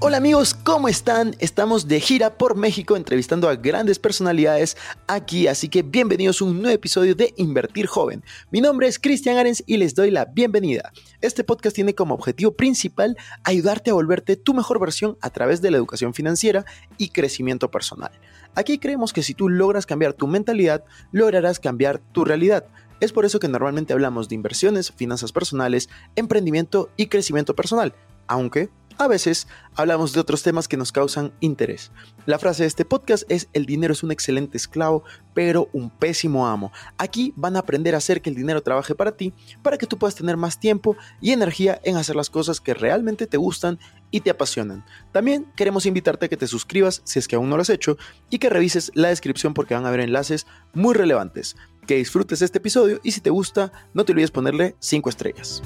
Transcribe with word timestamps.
Hola 0.00 0.18
amigos, 0.18 0.54
¿cómo 0.54 0.88
están? 0.88 1.34
Estamos 1.40 1.88
de 1.88 1.98
gira 1.98 2.38
por 2.38 2.54
México 2.54 2.96
entrevistando 2.96 3.48
a 3.48 3.56
grandes 3.56 3.98
personalidades 3.98 4.76
aquí, 5.08 5.48
así 5.48 5.68
que 5.68 5.82
bienvenidos 5.82 6.40
a 6.40 6.44
un 6.44 6.62
nuevo 6.62 6.72
episodio 6.72 7.16
de 7.16 7.34
Invertir 7.36 7.88
Joven. 7.88 8.22
Mi 8.52 8.60
nombre 8.60 8.86
es 8.86 9.00
Cristian 9.00 9.38
Arens 9.38 9.64
y 9.66 9.76
les 9.76 9.96
doy 9.96 10.12
la 10.12 10.26
bienvenida. 10.26 10.92
Este 11.20 11.42
podcast 11.42 11.74
tiene 11.74 11.96
como 11.96 12.14
objetivo 12.14 12.52
principal 12.52 13.16
ayudarte 13.42 13.90
a 13.90 13.94
volverte 13.94 14.36
tu 14.36 14.54
mejor 14.54 14.78
versión 14.78 15.18
a 15.20 15.30
través 15.30 15.62
de 15.62 15.72
la 15.72 15.78
educación 15.78 16.14
financiera 16.14 16.64
y 16.96 17.08
crecimiento 17.08 17.68
personal. 17.68 18.12
Aquí 18.54 18.78
creemos 18.78 19.12
que 19.12 19.24
si 19.24 19.34
tú 19.34 19.48
logras 19.48 19.84
cambiar 19.84 20.12
tu 20.12 20.28
mentalidad, 20.28 20.84
lograrás 21.10 21.58
cambiar 21.58 21.98
tu 21.98 22.24
realidad. 22.24 22.66
Es 23.00 23.10
por 23.10 23.24
eso 23.24 23.40
que 23.40 23.48
normalmente 23.48 23.94
hablamos 23.94 24.28
de 24.28 24.36
inversiones, 24.36 24.92
finanzas 24.92 25.32
personales, 25.32 25.88
emprendimiento 26.14 26.88
y 26.96 27.06
crecimiento 27.06 27.56
personal, 27.56 27.94
aunque 28.28 28.70
a 28.98 29.06
veces 29.06 29.46
hablamos 29.76 30.12
de 30.12 30.20
otros 30.20 30.42
temas 30.42 30.68
que 30.68 30.76
nos 30.76 30.92
causan 30.92 31.32
interés. 31.40 31.92
La 32.26 32.38
frase 32.38 32.64
de 32.64 32.66
este 32.66 32.84
podcast 32.84 33.24
es 33.28 33.48
el 33.52 33.64
dinero 33.64 33.92
es 33.92 34.02
un 34.02 34.10
excelente 34.10 34.56
esclavo, 34.56 35.04
pero 35.34 35.68
un 35.72 35.88
pésimo 35.88 36.46
amo. 36.46 36.72
Aquí 36.98 37.32
van 37.36 37.56
a 37.56 37.60
aprender 37.60 37.94
a 37.94 37.98
hacer 37.98 38.20
que 38.20 38.30
el 38.30 38.36
dinero 38.36 38.62
trabaje 38.62 38.94
para 38.94 39.12
ti, 39.12 39.32
para 39.62 39.78
que 39.78 39.86
tú 39.86 39.98
puedas 39.98 40.16
tener 40.16 40.36
más 40.36 40.58
tiempo 40.58 40.96
y 41.20 41.30
energía 41.30 41.80
en 41.84 41.96
hacer 41.96 42.16
las 42.16 42.28
cosas 42.28 42.60
que 42.60 42.74
realmente 42.74 43.26
te 43.26 43.36
gustan 43.36 43.78
y 44.10 44.20
te 44.20 44.30
apasionan. 44.30 44.84
También 45.12 45.46
queremos 45.54 45.86
invitarte 45.86 46.26
a 46.26 46.28
que 46.28 46.36
te 46.36 46.46
suscribas 46.46 47.00
si 47.04 47.18
es 47.18 47.28
que 47.28 47.36
aún 47.36 47.48
no 47.48 47.56
lo 47.56 47.62
has 47.62 47.70
hecho 47.70 47.96
y 48.30 48.38
que 48.38 48.50
revises 48.50 48.90
la 48.94 49.08
descripción 49.08 49.54
porque 49.54 49.74
van 49.74 49.84
a 49.84 49.88
haber 49.88 50.00
enlaces 50.00 50.46
muy 50.74 50.94
relevantes. 50.94 51.56
Que 51.86 51.96
disfrutes 51.96 52.42
este 52.42 52.58
episodio 52.58 53.00
y 53.02 53.12
si 53.12 53.20
te 53.20 53.30
gusta, 53.30 53.72
no 53.94 54.04
te 54.04 54.12
olvides 54.12 54.30
ponerle 54.30 54.76
5 54.80 55.08
estrellas. 55.08 55.62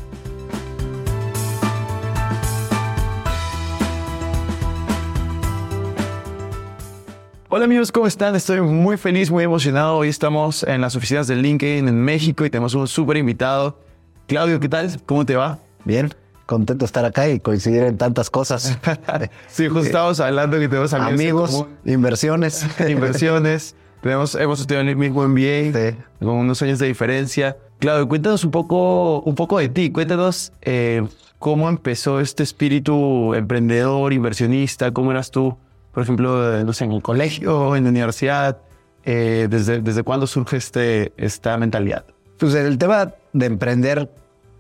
Hola 7.55 7.67
amigos, 7.67 7.93
¿cómo 7.93 8.07
están? 8.07 8.35
Estoy 8.35 8.63
muy 8.63 8.97
feliz, 8.97 9.31
muy 9.31 9.45
emocionado. 9.45 9.99
Hoy 9.99 10.09
estamos 10.09 10.63
en 10.63 10.81
las 10.81 10.97
oficinas 10.97 11.27
del 11.27 11.43
LinkedIn 11.43 11.87
en 11.87 12.01
México 12.01 12.47
y 12.47 12.51
tenemos 12.51 12.73
un 12.73 12.89
súper 12.89 13.19
invitado. 13.19 13.79
Claudio, 14.27 14.59
¿qué 14.59 14.71
tal? 14.71 14.99
¿Cómo 15.05 15.27
te 15.27 15.37
va? 15.37 15.59
Bien, 15.85 16.15
contento 16.47 16.85
de 16.85 16.87
estar 16.87 17.05
acá 17.05 17.29
y 17.29 17.41
coincidir 17.41 17.83
en 17.83 17.99
tantas 17.99 18.31
cosas. 18.31 18.79
sí, 19.49 19.69
justo 19.69 19.85
estábamos 19.85 20.19
hablando 20.21 20.59
que 20.59 20.67
tenemos 20.67 20.95
amigos, 20.95 21.67
inversiones. 21.85 22.67
inversiones. 22.89 23.77
Tenemos, 24.01 24.35
hemos 24.35 24.59
estudiado 24.59 24.85
en 24.85 24.89
el 24.89 24.97
mismo 24.97 25.29
MBA, 25.29 25.99
con 26.21 26.31
unos 26.31 26.63
años 26.63 26.79
de 26.79 26.87
diferencia. 26.87 27.59
Claudio, 27.81 28.09
cuéntanos 28.09 28.45
un 28.45 28.51
poco, 28.51 29.21
un 29.21 29.35
poco 29.35 29.59
de 29.59 29.69
ti. 29.69 29.93
Cuéntanos 29.93 30.55
eh, 30.63 31.07
cómo 31.39 31.69
empezó 31.69 32.19
este 32.19 32.45
espíritu 32.45 33.35
emprendedor, 33.35 34.15
inversionista. 34.15 34.91
¿Cómo 34.91 35.11
eras 35.11 35.31
tú? 35.31 35.55
Por 35.93 36.03
ejemplo, 36.03 36.65
no 36.65 36.73
sé, 36.73 36.85
en 36.85 36.93
el 36.93 37.03
colegio, 37.03 37.77
en 37.77 37.85
la 37.85 37.91
universidad? 37.91 38.59
Eh, 39.05 39.49
desde, 39.51 39.81
¿Desde 39.81 40.03
cuándo 40.03 40.27
surge 40.27 40.57
este, 40.57 41.13
esta 41.17 41.57
mentalidad? 41.59 42.05
Pues 42.39 42.55
el 42.55 42.79
tema 42.79 43.15
de 43.33 43.47
emprender, 43.47 44.11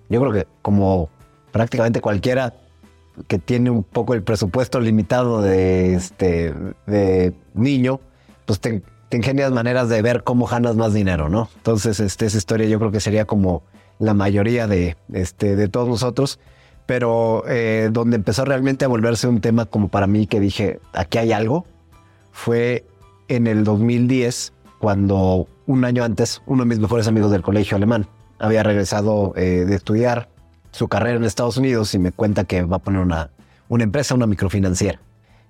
yo 0.09 0.21
creo 0.21 0.33
que 0.33 0.47
como 0.63 1.09
prácticamente 1.53 2.01
cualquiera 2.01 2.55
que 3.29 3.39
tiene 3.39 3.71
un 3.71 3.85
poco 3.85 4.15
el 4.15 4.23
presupuesto 4.23 4.81
limitado 4.81 5.43
de, 5.43 5.95
este, 5.95 6.55
de 6.87 7.35
niño, 7.55 8.01
pues 8.47 8.61
te, 8.61 8.83
ingenias 9.11 9.53
maneras 9.53 9.89
de 9.89 10.01
ver 10.01 10.25
cómo 10.25 10.47
ganas 10.47 10.77
más 10.77 10.95
dinero, 10.95 11.29
¿no? 11.29 11.51
Entonces, 11.57 12.01
este, 12.01 12.27
esa 12.27 12.39
historia 12.39 12.67
yo 12.67 12.79
creo 12.79 12.91
que 12.91 13.01
sería 13.01 13.27
como 13.27 13.63
la 13.99 14.15
mayoría 14.15 14.67
de, 14.67 14.97
este, 15.13 15.55
de 15.55 15.69
todos 15.69 15.89
nosotros 15.89 16.39
pero 16.93 17.43
eh, 17.49 17.89
donde 17.91 18.17
empezó 18.17 18.45
realmente 18.45 18.85
a 18.85 18.89
volverse 18.89 19.27
un 19.27 19.41
tema 19.41 19.65
como 19.65 19.89
para 19.89 20.07
mí 20.07 20.27
que 20.27 20.41
dije, 20.41 20.79
aquí 20.93 21.17
hay 21.17 21.33
algo, 21.33 21.65
fue 22.33 22.85
en 23.29 23.47
el 23.47 23.65
2010, 23.65 24.53
cuando 24.79 25.49
un 25.65 25.87
año 25.87 26.05
antes 26.05 26.43
uno 26.45 26.65
de 26.65 26.69
mis 26.69 26.81
mejores 26.81 27.09
amigos 27.09 27.31
del 27.31 27.41
colegio 27.41 27.79
alemán 27.79 28.09
había 28.39 28.63
regresado 28.63 29.33
eh, 29.37 29.65
de 29.67 29.75
estudiar 29.75 30.29
su 30.71 30.89
carrera 30.89 31.17
en 31.17 31.25
Estados 31.25 31.57
Unidos 31.57 31.95
y 31.95 31.99
me 31.99 32.13
cuenta 32.13 32.45
que 32.45 32.63
va 32.63 32.77
a 32.77 32.81
poner 32.81 33.01
una, 33.01 33.31
una 33.71 33.85
empresa, 33.85 34.15
una 34.15 34.27
microfinanciera. 34.27 35.01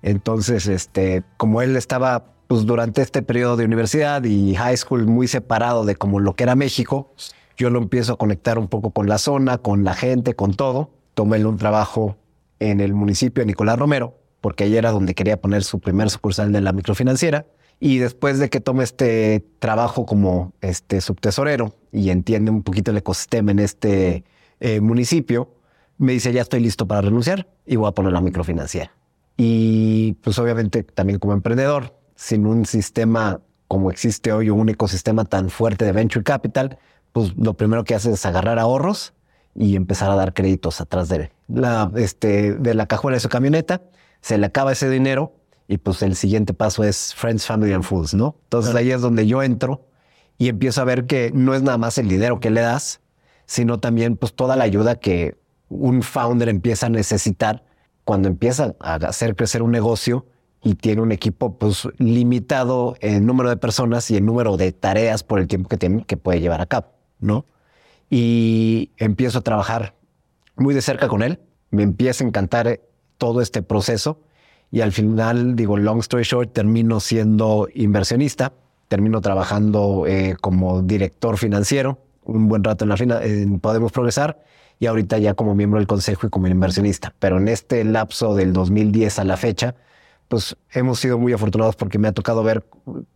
Entonces, 0.02 0.68
este, 0.68 1.24
como 1.38 1.60
él 1.60 1.74
estaba 1.74 2.22
pues, 2.46 2.66
durante 2.66 3.02
este 3.02 3.20
periodo 3.20 3.56
de 3.56 3.64
universidad 3.64 4.22
y 4.22 4.54
high 4.54 4.76
school 4.76 5.06
muy 5.08 5.26
separado 5.26 5.84
de 5.86 5.96
como 5.96 6.20
lo 6.20 6.36
que 6.36 6.44
era 6.44 6.54
México, 6.54 7.10
yo 7.56 7.68
lo 7.68 7.80
empiezo 7.80 8.12
a 8.12 8.16
conectar 8.16 8.60
un 8.60 8.68
poco 8.68 8.92
con 8.92 9.08
la 9.08 9.18
zona, 9.18 9.58
con 9.58 9.82
la 9.82 9.94
gente, 9.94 10.34
con 10.34 10.54
todo 10.54 11.01
tomé 11.14 11.44
un 11.44 11.56
trabajo 11.56 12.16
en 12.58 12.80
el 12.80 12.94
municipio 12.94 13.42
de 13.42 13.46
Nicolás 13.46 13.78
Romero, 13.78 14.18
porque 14.40 14.64
ahí 14.64 14.76
era 14.76 14.90
donde 14.90 15.14
quería 15.14 15.40
poner 15.40 15.64
su 15.64 15.80
primer 15.80 16.10
sucursal 16.10 16.52
de 16.52 16.60
la 16.60 16.72
microfinanciera. 16.72 17.46
Y 17.80 17.98
después 17.98 18.38
de 18.38 18.48
que 18.48 18.60
tome 18.60 18.84
este 18.84 19.44
trabajo 19.58 20.06
como 20.06 20.52
este 20.60 21.00
subtesorero 21.00 21.74
y 21.90 22.10
entiende 22.10 22.50
un 22.50 22.62
poquito 22.62 22.92
el 22.92 22.98
ecosistema 22.98 23.50
en 23.50 23.58
este 23.58 24.24
eh, 24.60 24.80
municipio, 24.80 25.56
me 25.98 26.12
dice, 26.12 26.32
ya 26.32 26.42
estoy 26.42 26.60
listo 26.60 26.86
para 26.86 27.00
renunciar 27.00 27.48
y 27.66 27.76
voy 27.76 27.88
a 27.88 27.92
poner 27.92 28.12
la 28.12 28.20
microfinanciera. 28.20 28.92
Y 29.36 30.12
pues 30.22 30.38
obviamente 30.38 30.84
también 30.84 31.18
como 31.18 31.32
emprendedor, 31.32 31.96
sin 32.14 32.46
un 32.46 32.66
sistema 32.66 33.40
como 33.66 33.90
existe 33.90 34.32
hoy, 34.32 34.50
un 34.50 34.68
ecosistema 34.68 35.24
tan 35.24 35.50
fuerte 35.50 35.84
de 35.84 35.92
venture 35.92 36.22
capital, 36.22 36.78
pues 37.12 37.34
lo 37.36 37.54
primero 37.54 37.84
que 37.84 37.94
hace 37.94 38.12
es 38.12 38.24
agarrar 38.26 38.58
ahorros 38.58 39.14
y 39.54 39.76
empezar 39.76 40.10
a 40.10 40.16
dar 40.16 40.32
créditos 40.32 40.80
atrás 40.80 41.08
de 41.08 41.30
la, 41.48 41.90
este, 41.96 42.54
de 42.54 42.74
la 42.74 42.86
cajuela 42.86 43.16
de 43.16 43.20
su 43.20 43.28
camioneta. 43.28 43.82
Se 44.20 44.38
le 44.38 44.46
acaba 44.46 44.72
ese 44.72 44.88
dinero 44.88 45.34
y 45.68 45.78
pues 45.78 46.02
el 46.02 46.16
siguiente 46.16 46.54
paso 46.54 46.84
es 46.84 47.14
Friends, 47.14 47.46
Family 47.46 47.72
and 47.72 47.84
Fools, 47.84 48.14
¿no? 48.14 48.36
Entonces 48.44 48.74
ahí 48.74 48.90
es 48.90 49.00
donde 49.00 49.26
yo 49.26 49.42
entro 49.42 49.86
y 50.38 50.48
empiezo 50.48 50.80
a 50.80 50.84
ver 50.84 51.06
que 51.06 51.30
no 51.34 51.54
es 51.54 51.62
nada 51.62 51.78
más 51.78 51.98
el 51.98 52.08
dinero 52.08 52.40
que 52.40 52.50
le 52.50 52.60
das, 52.60 53.00
sino 53.46 53.80
también 53.80 54.16
pues 54.16 54.34
toda 54.34 54.56
la 54.56 54.64
ayuda 54.64 54.96
que 54.96 55.36
un 55.68 56.02
founder 56.02 56.48
empieza 56.48 56.86
a 56.86 56.90
necesitar 56.90 57.64
cuando 58.04 58.28
empieza 58.28 58.74
a 58.80 58.94
hacer 58.94 59.36
crecer 59.36 59.62
un 59.62 59.70
negocio 59.70 60.26
y 60.62 60.74
tiene 60.74 61.02
un 61.02 61.12
equipo 61.12 61.58
pues 61.58 61.88
limitado 61.98 62.96
en 63.00 63.26
número 63.26 63.48
de 63.48 63.56
personas 63.56 64.10
y 64.10 64.16
en 64.16 64.26
número 64.26 64.56
de 64.56 64.72
tareas 64.72 65.24
por 65.24 65.38
el 65.40 65.48
tiempo 65.48 65.68
que 65.68 65.76
tiene 65.76 66.04
que 66.04 66.16
puede 66.16 66.40
llevar 66.40 66.60
a 66.60 66.66
cabo, 66.66 66.88
¿no? 67.18 67.46
Y 68.14 68.90
empiezo 68.98 69.38
a 69.38 69.40
trabajar 69.40 69.94
muy 70.56 70.74
de 70.74 70.82
cerca 70.82 71.08
con 71.08 71.22
él. 71.22 71.40
Me 71.70 71.82
empieza 71.82 72.22
a 72.22 72.26
encantar 72.26 72.68
eh, 72.68 72.82
todo 73.16 73.40
este 73.40 73.62
proceso 73.62 74.20
y 74.70 74.82
al 74.82 74.92
final, 74.92 75.56
digo, 75.56 75.78
long 75.78 76.00
story 76.00 76.22
short, 76.22 76.52
termino 76.52 77.00
siendo 77.00 77.68
inversionista, 77.72 78.52
termino 78.88 79.22
trabajando 79.22 80.04
eh, 80.06 80.36
como 80.42 80.82
director 80.82 81.38
financiero 81.38 82.00
un 82.24 82.48
buen 82.48 82.62
rato 82.62 82.84
en 82.84 82.90
la 82.90 82.98
fina, 82.98 83.20
Podemos 83.62 83.92
Progresar 83.92 84.44
y 84.78 84.86
ahorita 84.86 85.16
ya 85.16 85.32
como 85.32 85.54
miembro 85.54 85.78
del 85.78 85.86
consejo 85.86 86.26
y 86.26 86.30
como 86.30 86.48
inversionista. 86.48 87.14
Pero 87.18 87.38
en 87.38 87.48
este 87.48 87.82
lapso 87.82 88.34
del 88.34 88.52
2010 88.52 89.20
a 89.20 89.24
la 89.24 89.38
fecha, 89.38 89.74
pues 90.28 90.54
hemos 90.70 91.00
sido 91.00 91.18
muy 91.18 91.32
afortunados 91.32 91.76
porque 91.76 91.98
me 91.98 92.08
ha 92.08 92.12
tocado 92.12 92.42
ver 92.42 92.62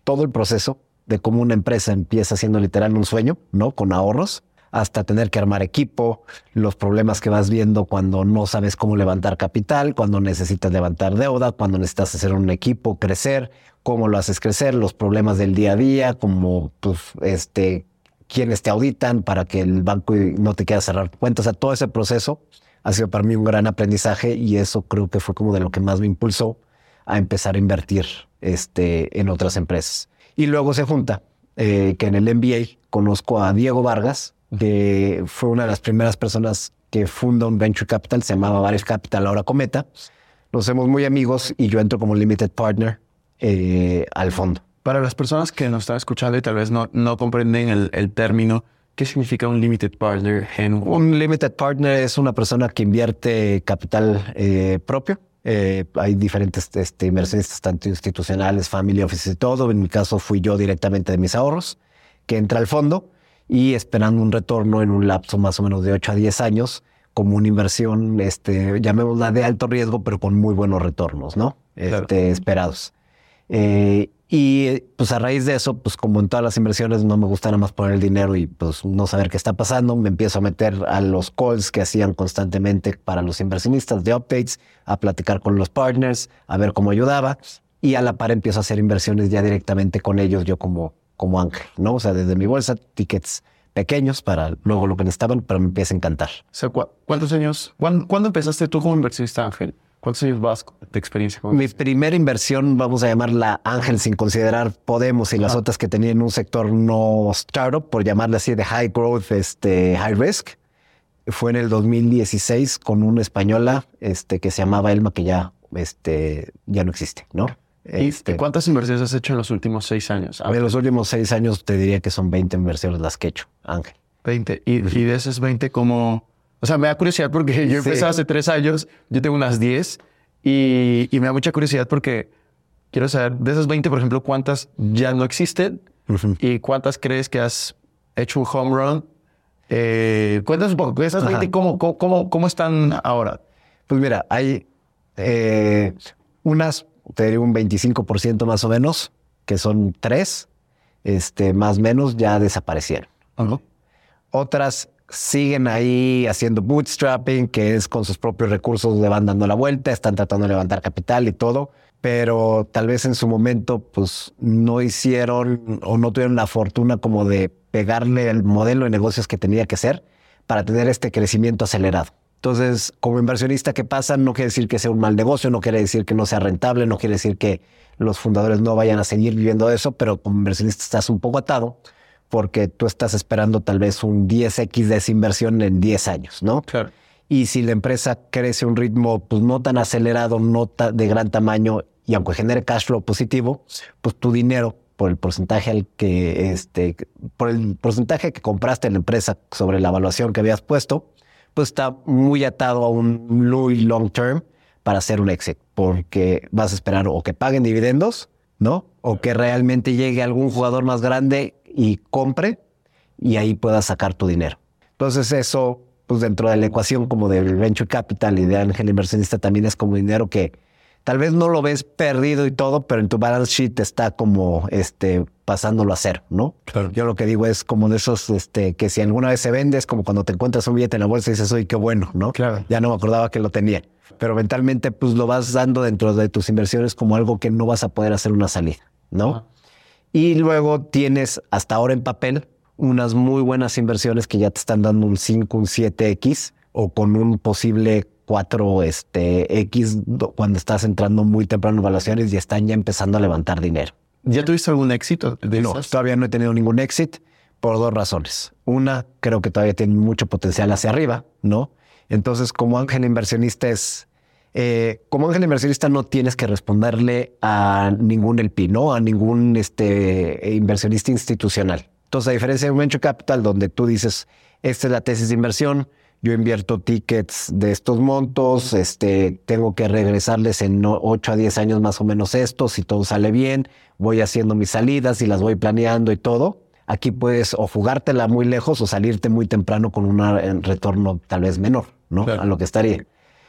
todo 0.05 0.23
el 0.23 0.31
proceso 0.31 0.79
de 1.05 1.19
cómo 1.19 1.43
una 1.43 1.53
empresa 1.53 1.93
empieza 1.93 2.35
siendo 2.39 2.61
literal 2.61 2.97
un 2.97 3.05
sueño, 3.05 3.37
¿no? 3.53 3.73
Con 3.73 3.93
ahorros 3.93 4.43
hasta 4.71 5.05
tener 5.05 5.31
que 5.31 5.39
armar 5.39 5.63
equipo, 5.63 6.23
los 6.53 6.77
problemas 6.77 7.21
que 7.21 7.31
vas 7.31 7.51
viendo 7.51 7.85
cuando 7.85 8.25
no 8.25 8.47
sabes 8.47 8.77
cómo 8.77 8.97
levantar 8.97 9.37
capital, 9.37 9.95
cuando 9.95 10.21
necesitas 10.21 10.73
levantar 10.73 11.15
deuda, 11.15 11.53
cuando 11.53 11.79
necesitas 11.79 12.15
hacer 12.15 12.33
un 12.33 12.51
equipo, 12.51 12.99
crecer, 12.99 13.51
cómo 13.83 14.09
lo 14.09 14.19
haces 14.19 14.41
crecer, 14.41 14.75
los 14.75 14.93
problemas 14.93 15.39
del 15.39 15.55
día 15.55 15.73
a 15.73 15.77
día, 15.77 16.15
como 16.15 16.73
pues, 16.81 16.99
este, 17.23 17.87
quiénes 18.29 18.63
te 18.63 18.71
auditan 18.71 19.23
para 19.23 19.45
que 19.45 19.61
el 19.61 19.83
banco 19.83 20.15
no 20.15 20.55
te 20.55 20.65
quede 20.65 20.81
cerrar 20.81 21.11
cuentas. 21.11 21.49
Todo 21.59 21.73
ese 21.73 21.89
proceso 21.89 22.41
ha 22.83 22.93
sido 22.93 23.09
para 23.09 23.25
mí 23.25 23.37
un 23.37 23.45
gran 23.45 23.67
aprendizaje 23.67 24.35
y 24.35 24.57
eso 24.57 24.83
creo 24.83 25.09
que 25.09 25.21
fue 25.21 25.35
como 25.35 25.53
de 25.53 25.61
lo 25.61 25.71
que 25.71 25.81
más 25.81 26.01
me 26.01 26.07
impulsó 26.07 26.59
a 27.05 27.19
empezar 27.19 27.55
a 27.55 27.59
invertir 27.59 28.07
este, 28.41 29.19
en 29.19 29.29
otras 29.29 29.57
empresas. 29.57 30.09
Y 30.35 30.47
luego 30.47 30.75
se 30.75 30.85
junta 30.85 31.23
eh, 31.57 31.97
que 31.99 32.07
en 32.07 32.15
el 32.15 32.35
MBA 32.35 32.79
conozco 32.91 33.43
a 33.43 33.53
Diego 33.53 33.83
Vargas, 33.83 34.35
de, 34.51 35.25
fue 35.27 35.49
una 35.49 35.65
de 35.65 35.71
las 35.71 35.81
primeras 35.81 36.17
personas 36.17 36.73
que 36.91 37.07
funda 37.07 37.47
un 37.47 37.59
venture 37.59 37.87
capital, 37.87 38.23
se 38.23 38.35
llamaba 38.35 38.61
Varios 38.61 38.85
Capital, 38.85 39.27
ahora 39.27 39.43
Cometa. 39.43 39.87
Nos 40.53 40.67
hacemos 40.67 40.89
muy 40.89 41.05
amigos 41.05 41.55
y 41.57 41.69
yo 41.69 41.81
entro 41.81 41.99
como 41.99 42.15
limited 42.15 42.51
partner 42.51 43.01
eh, 43.39 44.07
al 44.15 44.33
fondo. 44.33 44.63
Para 44.83 45.01
las 45.01 45.15
personas 45.15 45.51
que 45.53 45.69
nos 45.69 45.83
están 45.83 45.97
escuchando 45.97 46.39
y 46.39 46.43
tal 46.43 46.55
vez 46.55 46.71
no, 46.71 46.89
no 46.93 47.17
comprenden 47.17 47.69
el, 47.69 47.91
el 47.93 48.13
término, 48.13 48.65
¿qué 48.95 49.05
significa 49.05 49.49
un 49.49 49.61
limited 49.61 49.99
partner? 49.99 50.49
En... 50.57 50.75
Un 50.75 51.19
limited 51.19 51.53
partner 51.53 52.01
es 52.01 52.19
una 52.19 52.33
persona 52.33 52.69
que 52.69 52.85
invierte 52.85 53.63
capital 53.65 54.33
eh, 54.37 54.79
propio. 54.85 55.21
Eh, 55.43 55.85
hay 55.95 56.15
diferentes 56.15 56.71
este, 56.75 57.07
inversionistas, 57.07 57.61
tanto 57.61 57.89
institucionales, 57.89 58.69
family 58.69 59.03
offices 59.03 59.35
y 59.35 59.37
todo. 59.37 59.71
En 59.71 59.81
mi 59.81 59.89
caso 59.89 60.19
fui 60.19 60.41
yo 60.41 60.57
directamente 60.57 61.13
de 61.13 61.19
mis 61.19 61.35
ahorros, 61.35 61.79
que 62.27 62.37
entra 62.37 62.59
al 62.59 62.67
fondo 62.67 63.11
y 63.49 63.75
esperando 63.75 64.23
un 64.23 64.33
retorno 64.33 64.83
en 64.83 64.91
un 64.91 65.07
lapso 65.07 65.39
más 65.39 65.59
o 65.61 65.63
menos 65.63 65.83
de 65.85 65.93
8 65.93 66.13
a 66.13 66.15
10 66.15 66.41
años 66.41 66.83
como 67.15 67.37
una 67.37 67.49
inversión, 67.49 68.21
este, 68.21 68.79
llamémosla 68.81 69.33
de 69.33 69.43
alto 69.43 69.67
riesgo, 69.67 70.05
pero 70.05 70.19
con 70.19 70.39
muy 70.39 70.55
buenos 70.55 70.83
retornos, 70.83 71.37
¿no? 71.37 71.57
Claro. 71.75 72.03
Este, 72.03 72.31
esperados. 72.31 72.93
Eh, 73.49 74.11
y 74.29 74.81
pues 74.97 75.13
a 75.13 75.21
raíz 75.21 75.47
de 75.47 75.55
eso, 75.55 75.79
pues 75.79 75.97
como 75.97 76.19
en 76.19 76.29
todas 76.29 76.43
las 76.43 76.57
inversiones, 76.57 77.05
no 77.05 77.17
me 77.17 77.27
gusta 77.27 77.49
nada 77.49 77.59
más 77.59 77.73
poner 77.73 77.95
el 77.95 78.01
dinero 78.01 78.35
y 78.35 78.49
pues 78.49 78.85
no 78.85 79.07
saber 79.07 79.31
qué 79.31 79.37
está 79.37 79.53
pasando. 79.53 79.95
Me 79.95 80.09
empiezo 80.09 80.41
a 80.41 80.43
meter 80.43 80.85
a 80.89 81.01
los 81.01 81.31
calls 81.31 81.71
que 81.71 81.81
hacían 81.81 82.13
constantemente 82.13 82.99
para 83.03 83.23
los 83.23 83.41
inversionistas 83.41 84.03
de 84.03 84.15
updates, 84.15 84.59
a 84.85 84.99
platicar 84.99 85.41
con 85.41 85.57
los 85.57 85.69
partners, 85.69 86.29
a 86.49 86.57
ver 86.57 86.73
cómo 86.73 86.91
ayudaba. 86.91 87.39
Y 87.81 87.95
a 87.95 88.03
la 88.03 88.15
par 88.15 88.33
empiezo 88.33 88.59
a 88.59 88.63
hacer 88.63 88.79
inversiones 88.79 89.31
ya 89.31 89.43
directamente 89.43 90.01
con 90.01 90.19
ellos, 90.19 90.45
yo 90.45 90.57
como, 90.57 90.93
como 91.17 91.41
ángel, 91.41 91.67
¿no? 91.77 91.95
O 91.95 92.01
sea, 92.01 92.13
desde 92.13 92.37
mi 92.37 92.47
bolsa, 92.47 92.75
tickets 92.95 93.43
pequeños 93.75 94.23
para 94.23 94.57
luego 94.65 94.87
lo 94.87 94.97
que 94.97 95.05
necesitaban, 95.05 95.43
pero 95.43 95.61
me 95.61 95.67
empieza 95.67 95.95
a 95.95 95.97
encantar. 95.97 96.31
O 96.45 96.49
sea, 96.51 96.69
¿cu- 96.71 96.89
¿cuántos 97.05 97.33
años? 97.33 97.75
¿cuán- 97.79 98.07
¿Cuándo 98.07 98.29
empezaste 98.29 98.69
tú 98.69 98.81
como 98.81 98.95
inversionista 98.95 99.45
ángel? 99.45 99.75
¿Cuántos 100.01 100.23
años 100.23 100.41
vas 100.41 100.65
de 100.93 100.99
experiencia 100.99 101.41
con 101.41 101.57
Mi 101.57 101.67
primera 101.69 102.15
inversión, 102.15 102.79
vamos 102.79 103.03
a 103.03 103.09
llamarla 103.09 103.61
Ángel, 103.65 103.99
sin 103.99 104.15
considerar 104.15 104.71
Podemos 104.85 105.33
y 105.33 105.39
las 105.39 105.53
Ajá. 105.53 105.59
otras 105.61 105.79
que 105.79 105.89
tenía 105.89 106.11
en 106.11 106.23
un 106.23 106.31
sector 106.31 106.71
no 106.73 107.29
startup, 107.33 107.91
por 107.91 108.05
llamarle 108.05 108.37
así 108.37 108.55
de 108.55 108.65
high 108.65 108.89
growth, 108.89 109.33
este, 109.33 109.97
high 109.99 110.15
risk, 110.15 110.51
fue 111.27 111.51
en 111.51 111.57
el 111.57 111.69
2016 111.69 112.79
con 112.79 113.03
una 113.03 113.21
española 113.21 113.87
este, 114.01 114.39
que 114.39 114.51
se 114.53 114.63
llamaba 114.63 114.93
Elma, 114.93 115.11
que 115.11 115.25
ya, 115.25 115.53
este, 115.75 116.53
ya 116.67 116.85
no 116.85 116.91
existe, 116.91 117.27
¿no? 117.33 117.47
¿Y 117.93 118.09
Este, 118.09 118.37
cuántas 118.37 118.67
inversiones 118.69 119.03
has 119.03 119.15
hecho 119.15 119.33
en 119.33 119.39
los 119.39 119.51
últimos 119.51 119.87
seis 119.87 120.11
años? 120.11 120.43
Ah, 120.45 120.51
en 120.55 120.63
los 120.63 120.75
últimos 120.75 121.09
seis 121.09 121.33
años 121.33 121.65
te 121.65 121.77
diría 121.77 122.01
que 122.01 122.11
son 122.11 122.31
20 122.31 122.57
inversiones 122.57 123.01
las 123.01 123.17
que 123.17 123.29
he 123.29 123.31
hecho, 123.31 123.47
Ángel. 123.63 123.95
20. 124.25 124.63
Y, 124.65 124.73
y 124.77 125.05
de 125.05 125.15
esas 125.15 125.39
20, 125.41 125.71
¿cómo? 125.71 126.29
O 126.61 126.67
sea, 126.67 126.79
me 126.79 126.89
da 126.89 126.97
curiosidad 126.97 127.31
porque 127.31 127.53
yo 127.69 127.83
Sí. 127.83 127.89
empecé 127.89 128.05
hace 128.07 128.25
tres 128.25 128.49
años, 128.49 128.89
yo 129.09 129.23
tengo 129.23 129.37
unas 129.37 129.61
10 129.61 129.99
y, 130.43 131.09
y 131.11 131.21
me 131.21 131.27
da 131.27 131.33
mucha 131.33 131.53
curiosidad 131.53 131.87
porque 131.87 132.31
quiero 132.91 133.09
saber, 133.09 133.35
de 133.39 133.53
esas 133.53 133.67
20, 133.67 133.89
por 133.91 133.99
ejemplo, 133.99 134.23
¿cuántas 134.23 134.69
ya 134.77 135.13
no 135.15 135.25
existen? 135.25 135.81
¿Y 136.39 136.61
cuántas 136.61 136.99
crees 136.99 137.29
que 137.29 137.41
has 137.41 137.75
hecho 138.17 138.41
un 138.41 138.47
home 138.53 138.71
run? 138.77 139.05
Eh, 139.69 140.43
cuéntanos 140.45 140.73
un 140.73 140.77
poco, 140.79 141.03
esas 141.03 141.25
20, 141.25 141.37
Ajá. 141.47 141.51
¿cómo, 141.51 141.79
cómo, 141.79 141.99
cómo, 141.99 142.31
cómo 142.31 142.47
están 142.47 142.99
ahora? 143.05 143.41
Pues 143.89 144.01
mira, 144.01 144.25
hay 144.29 144.67
eh, 145.17 145.93
unas, 146.45 146.87
te 147.15 147.25
diría 147.25 147.41
un 147.41 147.55
25% 147.55 148.47
más 148.47 148.65
o 148.65 148.69
menos, 148.69 149.13
que 149.45 149.59
son 149.59 149.95
tres, 149.99 150.49
este, 151.05 151.53
más 151.53 151.79
o 151.79 151.81
menos, 151.81 152.17
ya 152.17 152.39
desaparecieron. 152.39 153.09
Otras 154.31 154.89
siguen 155.09 155.69
ahí 155.69 156.27
haciendo 156.27 156.63
bootstrapping, 156.63 157.49
que 157.49 157.75
es 157.75 157.89
con 157.89 158.05
sus 158.05 158.19
propios 158.19 158.51
recursos 158.51 158.99
le 158.99 159.09
van 159.09 159.27
dando 159.27 159.47
la 159.47 159.55
vuelta, 159.55 159.93
están 159.93 160.15
tratando 160.17 160.45
de 160.45 160.55
levantar 160.55 160.83
capital 160.83 161.29
y 161.29 161.33
todo, 161.33 161.71
pero 162.01 162.69
tal 162.71 162.89
vez 162.89 163.05
en 163.05 163.15
su 163.15 163.29
momento 163.29 163.79
pues 163.79 164.35
no 164.39 164.83
hicieron 164.83 165.81
o 165.83 165.97
no 165.99 166.13
tuvieron 166.13 166.37
la 166.37 166.47
fortuna 166.47 166.97
como 166.97 167.25
de 167.25 167.49
pegarle 167.49 168.31
el 168.31 168.43
modelo 168.43 168.85
de 168.85 168.91
negocios 168.91 169.29
que 169.29 169.39
tenía 169.39 169.67
que 169.67 169.77
ser 169.77 170.05
para 170.47 170.65
tener 170.65 170.89
este 170.89 171.11
crecimiento 171.11 171.65
acelerado. 171.65 172.13
Entonces, 172.37 172.93
como 173.01 173.19
inversionista, 173.19 173.73
¿qué 173.73 173.85
pasa? 173.85 174.17
No 174.17 174.33
quiere 174.33 174.47
decir 174.47 174.69
que 174.69 174.79
sea 174.79 174.91
un 174.91 174.99
mal 175.01 175.17
negocio, 175.17 175.51
no 175.51 175.61
quiere 175.61 175.81
decir 175.81 176.05
que 176.05 176.15
no 176.15 176.27
sea 176.27 176.39
rentable, 176.39 176.87
no 176.87 176.99
quiere 176.99 177.15
decir 177.15 177.39
que 177.39 177.61
los 177.99 178.19
fundadores 178.19 178.61
no 178.61 178.77
vayan 178.77 178.99
a 178.99 179.05
seguir 179.05 179.35
viviendo 179.35 179.71
eso, 179.71 179.93
pero 179.93 180.21
como 180.21 180.37
inversionista 180.39 180.85
estás 180.85 181.11
un 181.11 181.19
poco 181.19 181.39
atado 181.39 181.79
porque 182.29 182.69
tú 182.69 182.87
estás 182.87 183.15
esperando 183.15 183.61
tal 183.63 183.79
vez 183.79 184.03
un 184.05 184.29
10x 184.29 184.87
de 184.87 184.97
esa 184.97 185.11
inversión 185.13 185.63
en 185.63 185.81
10 185.81 186.09
años, 186.09 186.43
¿no? 186.43 186.63
Claro. 186.63 186.91
Y 187.29 187.47
si 187.47 187.63
la 187.63 187.73
empresa 187.73 188.19
crece 188.31 188.65
a 188.65 188.69
un 188.69 188.77
ritmo 188.77 189.21
pues 189.21 189.43
no 189.43 189.61
tan 189.63 189.79
acelerado, 189.79 190.39
no 190.39 190.67
ta- 190.67 190.93
de 190.93 191.07
gran 191.09 191.31
tamaño 191.31 191.81
y 192.05 192.15
aunque 192.15 192.35
genere 192.35 192.65
cash 192.65 192.87
flow 192.87 193.03
positivo, 193.03 193.65
pues 194.03 194.15
tu 194.15 194.31
dinero 194.31 194.77
por 194.97 195.11
el 195.11 195.17
porcentaje 195.17 195.71
al 195.71 195.87
que 195.97 196.53
este 196.53 196.97
por 197.37 197.49
el 197.51 197.77
porcentaje 197.77 198.33
que 198.33 198.41
compraste 198.41 198.87
en 198.87 198.95
la 198.95 198.99
empresa 198.99 199.39
sobre 199.51 199.81
la 199.81 199.89
evaluación 199.89 200.33
que 200.33 200.41
habías 200.41 200.63
puesto, 200.63 201.11
pues 201.57 201.71
está 201.71 201.97
muy 202.05 202.45
atado 202.45 202.85
a 202.85 202.91
un 202.91 203.49
muy 203.49 203.77
long 203.77 204.11
term 204.11 204.45
para 204.83 204.99
hacer 204.99 205.23
un 205.23 205.31
exit, 205.31 205.57
porque 205.75 206.47
vas 206.51 206.73
a 206.73 206.75
esperar 206.75 207.09
o 207.09 207.23
que 207.23 207.33
paguen 207.33 207.63
dividendos, 207.63 208.29
¿no? 208.59 208.85
O 209.01 209.23
que 209.23 209.33
realmente 209.33 209.95
llegue 209.95 210.23
algún 210.23 210.51
jugador 210.51 210.85
más 210.85 211.01
grande 211.01 211.55
y 211.65 211.97
compre 212.11 212.59
y 213.19 213.39
ahí 213.39 213.55
puedas 213.55 213.87
sacar 213.87 214.13
tu 214.13 214.27
dinero. 214.27 214.59
Entonces 214.91 215.33
eso, 215.33 215.81
pues 216.07 216.21
dentro 216.21 216.51
de 216.51 216.59
la 216.59 216.67
ecuación 216.67 217.07
como 217.07 217.27
del 217.31 217.57
venture 217.57 217.89
capital 217.89 218.39
y 218.39 218.45
de 218.45 218.59
ángel 218.59 218.91
inversionista 218.91 219.39
también 219.39 219.65
es 219.65 219.77
como 219.77 219.97
dinero 219.97 220.29
que 220.29 220.53
tal 221.05 221.17
vez 221.17 221.33
no 221.33 221.49
lo 221.49 221.63
ves 221.63 221.85
perdido 221.85 222.45
y 222.45 222.51
todo, 222.51 222.87
pero 222.87 223.01
en 223.01 223.09
tu 223.09 223.17
balance 223.17 223.51
sheet 223.51 223.81
está 223.81 224.11
como 224.11 224.69
este 224.71 225.25
pasándolo 225.47 225.95
a 225.95 225.97
cero, 225.97 226.23
¿no? 226.29 226.57
Claro. 226.67 226.91
Yo 226.93 227.07
lo 227.07 227.15
que 227.15 227.25
digo 227.25 227.47
es 227.47 227.65
como 227.65 227.89
de 227.89 227.97
esos 227.97 228.29
este 228.29 228.75
que 228.75 228.91
si 228.91 229.01
alguna 229.01 229.29
vez 229.31 229.41
se 229.41 229.51
vende 229.51 229.79
es 229.79 229.87
como 229.87 230.05
cuando 230.05 230.25
te 230.25 230.35
encuentras 230.35 230.69
un 230.69 230.75
billete 230.75 230.97
en 230.97 231.01
la 231.01 231.07
bolsa 231.07 231.31
y 231.31 231.33
dices, 231.33 231.51
"Uy, 231.53 231.65
qué 231.65 231.77
bueno", 231.77 232.11
¿no? 232.13 232.33
Claro. 232.33 232.65
Ya 232.69 232.83
no 232.83 232.91
me 232.91 232.97
acordaba 232.97 233.31
que 233.31 233.39
lo 233.39 233.49
tenía. 233.49 233.83
Pero 234.19 234.35
mentalmente 234.35 234.93
pues 234.93 235.15
lo 235.15 235.27
vas 235.27 235.53
dando 235.55 235.83
dentro 235.83 236.15
de 236.15 236.29
tus 236.29 236.49
inversiones 236.51 236.95
como 236.95 237.17
algo 237.17 237.39
que 237.39 237.51
no 237.51 237.65
vas 237.65 237.83
a 237.85 237.89
poder 237.89 238.13
hacer 238.13 238.33
una 238.33 238.49
salida, 238.49 238.91
¿no? 239.11 239.47
Y 240.13 240.35
luego 240.35 240.83
tienes 240.83 241.41
hasta 241.51 241.75
ahora 241.75 241.93
en 241.95 242.03
papel 242.03 242.47
unas 242.77 243.15
muy 243.15 243.41
buenas 243.43 243.79
inversiones 243.79 244.27
que 244.27 244.39
ya 244.39 244.51
te 244.51 244.59
están 244.59 244.83
dando 244.83 245.07
un 245.07 245.17
5, 245.17 245.57
un 245.59 245.65
7X 245.67 246.53
o 246.73 246.91
con 246.91 247.17
un 247.17 247.39
posible 247.39 248.07
4 248.27 248.83
este, 248.83 249.61
X 249.61 249.99
do- 250.07 250.33
cuando 250.33 250.59
estás 250.59 250.85
entrando 250.85 251.23
muy 251.25 251.47
temprano 251.47 251.77
en 251.77 251.83
evaluaciones 251.83 252.33
y 252.33 252.37
están 252.37 252.67
ya 252.67 252.75
empezando 252.75 253.17
a 253.19 253.21
levantar 253.21 253.61
dinero. 253.61 253.95
¿Ya 254.27 254.45
tuviste 254.45 254.71
algún 254.71 254.91
éxito 254.93 255.39
de 255.41 255.63
No, 255.63 255.71
esas? 255.73 255.89
todavía 255.91 256.17
no 256.17 256.27
he 256.27 256.29
tenido 256.29 256.53
ningún 256.53 256.79
exit 256.79 257.17
por 257.61 257.77
dos 257.77 257.93
razones. 257.95 258.53
Una, 258.65 259.07
creo 259.21 259.41
que 259.41 259.51
todavía 259.51 259.73
tiene 259.75 259.95
mucho 259.95 260.27
potencial 260.27 260.71
hacia 260.73 260.91
arriba, 260.91 261.25
¿no? 261.43 261.71
Entonces, 262.09 262.53
como 262.53 262.79
ángel 262.79 263.05
inversionista 263.05 263.69
es... 263.69 264.09
eh, 264.55 265.01
como 265.09 265.29
ángel 265.29 265.45
inversionista 265.45 265.89
no 265.89 266.05
tienes 266.05 266.37
que 266.37 266.47
responderle 266.47 267.37
a 267.41 267.93
ningún 267.99 268.39
LP, 268.39 268.69
¿no? 268.69 268.93
A 268.95 269.01
ningún 269.01 269.57
este, 269.57 270.41
inversionista 270.55 271.11
institucional. 271.11 271.89
Entonces, 272.05 272.29
a 272.29 272.33
diferencia 272.33 272.67
de 272.67 272.73
un 272.73 272.79
venture 272.79 273.01
capital 273.01 273.43
donde 273.43 273.69
tú 273.69 273.87
dices, 273.87 274.29
esta 274.63 274.87
es 274.87 274.91
la 274.93 275.01
tesis 275.01 275.29
de 275.29 275.35
inversión, 275.35 275.89
yo 276.27 276.33
invierto 276.33 276.81
tickets 276.81 277.53
de 277.55 277.71
estos 277.71 278.01
montos, 278.01 278.73
este, 278.73 279.41
tengo 279.47 279.77
que 279.77 279.87
regresarles 279.87 280.61
en 280.61 280.85
8 280.85 281.33
a 281.33 281.37
10 281.37 281.59
años 281.59 281.81
más 281.81 282.01
o 282.01 282.05
menos 282.05 282.35
esto, 282.35 282.67
si 282.69 282.83
todo 282.83 283.05
sale 283.05 283.31
bien, 283.31 283.69
voy 283.97 284.21
haciendo 284.21 284.57
mis 284.57 284.71
salidas 284.71 285.23
y 285.23 285.27
las 285.27 285.41
voy 285.41 285.55
planeando 285.55 286.11
y 286.11 286.17
todo. 286.17 286.63
Aquí 286.89 287.13
puedes 287.13 287.55
o 287.55 287.69
jugártela 287.69 288.27
muy 288.27 288.45
lejos 288.45 288.81
o 288.81 288.89
salirte 288.89 289.29
muy 289.29 289.47
temprano 289.47 289.93
con 289.93 290.05
un 290.05 290.63
retorno 290.65 291.21
tal 291.29 291.43
vez 291.43 291.61
menor, 291.61 291.87
¿no? 292.11 292.25
Claro. 292.25 292.43
A 292.43 292.45
lo 292.45 292.59
que 292.59 292.65
estaría. 292.65 293.07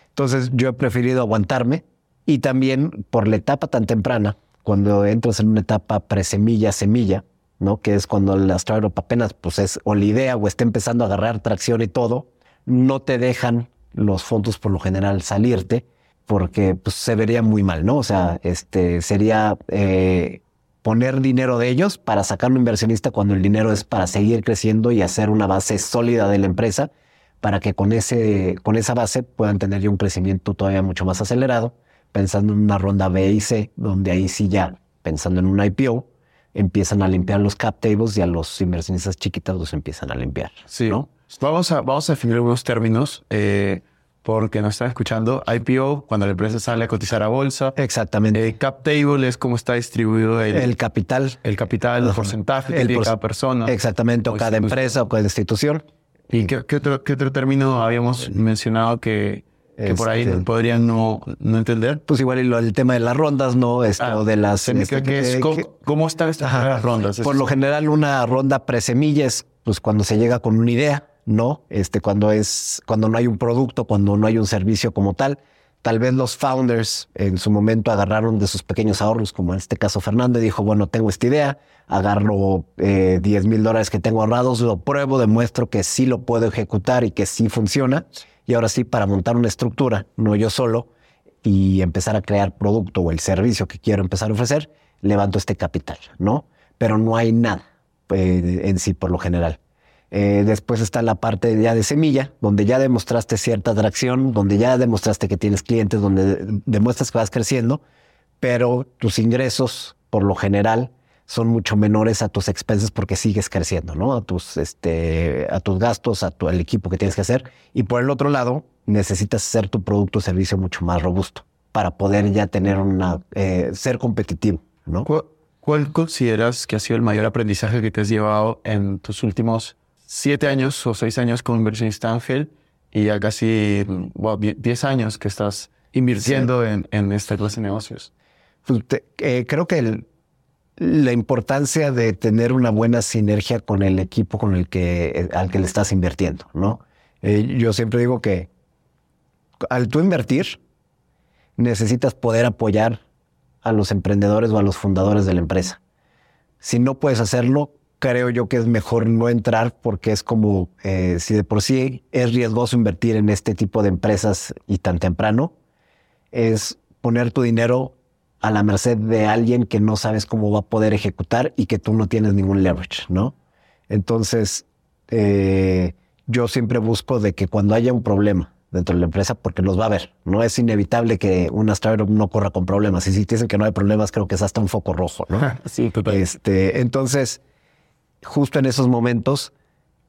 Entonces 0.10 0.52
yo 0.54 0.70
he 0.70 0.74
preferido 0.74 1.22
aguantarme 1.22 1.84
y 2.28 2.40
también 2.40 3.06
por 3.10 3.28
la 3.28 3.38
etapa 3.38 3.66
tan 3.66 3.88
temprana, 3.88 4.38
cuando 4.62 5.04
entras 5.04 5.40
en 5.40 5.48
una 5.48 5.62
etapa 5.62 6.02
presemilla, 6.02 6.72
semilla, 6.72 7.24
¿no? 7.58 7.82
Que 7.82 7.96
es 7.96 8.06
cuando 8.06 8.38
la 8.38 8.56
startup 8.58 8.94
apenas 8.98 9.34
pues 9.34 9.58
es 9.58 9.80
o 9.84 9.96
la 9.96 10.06
idea 10.06 10.38
o 10.38 10.48
está 10.48 10.64
empezando 10.64 11.04
a 11.04 11.08
agarrar 11.08 11.40
tracción 11.40 11.82
y 11.82 11.88
todo, 11.88 12.28
no 12.68 13.02
te 13.02 13.18
dejan 13.18 13.70
los 13.94 14.24
fondos 14.24 14.60
por 14.60 14.72
lo 14.72 14.80
general 14.80 15.24
salirte 15.24 15.86
porque 16.28 16.76
pues, 16.76 16.96
se 16.96 17.16
vería 17.16 17.42
muy 17.42 17.64
mal, 17.64 17.86
¿no? 17.86 17.98
O 17.98 18.04
sea, 18.04 18.40
este 18.44 19.02
sería 19.02 19.58
eh, 19.70 20.42
poner 20.84 21.22
dinero 21.22 21.58
de 21.58 21.70
ellos 21.70 21.98
para 21.98 22.24
sacar 22.24 22.52
un 22.52 22.58
inversionista 22.58 23.10
cuando 23.10 23.34
el 23.34 23.42
dinero 23.42 23.72
es 23.72 23.86
para 23.86 24.06
seguir 24.06 24.44
creciendo 24.44 24.92
y 24.92 25.02
hacer 25.02 25.30
una 25.30 25.48
base 25.48 25.80
sólida 25.80 26.30
de 26.30 26.38
la 26.38 26.46
empresa 26.46 26.92
para 27.40 27.60
que 27.60 27.74
con, 27.74 27.94
ese, 27.94 28.56
con 28.62 28.76
esa 28.76 28.94
base 28.94 29.24
puedan 29.24 29.58
tener 29.58 29.82
ya 29.82 29.90
un 29.90 29.98
crecimiento 29.98 30.54
todavía 30.54 30.82
mucho 30.82 31.06
más 31.06 31.22
acelerado, 31.22 31.74
pensando 32.12 32.52
en 32.52 32.60
una 32.60 32.78
ronda 32.78 33.08
B 33.08 33.32
y 33.32 33.40
C, 33.40 33.72
donde 33.78 34.12
ahí 34.12 34.28
sí 34.28 34.50
ya, 34.50 34.76
pensando 35.04 35.40
en 35.40 35.46
un 35.46 35.64
IPO, 35.64 36.06
empiezan 36.54 37.02
a 37.04 37.08
limpiar 37.08 37.40
los 37.40 37.56
cap 37.56 37.80
tables 37.80 38.18
y 38.18 38.22
a 38.22 38.26
los 38.26 38.60
inversionistas 38.60 39.16
chiquitas 39.16 39.56
los 39.56 39.72
empiezan 39.74 40.12
a 40.12 40.16
limpiar. 40.16 40.52
Sí. 40.66 40.90
¿no? 40.90 41.08
Vamos, 41.42 41.72
a, 41.72 41.82
vamos 41.82 42.10
a 42.10 42.14
definir 42.14 42.36
algunos 42.36 42.64
términos 42.64 43.24
eh, 43.30 43.82
porque 44.24 44.62
nos 44.62 44.76
están 44.76 44.88
escuchando. 44.90 45.44
IPO, 45.48 46.06
cuando 46.08 46.26
la 46.26 46.32
empresa 46.32 46.60
sale 46.60 46.86
a 46.86 46.88
cotizar 46.88 47.22
a 47.24 47.28
bolsa. 47.28 47.74
Exactamente. 47.78 48.46
Eh, 48.48 48.56
cap 48.56 48.84
table 48.84 49.28
es 49.28 49.38
cómo 49.38 49.56
está 49.56 49.74
distribuido 49.74 50.42
el, 50.42 50.56
el 50.58 50.76
capital. 50.78 51.38
el 51.44 51.56
capital, 51.56 52.08
el 52.08 52.14
porcentaje 52.14 52.74
El 52.74 52.88
tiene 52.88 52.96
por- 52.96 53.04
cada 53.06 53.20
persona. 53.20 53.66
Exactamente, 53.68 54.30
o 54.30 54.34
O 54.34 54.38
cada 54.38 54.58
institución. 54.58 54.80
empresa 54.80 55.02
o 55.04 55.10
cada 55.10 55.24
institución. 55.24 55.84
¿Y 56.30 56.46
qué, 56.46 56.66
qué 56.66 56.76
otro, 56.78 57.04
qué 57.04 57.14
otro 57.14 57.32
término 57.32 57.82
habíamos 57.84 58.30
mencionado 58.32 59.00
que, 59.00 59.46
que 59.78 59.96
por 59.96 60.10
ahí 60.10 60.24
Este- 60.24 60.38
podrían 60.40 60.86
no, 60.88 61.22
no 61.40 61.58
entender? 61.58 62.02
Pues 62.02 62.20
igual 62.20 62.40
el 62.40 62.74
tema 62.74 62.96
de 62.96 63.00
las 63.00 63.16
rondas, 63.16 63.56
¿no? 63.56 63.86
Esto 63.86 64.04
Ah, 64.04 64.24
de 64.26 64.36
las... 64.36 64.68
este, 64.68 64.86
queda 64.88 65.04
que 65.04 65.20
es 65.20 65.36
eh, 65.36 65.40
co- 65.40 65.56
que- 65.56 65.66
cómo 65.86 66.06
están 66.08 66.28
estas 66.28 66.82
rondas. 66.82 67.20
Por 67.22 67.36
lo 67.38 67.46
general, 67.46 67.88
una 67.88 68.26
ronda 68.26 68.66
presemilla 68.66 69.26
es 69.26 69.46
pues, 69.64 69.80
cuando 69.80 70.04
se 70.04 70.18
llega 70.18 70.40
con 70.40 70.58
una 70.60 70.72
idea, 70.72 71.08
no, 71.28 71.66
este, 71.70 72.00
cuando 72.00 72.32
es, 72.32 72.82
cuando 72.86 73.10
no 73.10 73.18
hay 73.18 73.28
un 73.28 73.38
producto, 73.38 73.86
cuando 73.86 74.16
no 74.16 74.28
hay 74.28 74.38
un 74.38 74.48
servicio 74.48 74.94
como 74.94 75.14
tal. 75.14 75.40
Tal 75.82 76.00
vez 76.00 76.14
los 76.14 76.38
founders 76.38 77.10
en 77.16 77.38
su 77.38 77.52
momento 77.52 77.92
agarraron 77.92 78.40
de 78.40 78.48
sus 78.48 78.64
pequeños 78.64 79.02
ahorros, 79.02 79.34
como 79.34 79.54
en 79.54 79.58
este 79.58 79.76
caso 79.76 80.00
Fernando, 80.00 80.40
y 80.40 80.42
dijo, 80.42 80.64
bueno, 80.64 80.88
tengo 80.88 81.10
esta 81.10 81.28
idea, 81.28 81.60
agarro 81.86 82.66
eh, 82.78 83.20
10 83.22 83.46
mil 83.46 83.62
dólares 83.62 83.90
que 83.90 84.00
tengo 84.00 84.22
ahorrados, 84.22 84.62
lo 84.62 84.78
pruebo, 84.78 85.20
demuestro 85.20 85.70
que 85.70 85.84
sí 85.84 86.06
lo 86.06 86.22
puedo 86.22 86.48
ejecutar 86.48 87.04
y 87.04 87.12
que 87.12 87.26
sí 87.26 87.50
funciona. 87.50 88.08
Y 88.46 88.54
ahora 88.54 88.70
sí, 88.70 88.86
para 88.86 89.06
montar 89.06 89.36
una 89.36 89.50
estructura, 89.50 90.08
no 90.16 90.34
yo 90.36 90.50
solo, 90.50 90.94
y 91.44 91.82
empezar 91.82 92.16
a 92.16 92.22
crear 92.22 92.58
producto 92.58 93.02
o 93.02 93.12
el 93.12 93.20
servicio 93.20 93.68
que 93.68 93.80
quiero 93.80 94.02
empezar 94.02 94.30
a 94.30 94.34
ofrecer, 94.34 94.72
levanto 95.02 95.38
este 95.38 95.58
capital, 95.58 95.98
¿no? 96.20 96.48
Pero 96.78 96.98
no 96.98 97.18
hay 97.18 97.34
nada 97.34 97.64
eh, 98.10 98.62
en 98.64 98.80
sí 98.80 98.94
por 98.94 99.12
lo 99.12 99.18
general. 99.18 99.60
Eh, 100.10 100.44
después 100.46 100.80
está 100.80 101.02
la 101.02 101.16
parte 101.16 101.62
ya 101.62 101.76
de 101.76 101.84
semilla, 101.84 102.32
donde 102.40 102.66
ya 102.66 102.80
demostraste 102.80 103.38
cierta 103.38 103.72
atracción, 103.72 104.32
donde 104.32 104.58
ya 104.58 104.78
demostraste 104.78 105.28
que 105.28 105.38
tienes 105.38 105.64
clientes, 105.64 106.00
donde 106.00 106.62
demuestras 106.66 107.12
que 107.12 107.18
vas 107.18 107.30
creciendo, 107.30 107.82
pero 108.40 108.88
tus 109.00 109.20
ingresos, 109.20 109.98
por 110.10 110.24
lo 110.24 110.36
general, 110.36 110.92
son 111.26 111.48
mucho 111.50 111.76
menores 111.76 112.22
a 112.22 112.30
tus 112.30 112.48
expenses 112.48 112.90
porque 112.90 113.18
sigues 113.18 113.50
creciendo, 113.50 113.96
¿no? 113.96 114.14
A 114.14 114.22
tus, 114.22 114.56
este, 114.56 115.46
a 115.50 115.60
tus 115.60 115.78
gastos, 115.78 116.24
a 116.24 116.32
tu, 116.32 116.48
al 116.48 116.60
equipo 116.62 116.90
que 116.90 116.98
tienes 116.98 117.16
que 117.16 117.22
hacer. 117.22 117.52
Y 117.74 117.84
por 117.84 118.02
el 118.02 118.10
otro 118.10 118.30
lado, 118.30 118.64
necesitas 118.86 119.46
hacer 119.46 119.68
tu 119.68 119.84
producto 119.84 120.20
o 120.20 120.22
servicio 120.22 120.58
mucho 120.58 120.86
más 120.86 121.04
robusto 121.04 121.44
para 121.74 121.98
poder 121.98 122.32
ya 122.32 122.48
tener 122.48 122.78
una, 122.78 123.20
eh, 123.36 123.72
ser 123.74 123.98
competitivo, 123.98 124.62
¿no? 124.86 125.04
¿Cuál, 125.04 125.26
¿Cuál 125.60 125.92
consideras 125.92 126.66
que 126.66 126.78
ha 126.78 126.80
sido 126.80 126.96
el 126.96 127.02
mayor 127.02 127.26
aprendizaje 127.26 127.82
que 127.82 127.92
te 127.92 128.00
has 128.00 128.08
llevado 128.08 128.62
en 128.64 129.00
tus 129.00 129.22
últimos 129.22 129.76
siete 130.08 130.48
años 130.48 130.88
o 130.88 130.94
seis 130.94 131.18
años 131.18 131.44
como 131.44 131.60
inversionista 131.60 132.12
ángel 132.12 132.50
y 132.92 133.04
ya 133.04 133.20
casi 133.20 133.86
wow, 134.16 134.38
diez 134.40 134.84
años 134.86 135.18
que 135.18 135.28
estás 135.28 135.70
invirtiendo 135.92 136.64
sí. 136.64 136.70
en, 136.70 136.88
en, 136.92 137.12
esta 137.12 137.38
clase 137.38 137.58
de 137.58 137.64
negocios? 137.64 138.14
Pues 138.66 138.88
te, 138.88 139.06
eh, 139.20 139.46
creo 139.48 139.68
que 139.68 139.80
el, 139.80 140.08
la 140.78 141.12
importancia 141.12 141.92
de 141.92 142.14
tener 142.14 142.54
una 142.54 142.70
buena 142.70 143.02
sinergia 143.02 143.60
con 143.60 143.84
el 143.84 144.00
equipo 144.00 144.38
con 144.38 144.56
el 144.56 144.70
que, 144.70 145.08
eh, 145.08 145.30
al 145.34 145.52
que 145.52 145.60
le 145.60 145.66
estás 145.66 145.92
invirtiendo, 145.92 146.46
¿no? 146.54 146.80
Eh, 147.22 147.58
yo 147.60 147.74
siempre 147.74 148.00
digo 148.00 148.22
que 148.22 148.50
al 149.70 149.90
tú 149.90 150.00
invertir, 150.00 150.62
necesitas 151.58 152.16
poder 152.16 152.46
apoyar 152.46 153.02
a 153.62 153.74
los 153.74 153.92
emprendedores 153.92 154.52
o 154.52 154.58
a 154.58 154.64
los 154.64 154.78
fundadores 154.78 155.26
de 155.26 155.34
la 155.34 155.42
empresa. 155.42 155.82
Si 156.60 156.80
no 156.80 157.00
puedes 157.00 157.20
hacerlo, 157.20 157.74
creo 158.00 158.30
yo 158.30 158.48
que 158.48 158.58
es 158.58 158.68
mejor 158.68 159.08
no 159.08 159.30
entrar 159.30 159.76
porque 159.82 160.12
es 160.12 160.24
como 160.24 160.70
eh, 160.84 161.18
si 161.20 161.34
de 161.34 161.44
por 161.44 161.62
sí 161.62 162.04
es 162.12 162.34
riesgoso 162.34 162.76
invertir 162.76 163.16
en 163.16 163.30
este 163.30 163.56
tipo 163.56 163.82
de 163.82 163.90
empresas 163.90 164.54
y 164.68 164.78
tan 164.80 165.00
temprano, 165.00 165.54
es 166.32 166.78
poner 167.02 167.32
tu 167.32 167.42
dinero 167.42 167.96
a 168.40 168.52
la 168.52 168.64
merced 168.64 168.98
de 168.98 169.26
alguien 169.26 169.66
que 169.66 169.80
no 169.80 169.96
sabes 169.96 170.26
cómo 170.26 170.52
va 170.52 170.60
a 170.60 170.64
poder 170.64 170.94
ejecutar 170.94 171.54
y 171.56 171.66
que 171.66 171.80
tú 171.80 171.94
no 171.94 172.08
tienes 172.08 172.34
ningún 172.34 172.62
leverage, 172.62 173.04
¿no? 173.10 173.36
Entonces, 173.90 174.66
eh, 175.10 175.96
yo 176.28 176.48
siempre 176.48 176.78
busco 176.80 177.20
de 177.20 177.34
que 177.34 177.48
cuando 177.48 177.74
haya 177.74 177.94
un 177.94 178.04
problema 178.04 178.54
dentro 178.72 178.96
de 178.96 179.00
la 179.00 179.06
empresa, 179.06 179.34
porque 179.34 179.62
los 179.62 179.80
va 179.80 179.84
a 179.84 179.88
haber, 179.88 180.14
no 180.26 180.44
es 180.44 180.60
inevitable 180.60 181.18
que 181.18 181.50
una 181.52 181.74
startup 181.74 182.10
no 182.10 182.28
corra 182.28 182.50
con 182.50 182.66
problemas. 182.66 183.08
Y 183.08 183.14
si 183.14 183.26
dicen 183.26 183.48
que 183.48 183.58
no 183.58 183.66
hay 183.66 183.72
problemas, 183.72 184.12
creo 184.12 184.28
que 184.28 184.36
es 184.36 184.42
hasta 184.42 184.62
un 184.62 184.68
foco 184.68 184.94
rojo, 184.94 185.26
¿no? 185.30 185.40
sí, 185.66 185.90
total. 185.90 186.16
Este, 186.16 186.82
entonces, 186.82 187.42
justo 188.24 188.60
en 188.60 188.66
esos 188.66 188.88
momentos, 188.88 189.54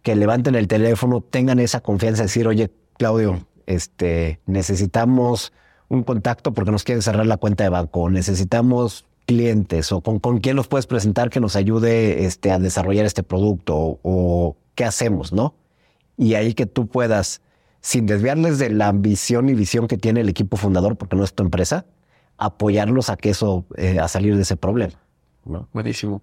que 0.02 0.16
levanten 0.16 0.54
el 0.54 0.68
teléfono, 0.68 1.20
tengan 1.20 1.58
esa 1.58 1.80
confianza 1.80 2.22
de 2.22 2.28
decir, 2.28 2.48
oye, 2.48 2.70
Claudio, 2.96 3.46
este, 3.66 4.40
necesitamos 4.46 5.52
un 5.88 6.02
contacto 6.02 6.52
porque 6.52 6.70
nos 6.70 6.84
quieren 6.84 7.02
cerrar 7.02 7.26
la 7.26 7.36
cuenta 7.36 7.64
de 7.64 7.70
banco, 7.70 8.10
necesitamos 8.10 9.04
clientes 9.26 9.92
o 9.92 10.00
con, 10.00 10.20
con 10.20 10.38
quién 10.38 10.56
nos 10.56 10.68
puedes 10.68 10.86
presentar 10.86 11.28
que 11.28 11.40
nos 11.40 11.54
ayude 11.54 12.24
este, 12.24 12.50
a 12.50 12.58
desarrollar 12.58 13.04
este 13.04 13.22
producto 13.22 13.98
o, 14.02 14.56
qué 14.74 14.84
hacemos, 14.84 15.32
¿no? 15.32 15.54
Y 16.16 16.34
ahí 16.34 16.54
que 16.54 16.64
tú 16.64 16.86
puedas, 16.86 17.42
sin 17.80 18.06
desviarles 18.06 18.58
de 18.58 18.70
la 18.70 18.86
ambición 18.86 19.48
y 19.48 19.54
visión 19.54 19.88
que 19.88 19.98
tiene 19.98 20.20
el 20.20 20.28
equipo 20.28 20.56
fundador, 20.56 20.96
porque 20.96 21.16
no 21.16 21.24
es 21.24 21.34
tu 21.34 21.42
empresa, 21.42 21.84
apoyarlos 22.36 23.10
a 23.10 23.16
que 23.16 23.30
eso, 23.30 23.66
eh, 23.76 23.98
a 23.98 24.06
salir 24.06 24.36
de 24.36 24.42
ese 24.42 24.56
problema. 24.56 24.94
¿no? 25.44 25.68
Buenísimo. 25.72 26.22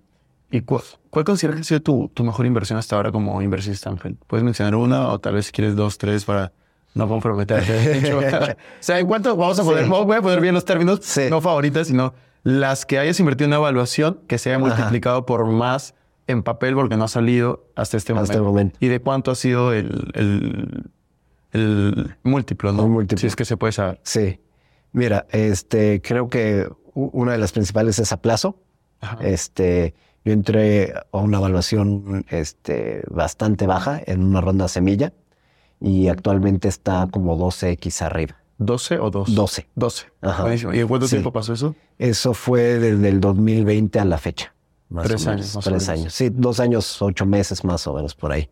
¿Y 0.51 0.61
cu 0.61 0.81
cuál 1.09 1.25
consideras 1.25 1.57
que 1.57 1.61
ha 1.61 1.63
sido 1.65 1.81
tu, 1.81 2.09
tu, 2.13 2.23
mejor 2.23 2.45
inversión 2.45 2.77
hasta 2.77 2.95
ahora 2.95 3.11
como 3.11 3.41
inversionista 3.41 3.89
ángel? 3.89 4.17
¿Puedes 4.27 4.43
mencionar 4.43 4.75
una 4.75 5.09
o 5.09 5.19
tal 5.19 5.35
vez 5.35 5.47
si 5.47 5.51
quieres 5.51 5.75
dos, 5.75 5.97
tres 5.97 6.25
para 6.25 6.51
no 6.93 7.07
comprometer? 7.07 7.61
o 8.15 8.53
sea, 8.79 8.99
¿en 8.99 9.07
cuánto 9.07 9.35
vamos 9.35 9.59
a 9.59 9.63
poder? 9.63 9.85
Sí. 9.85 9.89
Voy 9.89 10.15
a 10.15 10.21
poner 10.21 10.41
bien 10.41 10.53
los 10.53 10.65
términos, 10.65 10.99
sí. 11.01 11.23
no 11.29 11.41
favoritas, 11.41 11.87
sino 11.87 12.13
las 12.43 12.85
que 12.85 12.99
hayas 12.99 13.19
invertido 13.19 13.45
en 13.45 13.49
una 13.51 13.57
evaluación 13.57 14.19
que 14.27 14.37
se 14.37 14.49
haya 14.49 14.59
multiplicado 14.59 15.17
Ajá. 15.17 15.25
por 15.25 15.45
más 15.47 15.95
en 16.27 16.43
papel 16.43 16.75
porque 16.75 16.95
no 16.95 17.05
ha 17.05 17.07
salido 17.07 17.65
hasta 17.75 17.97
este, 17.97 18.13
hasta 18.13 18.21
momento. 18.21 18.31
este 18.33 18.41
momento. 18.41 18.77
¿Y 18.79 18.87
de 18.87 18.99
cuánto 18.99 19.31
ha 19.31 19.35
sido 19.35 19.73
el, 19.73 20.11
el, 20.13 20.83
el 21.51 22.15
múltiplo, 22.23 22.71
no? 22.71 22.83
Un 22.83 22.91
múltiplo. 22.91 23.19
Si 23.19 23.27
es 23.27 23.35
que 23.35 23.45
se 23.45 23.57
puede 23.57 23.73
saber. 23.73 23.99
Sí. 24.03 24.39
Mira, 24.91 25.25
este, 25.31 26.01
creo 26.01 26.29
que 26.29 26.69
una 26.93 27.33
de 27.33 27.37
las 27.37 27.51
principales 27.51 27.99
es 27.99 28.11
a 28.11 28.21
plazo. 28.21 28.59
Ajá. 29.01 29.17
Este, 29.21 29.93
yo 30.25 30.33
entré 30.33 30.93
a 31.11 31.17
una 31.19 31.37
evaluación 31.37 32.25
este, 32.29 33.03
bastante 33.09 33.67
baja 33.67 34.01
en 34.05 34.23
una 34.23 34.41
ronda 34.41 34.67
semilla 34.67 35.13
y 35.79 36.07
actualmente 36.07 36.67
está 36.67 37.07
como 37.11 37.37
12x 37.37 38.01
arriba. 38.01 38.35
¿12 38.59 38.99
o 39.01 39.11
2? 39.11 39.35
12. 39.35 39.67
12. 39.75 40.05
Ajá. 40.21 40.55
¿Y 40.73 40.79
en 40.79 40.87
cuánto 40.87 41.07
sí. 41.07 41.11
tiempo 41.11 41.31
pasó 41.31 41.53
eso? 41.53 41.75
Eso 41.99 42.33
fue 42.33 42.79
desde 42.79 43.07
el 43.09 43.21
2020 43.21 43.99
a 43.99 44.05
la 44.05 44.17
fecha. 44.17 44.53
tres 45.03 45.27
años. 45.27 45.55
Más 45.55 45.63
tres 45.63 45.89
años. 45.89 46.13
Sí, 46.13 46.29
dos 46.31 46.59
años, 46.59 47.01
ocho 47.01 47.27
meses 47.27 47.63
más 47.63 47.85
o 47.85 47.93
menos 47.93 48.15
por 48.15 48.31
ahí. 48.31 48.49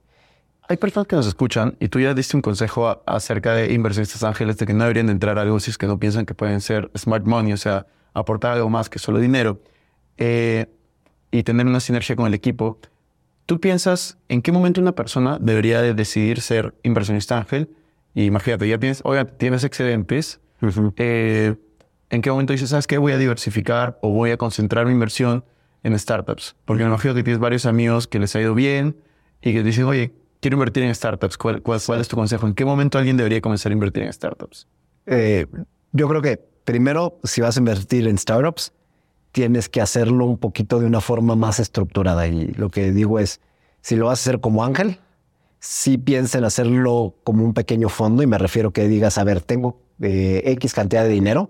Hay 0.70 0.78
personas 0.78 1.08
que 1.08 1.16
nos 1.16 1.26
escuchan 1.26 1.76
y 1.80 1.88
tú 1.88 2.00
ya 2.00 2.14
diste 2.14 2.38
un 2.38 2.42
consejo 2.44 2.88
a, 2.88 3.02
acerca 3.08 3.54
de 3.54 3.74
inversionistas 3.74 4.24
ángeles 4.24 4.58
de 4.58 4.68
que 4.68 4.74
no 4.74 4.84
deberían 4.84 5.08
de 5.08 5.14
entrar 5.14 5.40
a 5.40 5.42
algo 5.42 5.60
si 5.60 5.72
es 5.72 5.78
que 5.78 5.88
no 5.88 5.98
piensan 5.98 6.26
que 6.26 6.36
pueden 6.36 6.62
ser 6.62 6.92
smart 6.96 7.26
money, 7.26 7.54
o 7.54 7.58
sea, 7.58 7.88
aportar 8.14 8.54
algo 8.54 8.70
más 8.70 8.90
que 8.90 9.00
solo 9.00 9.20
dinero 9.20 9.60
eh, 10.18 10.68
y 11.34 11.42
tener 11.42 11.66
una 11.66 11.80
sinergia 11.80 12.16
con 12.16 12.28
el 12.28 12.36
equipo. 12.36 12.78
¿Tú 13.48 13.60
piensas 13.60 14.20
en 14.30 14.44
qué 14.44 14.52
momento 14.52 14.80
una 14.80 14.94
persona 14.94 15.40
debería 15.42 15.82
de 15.82 15.96
decidir 15.96 16.42
ser 16.42 16.76
inversionista 16.84 17.38
ángel? 17.38 17.70
Y 18.14 18.26
imagínate, 18.26 18.68
ya 18.68 18.78
tienes, 18.78 19.02
oiga, 19.04 19.26
tienes 19.26 19.64
excedentes. 19.64 20.40
Uh 20.62 20.68
-huh. 20.68 20.94
eh, 20.98 21.56
¿En 22.12 22.22
qué 22.22 22.30
momento 22.30 22.54
dices, 22.54 22.70
sabes 22.70 22.86
qué? 22.86 23.00
Voy 23.00 23.14
a 23.14 23.18
diversificar 23.18 23.98
o 24.04 24.12
voy 24.12 24.30
a 24.30 24.38
concentrar 24.38 24.86
mi 24.86 24.92
inversión 24.92 25.44
en 25.82 25.98
startups. 25.98 26.56
Porque 26.66 26.84
me 26.84 26.90
imagino 26.90 27.16
que 27.16 27.24
tienes 27.24 27.40
varios 27.40 27.66
amigos 27.66 28.08
que 28.08 28.20
les 28.20 28.36
ha 28.36 28.40
ido 28.40 28.54
bien 28.54 28.96
y 29.42 29.54
que 29.54 29.64
dicen, 29.64 29.86
oye, 29.86 30.14
quiero 30.40 30.56
invertir 30.56 30.84
en 30.84 30.94
startups. 30.94 31.36
¿Cuál, 31.38 31.64
cuál, 31.64 31.82
cuál 31.84 32.00
es 32.00 32.08
tu 32.08 32.16
consejo? 32.16 32.46
¿En 32.46 32.54
qué 32.54 32.64
momento 32.64 33.00
alguien 33.00 33.18
debería 33.18 33.42
comenzar 33.42 33.72
a 33.72 33.74
invertir 33.74 34.04
en 34.04 34.14
startups? 34.14 34.68
Eh, 35.08 35.48
yo 35.94 36.08
creo 36.08 36.22
que 36.22 36.40
primero, 36.64 37.20
si 37.24 37.42
vas 37.42 37.58
a 37.58 37.60
invertir 37.60 38.08
en 38.08 38.20
startups, 38.20 38.72
tienes 39.34 39.68
que 39.68 39.82
hacerlo 39.82 40.26
un 40.26 40.38
poquito 40.38 40.80
de 40.80 40.86
una 40.86 41.02
forma 41.02 41.36
más 41.36 41.60
estructurada. 41.60 42.28
Y 42.28 42.48
lo 42.54 42.70
que 42.70 42.94
digo 42.94 43.20
es, 43.20 43.42
si 43.82 43.98
lo 43.98 44.06
vas 44.06 44.20
a 44.20 44.22
hacer 44.22 44.40
como 44.40 44.64
ángel, 44.64 45.00
sí 45.60 45.98
piensa 45.98 46.38
en 46.38 46.46
hacerlo 46.46 47.16
como 47.26 47.44
un 47.44 47.54
pequeño 47.54 47.90
fondo. 47.90 48.24
Y 48.24 48.28
me 48.28 48.38
refiero 48.38 48.72
que 48.72 48.88
digas, 48.88 49.18
a 49.18 49.24
ver, 49.26 49.42
tengo 49.42 49.82
eh, 50.02 50.44
X 50.46 50.74
cantidad 50.74 51.04
de 51.04 51.10
dinero 51.10 51.50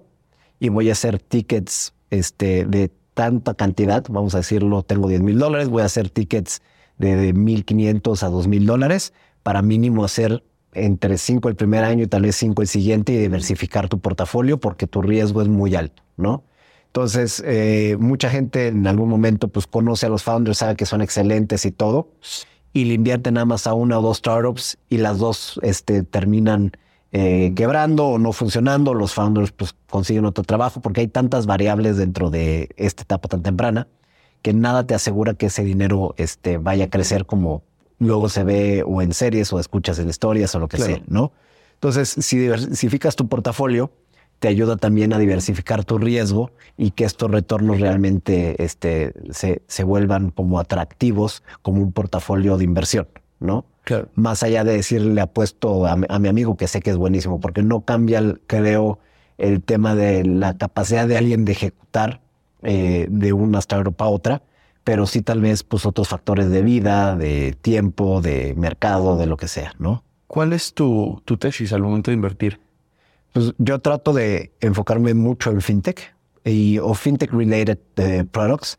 y 0.60 0.70
voy 0.70 0.90
a 0.90 0.94
hacer 0.94 1.20
tickets 1.20 1.94
este, 2.10 2.66
de 2.66 2.90
tanta 3.14 3.54
cantidad, 3.54 4.04
vamos 4.10 4.34
a 4.34 4.38
decirlo, 4.38 4.82
tengo 4.82 5.08
10 5.08 5.22
mil 5.22 5.38
dólares, 5.38 5.68
voy 5.68 5.84
a 5.84 5.86
hacer 5.86 6.10
tickets 6.10 6.62
de, 6.98 7.16
de 7.16 7.36
1.500 7.36 8.24
a 8.24 8.30
2.000 8.30 8.66
dólares 8.66 9.14
para 9.44 9.62
mínimo 9.62 10.06
hacer 10.06 10.44
entre 10.74 11.18
5 11.18 11.50
el 11.50 11.56
primer 11.56 11.84
año 11.84 12.06
y 12.06 12.08
tal 12.08 12.24
vez 12.24 12.38
5 12.38 12.62
el 12.62 12.68
siguiente 12.68 13.12
y 13.14 13.18
diversificar 13.18 13.90
tu 13.90 14.00
portafolio 14.00 14.60
porque 14.60 14.88
tu 14.88 15.02
riesgo 15.02 15.42
es 15.42 15.48
muy 15.48 15.76
alto, 15.76 16.02
¿no? 16.18 16.44
Entonces, 16.96 17.42
eh, 17.44 17.98
mucha 18.00 18.30
gente 18.30 18.68
en 18.68 18.86
algún 18.86 19.10
momento 19.10 19.48
pues 19.48 19.66
conoce 19.66 20.06
a 20.06 20.10
los 20.10 20.22
founders, 20.22 20.60
sabe 20.60 20.76
que 20.76 20.86
son 20.86 21.02
excelentes 21.02 21.66
y 21.66 21.72
todo, 21.72 22.12
y 22.72 22.86
le 22.86 22.94
invierten 22.94 23.34
nada 23.34 23.46
más 23.46 23.66
a 23.66 23.74
una 23.74 23.98
o 23.98 24.02
dos 24.04 24.18
startups 24.18 24.78
y 24.90 24.98
las 24.98 25.18
dos 25.18 25.60
este, 25.64 26.04
terminan 26.04 26.74
eh, 27.12 27.52
quebrando 27.56 28.06
o 28.06 28.20
no 28.20 28.32
funcionando, 28.32 28.94
los 28.94 29.16
founders 29.16 29.52
pues 29.52 29.74
consiguen 29.90 30.26
otro 30.26 30.44
trabajo 30.44 30.82
porque 30.82 31.02
hay 31.02 31.08
tantas 31.08 31.48
variables 31.48 31.98
dentro 31.98 32.30
de 32.30 32.70
esta 32.78 33.02
etapa 33.02 33.28
tan 33.28 33.42
temprana 33.42 33.88
que 34.44 34.54
nada 34.54 34.86
te 34.86 34.94
asegura 34.94 35.34
que 35.34 35.48
ese 35.48 35.64
dinero 35.64 36.14
este, 36.18 36.60
vaya 36.60 36.86
a 36.86 36.90
crecer 36.92 37.26
como 37.26 37.64
luego 37.98 38.30
se 38.30 38.44
ve 38.44 38.84
o 38.86 39.02
en 39.02 39.14
series 39.14 39.52
o 39.52 39.60
escuchas 39.60 39.98
en 39.98 40.10
historias 40.10 40.54
o 40.54 40.60
lo 40.60 40.68
que 40.68 40.78
claro. 40.78 40.94
sea, 40.94 41.04
¿no? 41.08 41.32
Entonces, 41.74 42.10
si 42.24 42.38
diversificas 42.38 43.16
tu 43.16 43.28
portafolio, 43.28 43.92
te 44.44 44.50
ayuda 44.50 44.76
también 44.76 45.14
a 45.14 45.20
diversificar 45.20 45.86
tu 45.86 45.98
riesgo 45.98 46.52
y 46.76 46.92
que 46.92 47.06
estos 47.06 47.32
retornos 47.32 47.80
realmente 47.80 48.62
este, 48.62 49.14
se, 49.32 49.62
se 49.68 49.86
vuelvan 49.86 50.32
como 50.32 50.60
atractivos 50.60 51.44
como 51.62 51.82
un 51.82 51.94
portafolio 51.94 52.58
de 52.58 52.66
inversión, 52.66 53.08
¿no? 53.40 53.64
Claro. 53.86 54.10
Más 54.16 54.44
allá 54.44 54.66
de 54.66 54.74
decirle 54.74 55.22
apuesto 55.22 55.86
a, 55.88 55.96
mi- 55.96 56.08
a 56.10 56.20
mi 56.20 56.28
amigo 56.28 56.58
que 56.58 56.68
sé 56.68 56.82
que 56.82 56.90
es 56.90 56.98
buenísimo, 56.98 57.40
porque 57.40 57.64
no 57.64 57.86
cambia, 57.86 58.20
el- 58.20 58.42
creo, 58.46 59.00
el 59.38 59.64
tema 59.64 59.96
de 59.96 60.26
la 60.26 60.58
capacidad 60.58 61.08
de 61.08 61.18
alguien 61.18 61.46
de 61.46 61.54
ejecutar 61.54 62.20
eh, 62.64 63.08
de 63.10 63.32
una 63.32 63.60
startup 63.60 63.96
a 64.00 64.08
otra, 64.10 64.42
pero 64.84 65.06
sí 65.08 65.22
tal 65.22 65.40
vez 65.40 65.64
pues 65.64 65.86
otros 65.86 66.10
factores 66.10 66.50
de 66.50 66.64
vida, 66.64 67.16
de 67.16 67.56
tiempo, 67.62 68.20
de 68.20 68.56
mercado, 68.58 69.16
de 69.16 69.26
lo 69.26 69.38
que 69.38 69.48
sea, 69.48 69.72
¿no? 69.80 70.04
¿Cuál 70.28 70.52
es 70.52 70.74
tu, 70.74 71.22
tu 71.24 71.38
tesis 71.38 71.72
al 71.72 71.82
momento 71.82 72.12
de 72.12 72.16
invertir? 72.16 72.60
Pues 73.34 73.54
yo 73.58 73.80
trato 73.80 74.14
de 74.14 74.52
enfocarme 74.62 75.16
mucho 75.16 75.50
en 75.50 75.60
fintech 75.60 76.16
y, 76.46 76.78
o 76.78 76.94
fintech 76.94 77.34
related 77.34 77.80
eh, 77.96 78.26
products, 78.32 78.78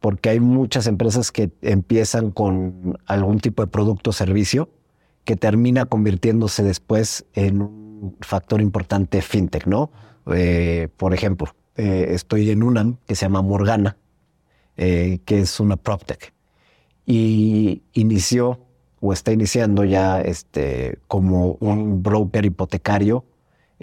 porque 0.00 0.30
hay 0.30 0.40
muchas 0.40 0.88
empresas 0.88 1.30
que 1.30 1.52
empiezan 1.62 2.32
con 2.32 2.98
algún 3.06 3.38
tipo 3.38 3.62
de 3.62 3.68
producto 3.68 4.10
o 4.10 4.12
servicio 4.12 4.68
que 5.24 5.36
termina 5.36 5.86
convirtiéndose 5.86 6.64
después 6.64 7.24
en 7.34 7.62
un 7.62 8.16
factor 8.20 8.60
importante 8.60 9.22
fintech, 9.22 9.66
¿no? 9.66 9.92
Eh, 10.34 10.88
por 10.96 11.14
ejemplo, 11.14 11.54
eh, 11.76 12.08
estoy 12.10 12.50
en 12.50 12.64
una 12.64 12.94
que 13.06 13.14
se 13.14 13.26
llama 13.26 13.40
Morgana, 13.40 13.96
que 14.74 15.22
es 15.28 15.60
una 15.60 15.76
PropTech, 15.76 16.32
y 17.06 17.82
inició 17.92 18.58
o 19.00 19.12
está 19.12 19.30
iniciando 19.30 19.84
ya 19.84 20.20
este, 20.20 20.98
como 21.06 21.56
un 21.60 22.02
broker 22.02 22.44
hipotecario 22.44 23.24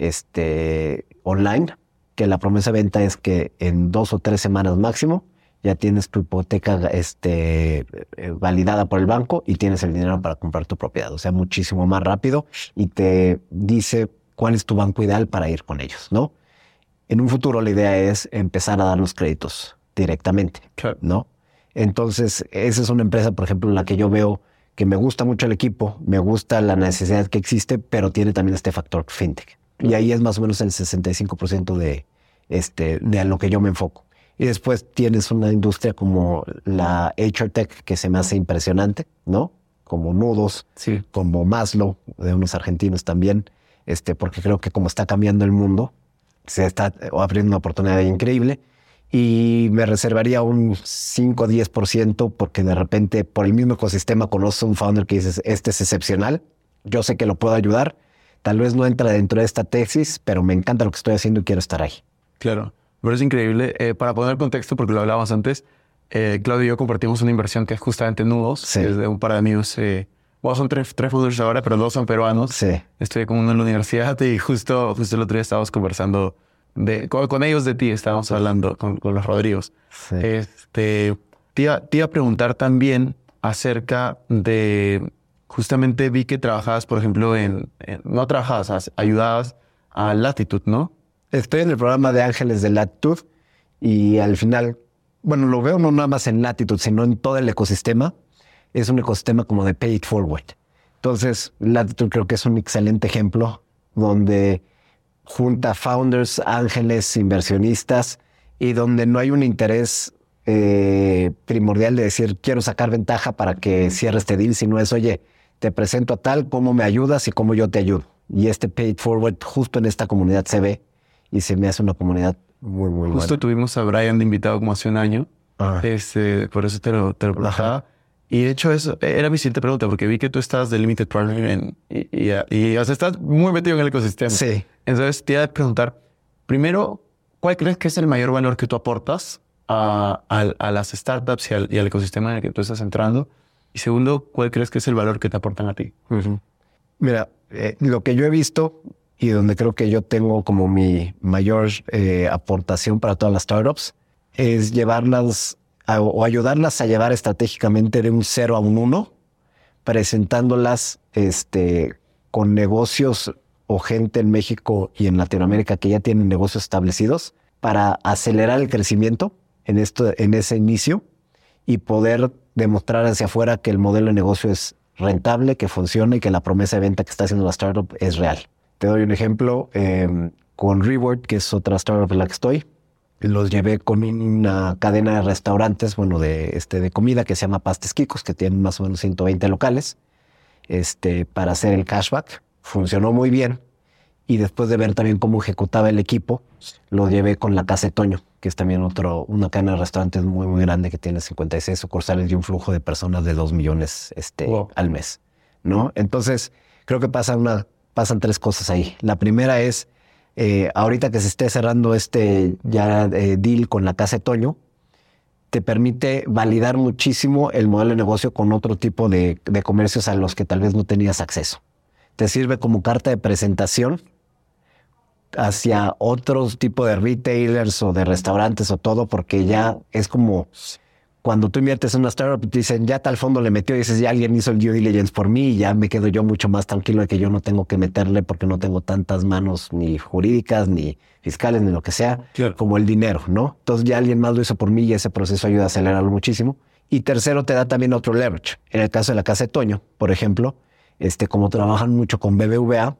este, 0.00 1.06
online, 1.22 1.76
que 2.14 2.26
la 2.26 2.38
promesa 2.38 2.72
de 2.72 2.82
venta 2.82 3.02
es 3.02 3.16
que 3.16 3.52
en 3.58 3.92
dos 3.92 4.12
o 4.12 4.18
tres 4.18 4.40
semanas 4.40 4.76
máximo 4.76 5.24
ya 5.62 5.74
tienes 5.74 6.08
tu 6.08 6.20
hipoteca 6.20 6.76
este, 6.88 7.86
eh, 8.16 8.30
validada 8.34 8.86
por 8.86 8.98
el 8.98 9.06
banco 9.06 9.44
y 9.46 9.56
tienes 9.56 9.82
el 9.82 9.92
dinero 9.92 10.20
para 10.22 10.36
comprar 10.36 10.66
tu 10.66 10.76
propiedad. 10.76 11.12
O 11.12 11.18
sea, 11.18 11.32
muchísimo 11.32 11.86
más 11.86 12.02
rápido 12.02 12.46
y 12.74 12.86
te 12.86 13.40
dice 13.50 14.08
cuál 14.36 14.54
es 14.54 14.64
tu 14.64 14.74
banco 14.74 15.02
ideal 15.02 15.26
para 15.26 15.50
ir 15.50 15.64
con 15.64 15.80
ellos, 15.80 16.08
¿no? 16.10 16.32
En 17.08 17.20
un 17.20 17.28
futuro 17.28 17.60
la 17.60 17.70
idea 17.70 17.98
es 17.98 18.28
empezar 18.32 18.80
a 18.80 18.84
dar 18.84 18.98
los 18.98 19.14
créditos 19.14 19.76
directamente. 19.96 20.60
¿no? 21.00 21.26
Entonces, 21.74 22.44
esa 22.52 22.82
es 22.82 22.88
una 22.88 23.02
empresa, 23.02 23.32
por 23.32 23.44
ejemplo, 23.44 23.68
en 23.68 23.74
la 23.74 23.84
que 23.84 23.96
yo 23.96 24.08
veo 24.08 24.40
que 24.76 24.86
me 24.86 24.96
gusta 24.96 25.24
mucho 25.24 25.46
el 25.46 25.52
equipo, 25.52 25.98
me 26.06 26.18
gusta 26.18 26.60
la 26.60 26.76
necesidad 26.76 27.26
que 27.26 27.38
existe, 27.38 27.78
pero 27.78 28.12
tiene 28.12 28.32
también 28.32 28.54
este 28.54 28.72
factor 28.72 29.04
fintech. 29.08 29.59
Y 29.80 29.94
ahí 29.94 30.12
es 30.12 30.20
más 30.20 30.38
o 30.38 30.42
menos 30.42 30.60
el 30.60 30.70
65% 30.70 31.76
de, 31.76 32.06
este, 32.48 32.98
de 33.00 33.20
a 33.20 33.24
lo 33.24 33.38
que 33.38 33.50
yo 33.50 33.60
me 33.60 33.68
enfoco. 33.70 34.04
Y 34.38 34.46
después 34.46 34.86
tienes 34.92 35.30
una 35.30 35.52
industria 35.52 35.92
como 35.92 36.44
la 36.64 37.14
HR 37.18 37.50
Tech, 37.50 37.84
que 37.84 37.96
se 37.96 38.08
me 38.08 38.18
hace 38.18 38.36
impresionante, 38.36 39.06
¿no? 39.26 39.52
Como 39.84 40.14
Nudos, 40.14 40.66
Sí. 40.76 41.02
como 41.10 41.44
Maslow, 41.44 41.96
de 42.16 42.34
unos 42.34 42.54
argentinos 42.54 43.04
también, 43.04 43.44
este, 43.86 44.14
porque 44.14 44.40
creo 44.40 44.58
que 44.58 44.70
como 44.70 44.86
está 44.86 45.04
cambiando 45.06 45.44
el 45.44 45.52
mundo, 45.52 45.92
se 46.46 46.64
está 46.64 46.92
abriendo 47.12 47.50
una 47.50 47.56
oportunidad 47.58 48.00
increíble. 48.00 48.60
Y 49.12 49.68
me 49.72 49.86
reservaría 49.86 50.40
un 50.42 50.76
5 50.80 51.44
o 51.44 51.48
10% 51.48 52.30
porque 52.36 52.62
de 52.62 52.74
repente 52.76 53.24
por 53.24 53.44
el 53.44 53.52
mismo 53.54 53.74
ecosistema 53.74 54.28
conoces 54.28 54.62
a 54.62 54.66
un 54.66 54.76
founder 54.76 55.04
que 55.06 55.16
dices, 55.16 55.40
este 55.44 55.70
es 55.70 55.80
excepcional, 55.80 56.42
yo 56.84 57.02
sé 57.02 57.16
que 57.16 57.26
lo 57.26 57.34
puedo 57.34 57.54
ayudar, 57.54 57.96
tal 58.42 58.58
vez 58.58 58.74
no 58.74 58.86
entra 58.86 59.10
dentro 59.12 59.40
de 59.40 59.44
esta 59.46 59.64
tesis, 59.64 60.20
pero 60.22 60.42
me 60.42 60.54
encanta 60.54 60.84
lo 60.84 60.90
que 60.90 60.96
estoy 60.96 61.14
haciendo 61.14 61.40
y 61.40 61.44
quiero 61.44 61.58
estar 61.58 61.82
ahí. 61.82 61.92
Claro, 62.38 62.72
pero 63.02 63.14
es 63.14 63.22
increíble. 63.22 63.74
Eh, 63.78 63.94
para 63.94 64.14
poner 64.14 64.36
contexto, 64.38 64.76
porque 64.76 64.92
lo 64.92 65.00
hablábamos 65.00 65.30
antes, 65.32 65.64
eh, 66.10 66.40
Claudio 66.42 66.64
y 66.64 66.68
yo 66.68 66.76
compartimos 66.76 67.22
una 67.22 67.30
inversión 67.30 67.66
que 67.66 67.74
es 67.74 67.80
justamente 67.80 68.24
Nudos, 68.24 68.60
Sí. 68.60 68.80
es 68.80 68.96
de 68.96 69.06
un 69.06 69.18
par 69.18 69.32
de 69.32 69.38
amigos. 69.38 69.76
Eh, 69.78 70.08
bueno, 70.42 70.56
son 70.56 70.68
tres, 70.68 70.94
tres 70.94 71.12
ahora, 71.40 71.62
pero 71.62 71.76
dos 71.76 71.92
son 71.92 72.06
peruanos. 72.06 72.50
Sí. 72.52 72.80
Estoy 72.98 73.26
con 73.26 73.36
uno 73.38 73.50
en 73.52 73.58
la 73.58 73.62
universidad 73.64 74.18
y 74.22 74.38
justo, 74.38 74.94
justo 74.94 75.16
el 75.16 75.22
otro 75.22 75.34
día 75.34 75.42
estábamos 75.42 75.70
conversando 75.70 76.34
de, 76.74 77.08
con, 77.08 77.26
con 77.28 77.42
ellos 77.42 77.64
de 77.64 77.74
ti, 77.74 77.90
estábamos 77.90 78.30
hablando 78.32 78.76
con, 78.76 78.96
con 78.96 79.14
los 79.14 79.26
Rodrigos. 79.26 79.72
Sí. 79.90 80.16
Este, 80.22 81.16
te, 81.52 81.62
iba, 81.62 81.80
te 81.80 81.98
iba 81.98 82.06
a 82.06 82.10
preguntar 82.10 82.54
también 82.54 83.14
acerca 83.42 84.18
de, 84.28 85.10
justamente 85.50 86.10
vi 86.10 86.24
que 86.26 86.38
trabajabas, 86.38 86.86
por 86.86 86.98
ejemplo, 86.98 87.36
en, 87.36 87.70
no 88.04 88.24
trabajabas, 88.28 88.70
as- 88.70 88.92
ayudabas 88.94 89.56
a 89.90 90.14
Latitude, 90.14 90.62
¿no? 90.66 90.92
Estoy 91.32 91.62
en 91.62 91.70
el 91.70 91.76
programa 91.76 92.12
de 92.12 92.22
Ángeles 92.22 92.62
de 92.62 92.70
Latitude 92.70 93.22
y 93.80 94.18
al 94.18 94.36
final, 94.36 94.78
bueno, 95.22 95.48
lo 95.48 95.60
veo 95.60 95.80
no 95.80 95.90
nada 95.90 96.06
más 96.06 96.28
en 96.28 96.40
Latitude, 96.40 96.78
sino 96.78 97.02
en 97.02 97.16
todo 97.16 97.36
el 97.36 97.48
ecosistema. 97.48 98.14
Es 98.74 98.88
un 98.90 99.00
ecosistema 99.00 99.42
como 99.42 99.64
de 99.64 99.74
pay 99.74 99.94
it 99.96 100.06
forward. 100.06 100.44
Entonces, 100.96 101.52
Latitude 101.58 102.10
creo 102.10 102.26
que 102.28 102.36
es 102.36 102.46
un 102.46 102.56
excelente 102.56 103.08
ejemplo 103.08 103.64
donde 103.96 104.62
junta 105.24 105.74
founders, 105.74 106.40
ángeles, 106.46 107.16
inversionistas 107.16 108.20
y 108.60 108.72
donde 108.72 109.04
no 109.06 109.18
hay 109.18 109.32
un 109.32 109.42
interés 109.42 110.14
eh, 110.46 111.32
primordial 111.44 111.96
de 111.96 112.04
decir 112.04 112.38
quiero 112.40 112.60
sacar 112.62 112.90
ventaja 112.90 113.32
para 113.32 113.54
que 113.56 113.90
cierre 113.90 114.18
este 114.18 114.36
deal, 114.36 114.54
sino 114.54 114.78
es, 114.78 114.92
oye, 114.92 115.20
te 115.60 115.70
presento 115.70 116.14
a 116.14 116.16
tal, 116.16 116.48
cómo 116.48 116.74
me 116.74 116.82
ayudas 116.82 117.28
y 117.28 117.30
cómo 117.32 117.54
yo 117.54 117.68
te 117.70 117.78
ayudo. 117.78 118.02
Y 118.28 118.48
este 118.48 118.68
pay 118.68 118.88
it 118.90 119.00
forward 119.00 119.36
justo 119.44 119.78
en 119.78 119.86
esta 119.86 120.06
comunidad 120.08 120.44
se 120.46 120.58
ve 120.60 120.82
y 121.30 121.40
se 121.42 121.56
me 121.56 121.68
hace 121.68 121.82
una 121.82 121.94
comunidad 121.94 122.36
muy, 122.60 122.90
muy 122.90 123.10
Justo 123.12 123.38
tuvimos 123.38 123.76
a 123.76 123.82
Brian 123.84 124.18
de 124.18 124.24
invitado 124.24 124.58
como 124.58 124.72
hace 124.72 124.88
un 124.88 124.96
año. 124.96 125.26
buena. 125.58 125.78
Ah, 125.78 125.86
Este, 125.86 126.48
por 126.48 126.64
eso 126.64 126.78
te 126.80 126.90
lo, 126.92 127.14
te 127.14 127.26
lo 127.28 127.34
preguntaba. 127.34 127.84
Y 128.28 128.42
de 128.44 128.50
hecho, 128.50 128.70
eso 128.72 128.96
era 129.00 129.28
mi 129.28 129.38
siguiente 129.38 129.60
pregunta, 129.60 129.88
porque 129.88 130.06
vi 130.06 130.18
que 130.18 130.30
tú 130.30 130.38
estás 130.38 130.70
de 130.70 130.78
Limited 130.78 131.08
Partner 131.08 131.44
en- 131.50 131.76
y, 131.88 132.30
y, 132.30 132.32
y, 132.50 132.76
o 132.76 132.84
sea, 132.84 132.92
estás 132.92 133.18
muy 133.20 133.52
metido 133.52 133.74
en 133.76 133.82
el 133.82 133.88
ecosistema. 133.88 134.30
Sí. 134.30 134.64
Entonces, 134.86 135.24
te 135.24 135.32
iba 135.32 135.42
a 135.42 135.48
preguntar, 135.48 136.00
primero, 136.46 137.02
¿cuál 137.40 137.56
crees 137.56 137.76
que 137.76 137.88
es 137.88 137.98
el 137.98 138.06
mayor 138.06 138.30
valor 138.30 138.56
que 138.56 138.66
tú 138.68 138.76
aportas 138.76 139.40
a, 139.68 140.22
a- 140.28 140.54
a 140.58 140.70
las 140.70 140.90
startups 140.90 141.50
y 141.50 141.54
al, 141.54 141.68
y 141.72 141.78
al 141.78 141.86
ecosistema 141.88 142.30
en 142.30 142.36
el 142.36 142.42
que 142.42 142.50
tú 142.52 142.60
estás 142.60 142.80
entrando? 142.80 143.28
Y 143.72 143.78
segundo, 143.78 144.28
¿cuál 144.32 144.50
crees 144.50 144.70
que 144.70 144.78
es 144.78 144.88
el 144.88 144.94
valor 144.94 145.20
que 145.20 145.28
te 145.28 145.36
aportan 145.36 145.68
a 145.68 145.74
ti? 145.74 145.92
Mira, 146.98 147.28
eh, 147.50 147.76
lo 147.80 148.02
que 148.02 148.14
yo 148.14 148.24
he 148.24 148.30
visto 148.30 148.82
y 149.18 149.28
donde 149.28 149.54
creo 149.54 149.74
que 149.74 149.90
yo 149.90 150.02
tengo 150.02 150.44
como 150.44 150.66
mi 150.66 151.14
mayor 151.20 151.68
eh, 151.88 152.28
aportación 152.30 153.00
para 153.00 153.16
todas 153.16 153.32
las 153.32 153.42
startups 153.42 153.94
es 154.34 154.72
llevarlas 154.72 155.58
o 155.86 156.24
ayudarlas 156.24 156.80
a 156.80 156.86
llevar 156.86 157.12
estratégicamente 157.12 158.00
de 158.00 158.10
un 158.10 158.22
0 158.22 158.56
a 158.56 158.60
un 158.60 158.78
1, 158.78 159.12
presentándolas 159.82 161.00
este, 161.14 161.96
con 162.30 162.54
negocios 162.54 163.34
o 163.66 163.78
gente 163.78 164.20
en 164.20 164.30
México 164.30 164.92
y 164.96 165.06
en 165.06 165.16
Latinoamérica 165.16 165.76
que 165.76 165.88
ya 165.88 166.00
tienen 166.00 166.28
negocios 166.28 166.64
establecidos 166.64 167.34
para 167.60 167.98
acelerar 168.04 168.60
el 168.60 168.68
crecimiento 168.68 169.34
en, 169.64 169.78
esto, 169.78 170.12
en 170.16 170.34
ese 170.34 170.56
inicio 170.56 171.02
y 171.66 171.78
poder 171.78 172.30
demostrar 172.54 173.06
hacia 173.06 173.26
afuera 173.26 173.56
que 173.56 173.70
el 173.70 173.78
modelo 173.78 174.08
de 174.08 174.12
negocio 174.12 174.50
es 174.50 174.74
rentable, 174.96 175.56
que 175.56 175.68
funciona 175.68 176.16
y 176.16 176.20
que 176.20 176.30
la 176.30 176.40
promesa 176.40 176.76
de 176.76 176.80
venta 176.80 177.04
que 177.04 177.10
está 177.10 177.24
haciendo 177.24 177.44
la 177.44 177.50
startup 177.50 177.94
es 178.00 178.16
real. 178.16 178.38
Te 178.78 178.86
doy 178.86 179.02
un 179.02 179.10
ejemplo 179.10 179.70
eh, 179.72 180.30
con 180.56 180.82
Reward, 180.82 181.20
que 181.22 181.36
es 181.36 181.52
otra 181.54 181.76
startup 181.76 182.12
en 182.12 182.18
la 182.18 182.26
que 182.26 182.32
estoy. 182.32 182.64
Los 183.20 183.50
llevé 183.50 183.78
con 183.78 184.02
una 184.02 184.76
cadena 184.78 185.16
de 185.16 185.22
restaurantes, 185.22 185.96
bueno, 185.96 186.18
de, 186.18 186.50
este, 186.54 186.80
de 186.80 186.90
comida 186.90 187.24
que 187.24 187.36
se 187.36 187.42
llama 187.42 187.58
Pastes 187.58 187.92
Kikos, 187.92 188.22
que 188.22 188.32
tienen 188.32 188.62
más 188.62 188.80
o 188.80 188.84
menos 188.84 189.00
120 189.00 189.48
locales, 189.48 189.98
este, 190.68 191.26
para 191.26 191.52
hacer 191.52 191.74
el 191.74 191.84
cashback. 191.84 192.42
Funcionó 192.62 193.12
muy 193.12 193.30
bien. 193.30 193.60
Y 194.26 194.36
después 194.36 194.68
de 194.68 194.76
ver 194.76 194.94
también 194.94 195.18
cómo 195.18 195.42
ejecutaba 195.42 195.90
el 195.90 195.98
equipo, 195.98 196.42
lo 196.88 197.10
llevé 197.10 197.36
con 197.36 197.54
la 197.54 197.66
Casa 197.66 197.88
de 197.88 197.90
Toño, 197.90 198.20
que 198.40 198.48
es 198.48 198.56
también 198.56 198.82
otro, 198.82 199.24
una 199.26 199.50
cadena 199.50 199.72
de 199.72 199.78
restaurantes 199.78 200.24
muy, 200.24 200.46
muy 200.46 200.62
grande 200.62 200.90
que 200.90 200.98
tiene 200.98 201.20
56 201.20 201.78
sucursales 201.78 202.30
y 202.30 202.34
un 202.34 202.42
flujo 202.42 202.72
de 202.72 202.80
personas 202.80 203.24
de 203.24 203.34
2 203.34 203.52
millones 203.52 204.12
este, 204.16 204.46
Wow. 204.46 204.68
al 204.74 204.90
mes. 204.90 205.20
¿no? 205.62 205.92
Entonces, 205.94 206.52
creo 206.86 207.00
que 207.00 207.08
pasa 207.08 207.36
una, 207.36 207.66
pasan 207.92 208.18
tres 208.18 208.38
cosas 208.38 208.70
ahí. 208.70 208.96
La 209.00 209.16
primera 209.16 209.60
es, 209.60 209.88
eh, 210.36 210.70
ahorita 210.74 211.10
que 211.10 211.20
se 211.20 211.28
esté 211.28 211.50
cerrando 211.50 211.94
este 211.94 212.56
ya 212.62 213.04
eh, 213.12 213.36
deal 213.38 213.68
con 213.68 213.84
la 213.84 213.92
Casa 213.94 214.16
de 214.16 214.20
Toño, 214.20 214.56
te 215.50 215.60
permite 215.60 216.24
validar 216.28 216.76
muchísimo 216.76 217.50
el 217.50 217.68
modelo 217.68 217.90
de 217.90 217.96
negocio 217.96 218.32
con 218.32 218.52
otro 218.52 218.76
tipo 218.76 219.08
de, 219.08 219.38
de 219.44 219.62
comercios 219.62 220.08
a 220.08 220.14
los 220.14 220.34
que 220.34 220.44
tal 220.44 220.60
vez 220.60 220.74
no 220.74 220.84
tenías 220.84 221.20
acceso. 221.20 221.60
Te 222.16 222.28
sirve 222.28 222.58
como 222.58 222.82
carta 222.82 223.10
de 223.10 223.16
presentación 223.16 224.00
hacia 225.36 225.94
otros 225.98 226.58
tipos 226.58 226.86
de 226.88 226.96
retailers 226.96 227.82
o 227.82 227.92
de 227.92 228.04
restaurantes 228.04 228.70
o 228.70 228.76
todo, 228.76 229.06
porque 229.06 229.44
ya 229.46 229.78
es 229.92 230.08
como 230.08 230.48
cuando 231.22 231.50
tú 231.50 231.58
inviertes 231.58 231.94
en 231.94 232.00
una 232.00 232.08
startup, 232.08 232.48
te 232.50 232.58
dicen 232.60 232.86
ya 232.86 232.98
tal 233.00 233.18
fondo 233.18 233.42
le 233.42 233.50
metió 233.50 233.74
y 233.76 233.80
dices 233.80 234.00
ya 234.00 234.08
alguien 234.08 234.34
hizo 234.34 234.50
el 234.52 234.58
due 234.58 234.72
diligence 234.72 235.12
por 235.12 235.28
mí 235.28 235.48
y 235.48 235.56
ya 235.58 235.74
me 235.74 235.90
quedo 235.90 236.08
yo 236.08 236.24
mucho 236.24 236.48
más 236.48 236.66
tranquilo 236.66 237.02
de 237.02 237.08
que 237.08 237.18
yo 237.18 237.28
no 237.28 237.40
tengo 237.40 237.66
que 237.66 237.76
meterle 237.76 238.22
porque 238.22 238.46
no 238.46 238.58
tengo 238.58 238.80
tantas 238.80 239.24
manos 239.24 239.68
ni 239.70 239.98
jurídicas, 239.98 240.66
ni 240.68 240.96
fiscales, 241.20 241.60
ni 241.60 241.70
lo 241.72 241.82
que 241.82 241.92
sea, 241.92 242.20
Claro. 242.32 242.56
como 242.56 242.78
el 242.78 242.86
dinero, 242.86 243.20
¿no? 243.28 243.56
Entonces 243.58 243.84
ya 243.84 243.98
alguien 243.98 244.18
más 244.18 244.34
lo 244.34 244.40
hizo 244.40 244.54
por 244.54 244.70
mí 244.70 244.84
y 244.84 244.94
ese 244.94 245.10
proceso 245.10 245.46
ayuda 245.46 245.64
a 245.64 245.66
acelerarlo 245.66 246.10
muchísimo. 246.10 246.56
Y 246.88 247.00
tercero, 247.00 247.44
te 247.44 247.52
da 247.52 247.68
también 247.68 247.92
otro 247.92 248.14
leverage. 248.14 248.56
En 248.70 248.80
el 248.80 248.88
caso 248.88 249.12
de 249.12 249.16
la 249.16 249.22
casa 249.22 249.44
de 249.44 249.48
Toño, 249.48 249.82
por 249.98 250.10
ejemplo, 250.10 250.56
este, 250.98 251.26
como 251.28 251.50
trabajan 251.50 251.94
mucho 251.94 252.18
con 252.18 252.38
BBVA, 252.38 252.96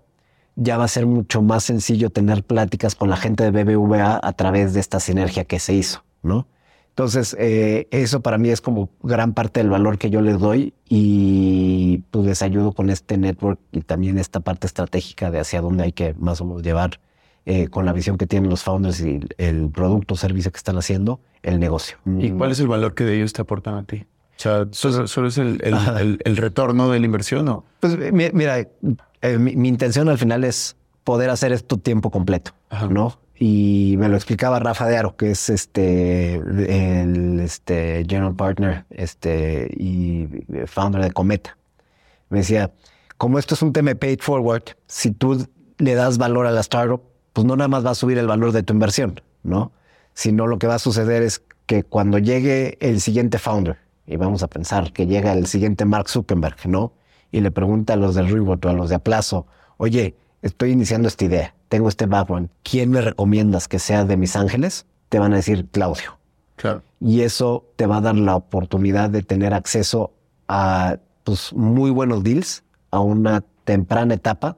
ya 0.60 0.76
va 0.76 0.84
a 0.84 0.88
ser 0.88 1.06
mucho 1.06 1.40
más 1.40 1.64
sencillo 1.64 2.10
tener 2.10 2.44
pláticas 2.44 2.94
con 2.94 3.08
la 3.08 3.16
gente 3.16 3.50
de 3.50 3.64
BBVA 3.64 4.20
a 4.22 4.32
través 4.34 4.74
de 4.74 4.80
esta 4.80 5.00
sinergia 5.00 5.44
que 5.44 5.58
se 5.58 5.72
hizo, 5.72 6.04
¿no? 6.22 6.46
Entonces, 6.90 7.34
eh, 7.38 7.88
eso 7.92 8.20
para 8.20 8.36
mí 8.36 8.50
es 8.50 8.60
como 8.60 8.90
gran 9.02 9.32
parte 9.32 9.60
del 9.60 9.70
valor 9.70 9.96
que 9.96 10.10
yo 10.10 10.20
les 10.20 10.38
doy 10.38 10.74
y 10.86 12.02
pues 12.10 12.26
les 12.26 12.42
ayudo 12.42 12.72
con 12.72 12.90
este 12.90 13.16
network 13.16 13.58
y 13.72 13.80
también 13.80 14.18
esta 14.18 14.40
parte 14.40 14.66
estratégica 14.66 15.30
de 15.30 15.40
hacia 15.40 15.62
dónde 15.62 15.84
hay 15.84 15.92
que 15.92 16.14
más 16.18 16.42
o 16.42 16.44
menos 16.44 16.62
llevar 16.62 17.00
eh, 17.46 17.68
con 17.68 17.86
la 17.86 17.94
visión 17.94 18.18
que 18.18 18.26
tienen 18.26 18.50
los 18.50 18.62
founders 18.62 19.00
y 19.00 19.20
el 19.38 19.70
producto 19.70 20.12
o 20.12 20.16
servicio 20.18 20.52
que 20.52 20.58
están 20.58 20.76
haciendo, 20.76 21.20
el 21.42 21.58
negocio. 21.58 21.96
¿Y 22.18 22.32
cuál 22.32 22.50
es 22.50 22.60
el 22.60 22.68
valor 22.68 22.92
que 22.92 23.04
de 23.04 23.16
ellos 23.16 23.32
te 23.32 23.40
aportan 23.40 23.76
a 23.76 23.84
ti? 23.84 24.04
O 24.36 24.42
sea, 24.42 24.66
¿solo, 24.72 25.28
es 25.28 25.38
el, 25.38 25.60
el, 25.62 26.36
retorno 26.36 26.90
de 26.90 26.98
la 26.98 27.06
inversión 27.06 27.48
o? 27.48 27.64
Pues 27.80 27.96
mira, 28.12 28.66
eh, 29.22 29.38
mi, 29.38 29.68
intención 29.68 30.09
al 30.09 30.18
final 30.18 30.44
es 30.44 30.76
poder 31.04 31.30
hacer 31.30 31.52
esto 31.52 31.78
tiempo 31.78 32.11
completo, 32.11 32.52
¿no? 32.88 33.18
Y 33.35 33.94
me 33.98 34.09
lo 34.09 34.16
explicaba 34.16 34.59
Rafa 34.59 34.87
de 34.87 34.98
Aro, 34.98 35.16
que 35.16 35.30
es 35.30 35.48
este 35.48 36.35
el 36.35 37.40
este 37.40 38.04
general 38.06 38.35
partner 38.35 38.85
este 38.90 39.70
y 39.76 40.28
founder 40.66 41.02
de 41.02 41.11
Cometa. 41.11 41.56
Me 42.28 42.38
decía, 42.38 42.72
como 43.16 43.38
esto 43.38 43.54
es 43.54 43.62
un 43.62 43.72
tema 43.72 43.94
paid 43.94 44.20
forward, 44.20 44.64
si 44.87 45.11
tú 45.11 45.46
le 45.78 45.94
das 45.94 46.18
valor 46.18 46.46
a 46.46 46.50
la 46.50 46.61
startup, 46.61 47.02
pues 47.33 47.46
no 47.46 47.56
nada 47.56 47.68
más 47.68 47.85
va 47.85 47.90
a 47.90 47.94
subir 47.94 48.18
el 48.18 48.26
valor 48.26 48.52
de 48.52 48.62
tu 48.62 48.72
inversión, 48.72 49.20
¿no? 49.42 49.72
Sino 50.14 50.46
lo 50.46 50.59
que 50.59 50.66
va 50.66 50.74
a 50.74 50.78
suceder 50.78 51.22
es 51.22 51.42
que 51.66 51.83
cuando 51.83 52.18
llegue 52.18 52.76
el 52.80 53.00
siguiente 53.00 53.38
founder, 53.38 53.78
y 54.06 54.16
vamos 54.16 54.42
a 54.42 54.48
pensar 54.48 54.92
que 54.92 55.06
llega 55.06 55.33
el 55.33 55.46
siguiente 55.46 55.85
Mark 55.85 56.09
Zuckerberg, 56.09 56.66
¿no? 56.66 56.92
Y 57.32 57.40
le 57.40 57.50
pregunta 57.50 57.94
a 57.94 57.96
los 57.96 58.14
del 58.14 58.28
Reward 58.28 58.64
o 58.66 58.68
a 58.68 58.72
los 58.72 58.88
de 58.88 58.96
Aplazo, 58.96 59.46
oye, 59.76 60.16
estoy 60.42 60.72
iniciando 60.72 61.08
esta 61.08 61.24
idea, 61.24 61.54
tengo 61.68 61.88
este 61.88 62.06
background, 62.06 62.50
¿quién 62.62 62.90
me 62.90 63.00
recomiendas 63.00 63.68
que 63.68 63.78
sea 63.78 64.04
de 64.04 64.16
mis 64.16 64.36
ángeles? 64.36 64.86
Te 65.08 65.18
van 65.18 65.32
a 65.32 65.36
decir 65.36 65.66
Claudio. 65.70 66.18
Claro. 66.56 66.82
Y 67.00 67.22
eso 67.22 67.64
te 67.76 67.86
va 67.86 67.98
a 67.98 68.00
dar 68.00 68.16
la 68.16 68.36
oportunidad 68.36 69.10
de 69.10 69.22
tener 69.22 69.54
acceso 69.54 70.12
a 70.48 70.98
pues, 71.24 71.52
muy 71.52 71.90
buenos 71.90 72.22
deals 72.22 72.64
a 72.90 73.00
una 73.00 73.44
temprana 73.64 74.14
etapa 74.14 74.56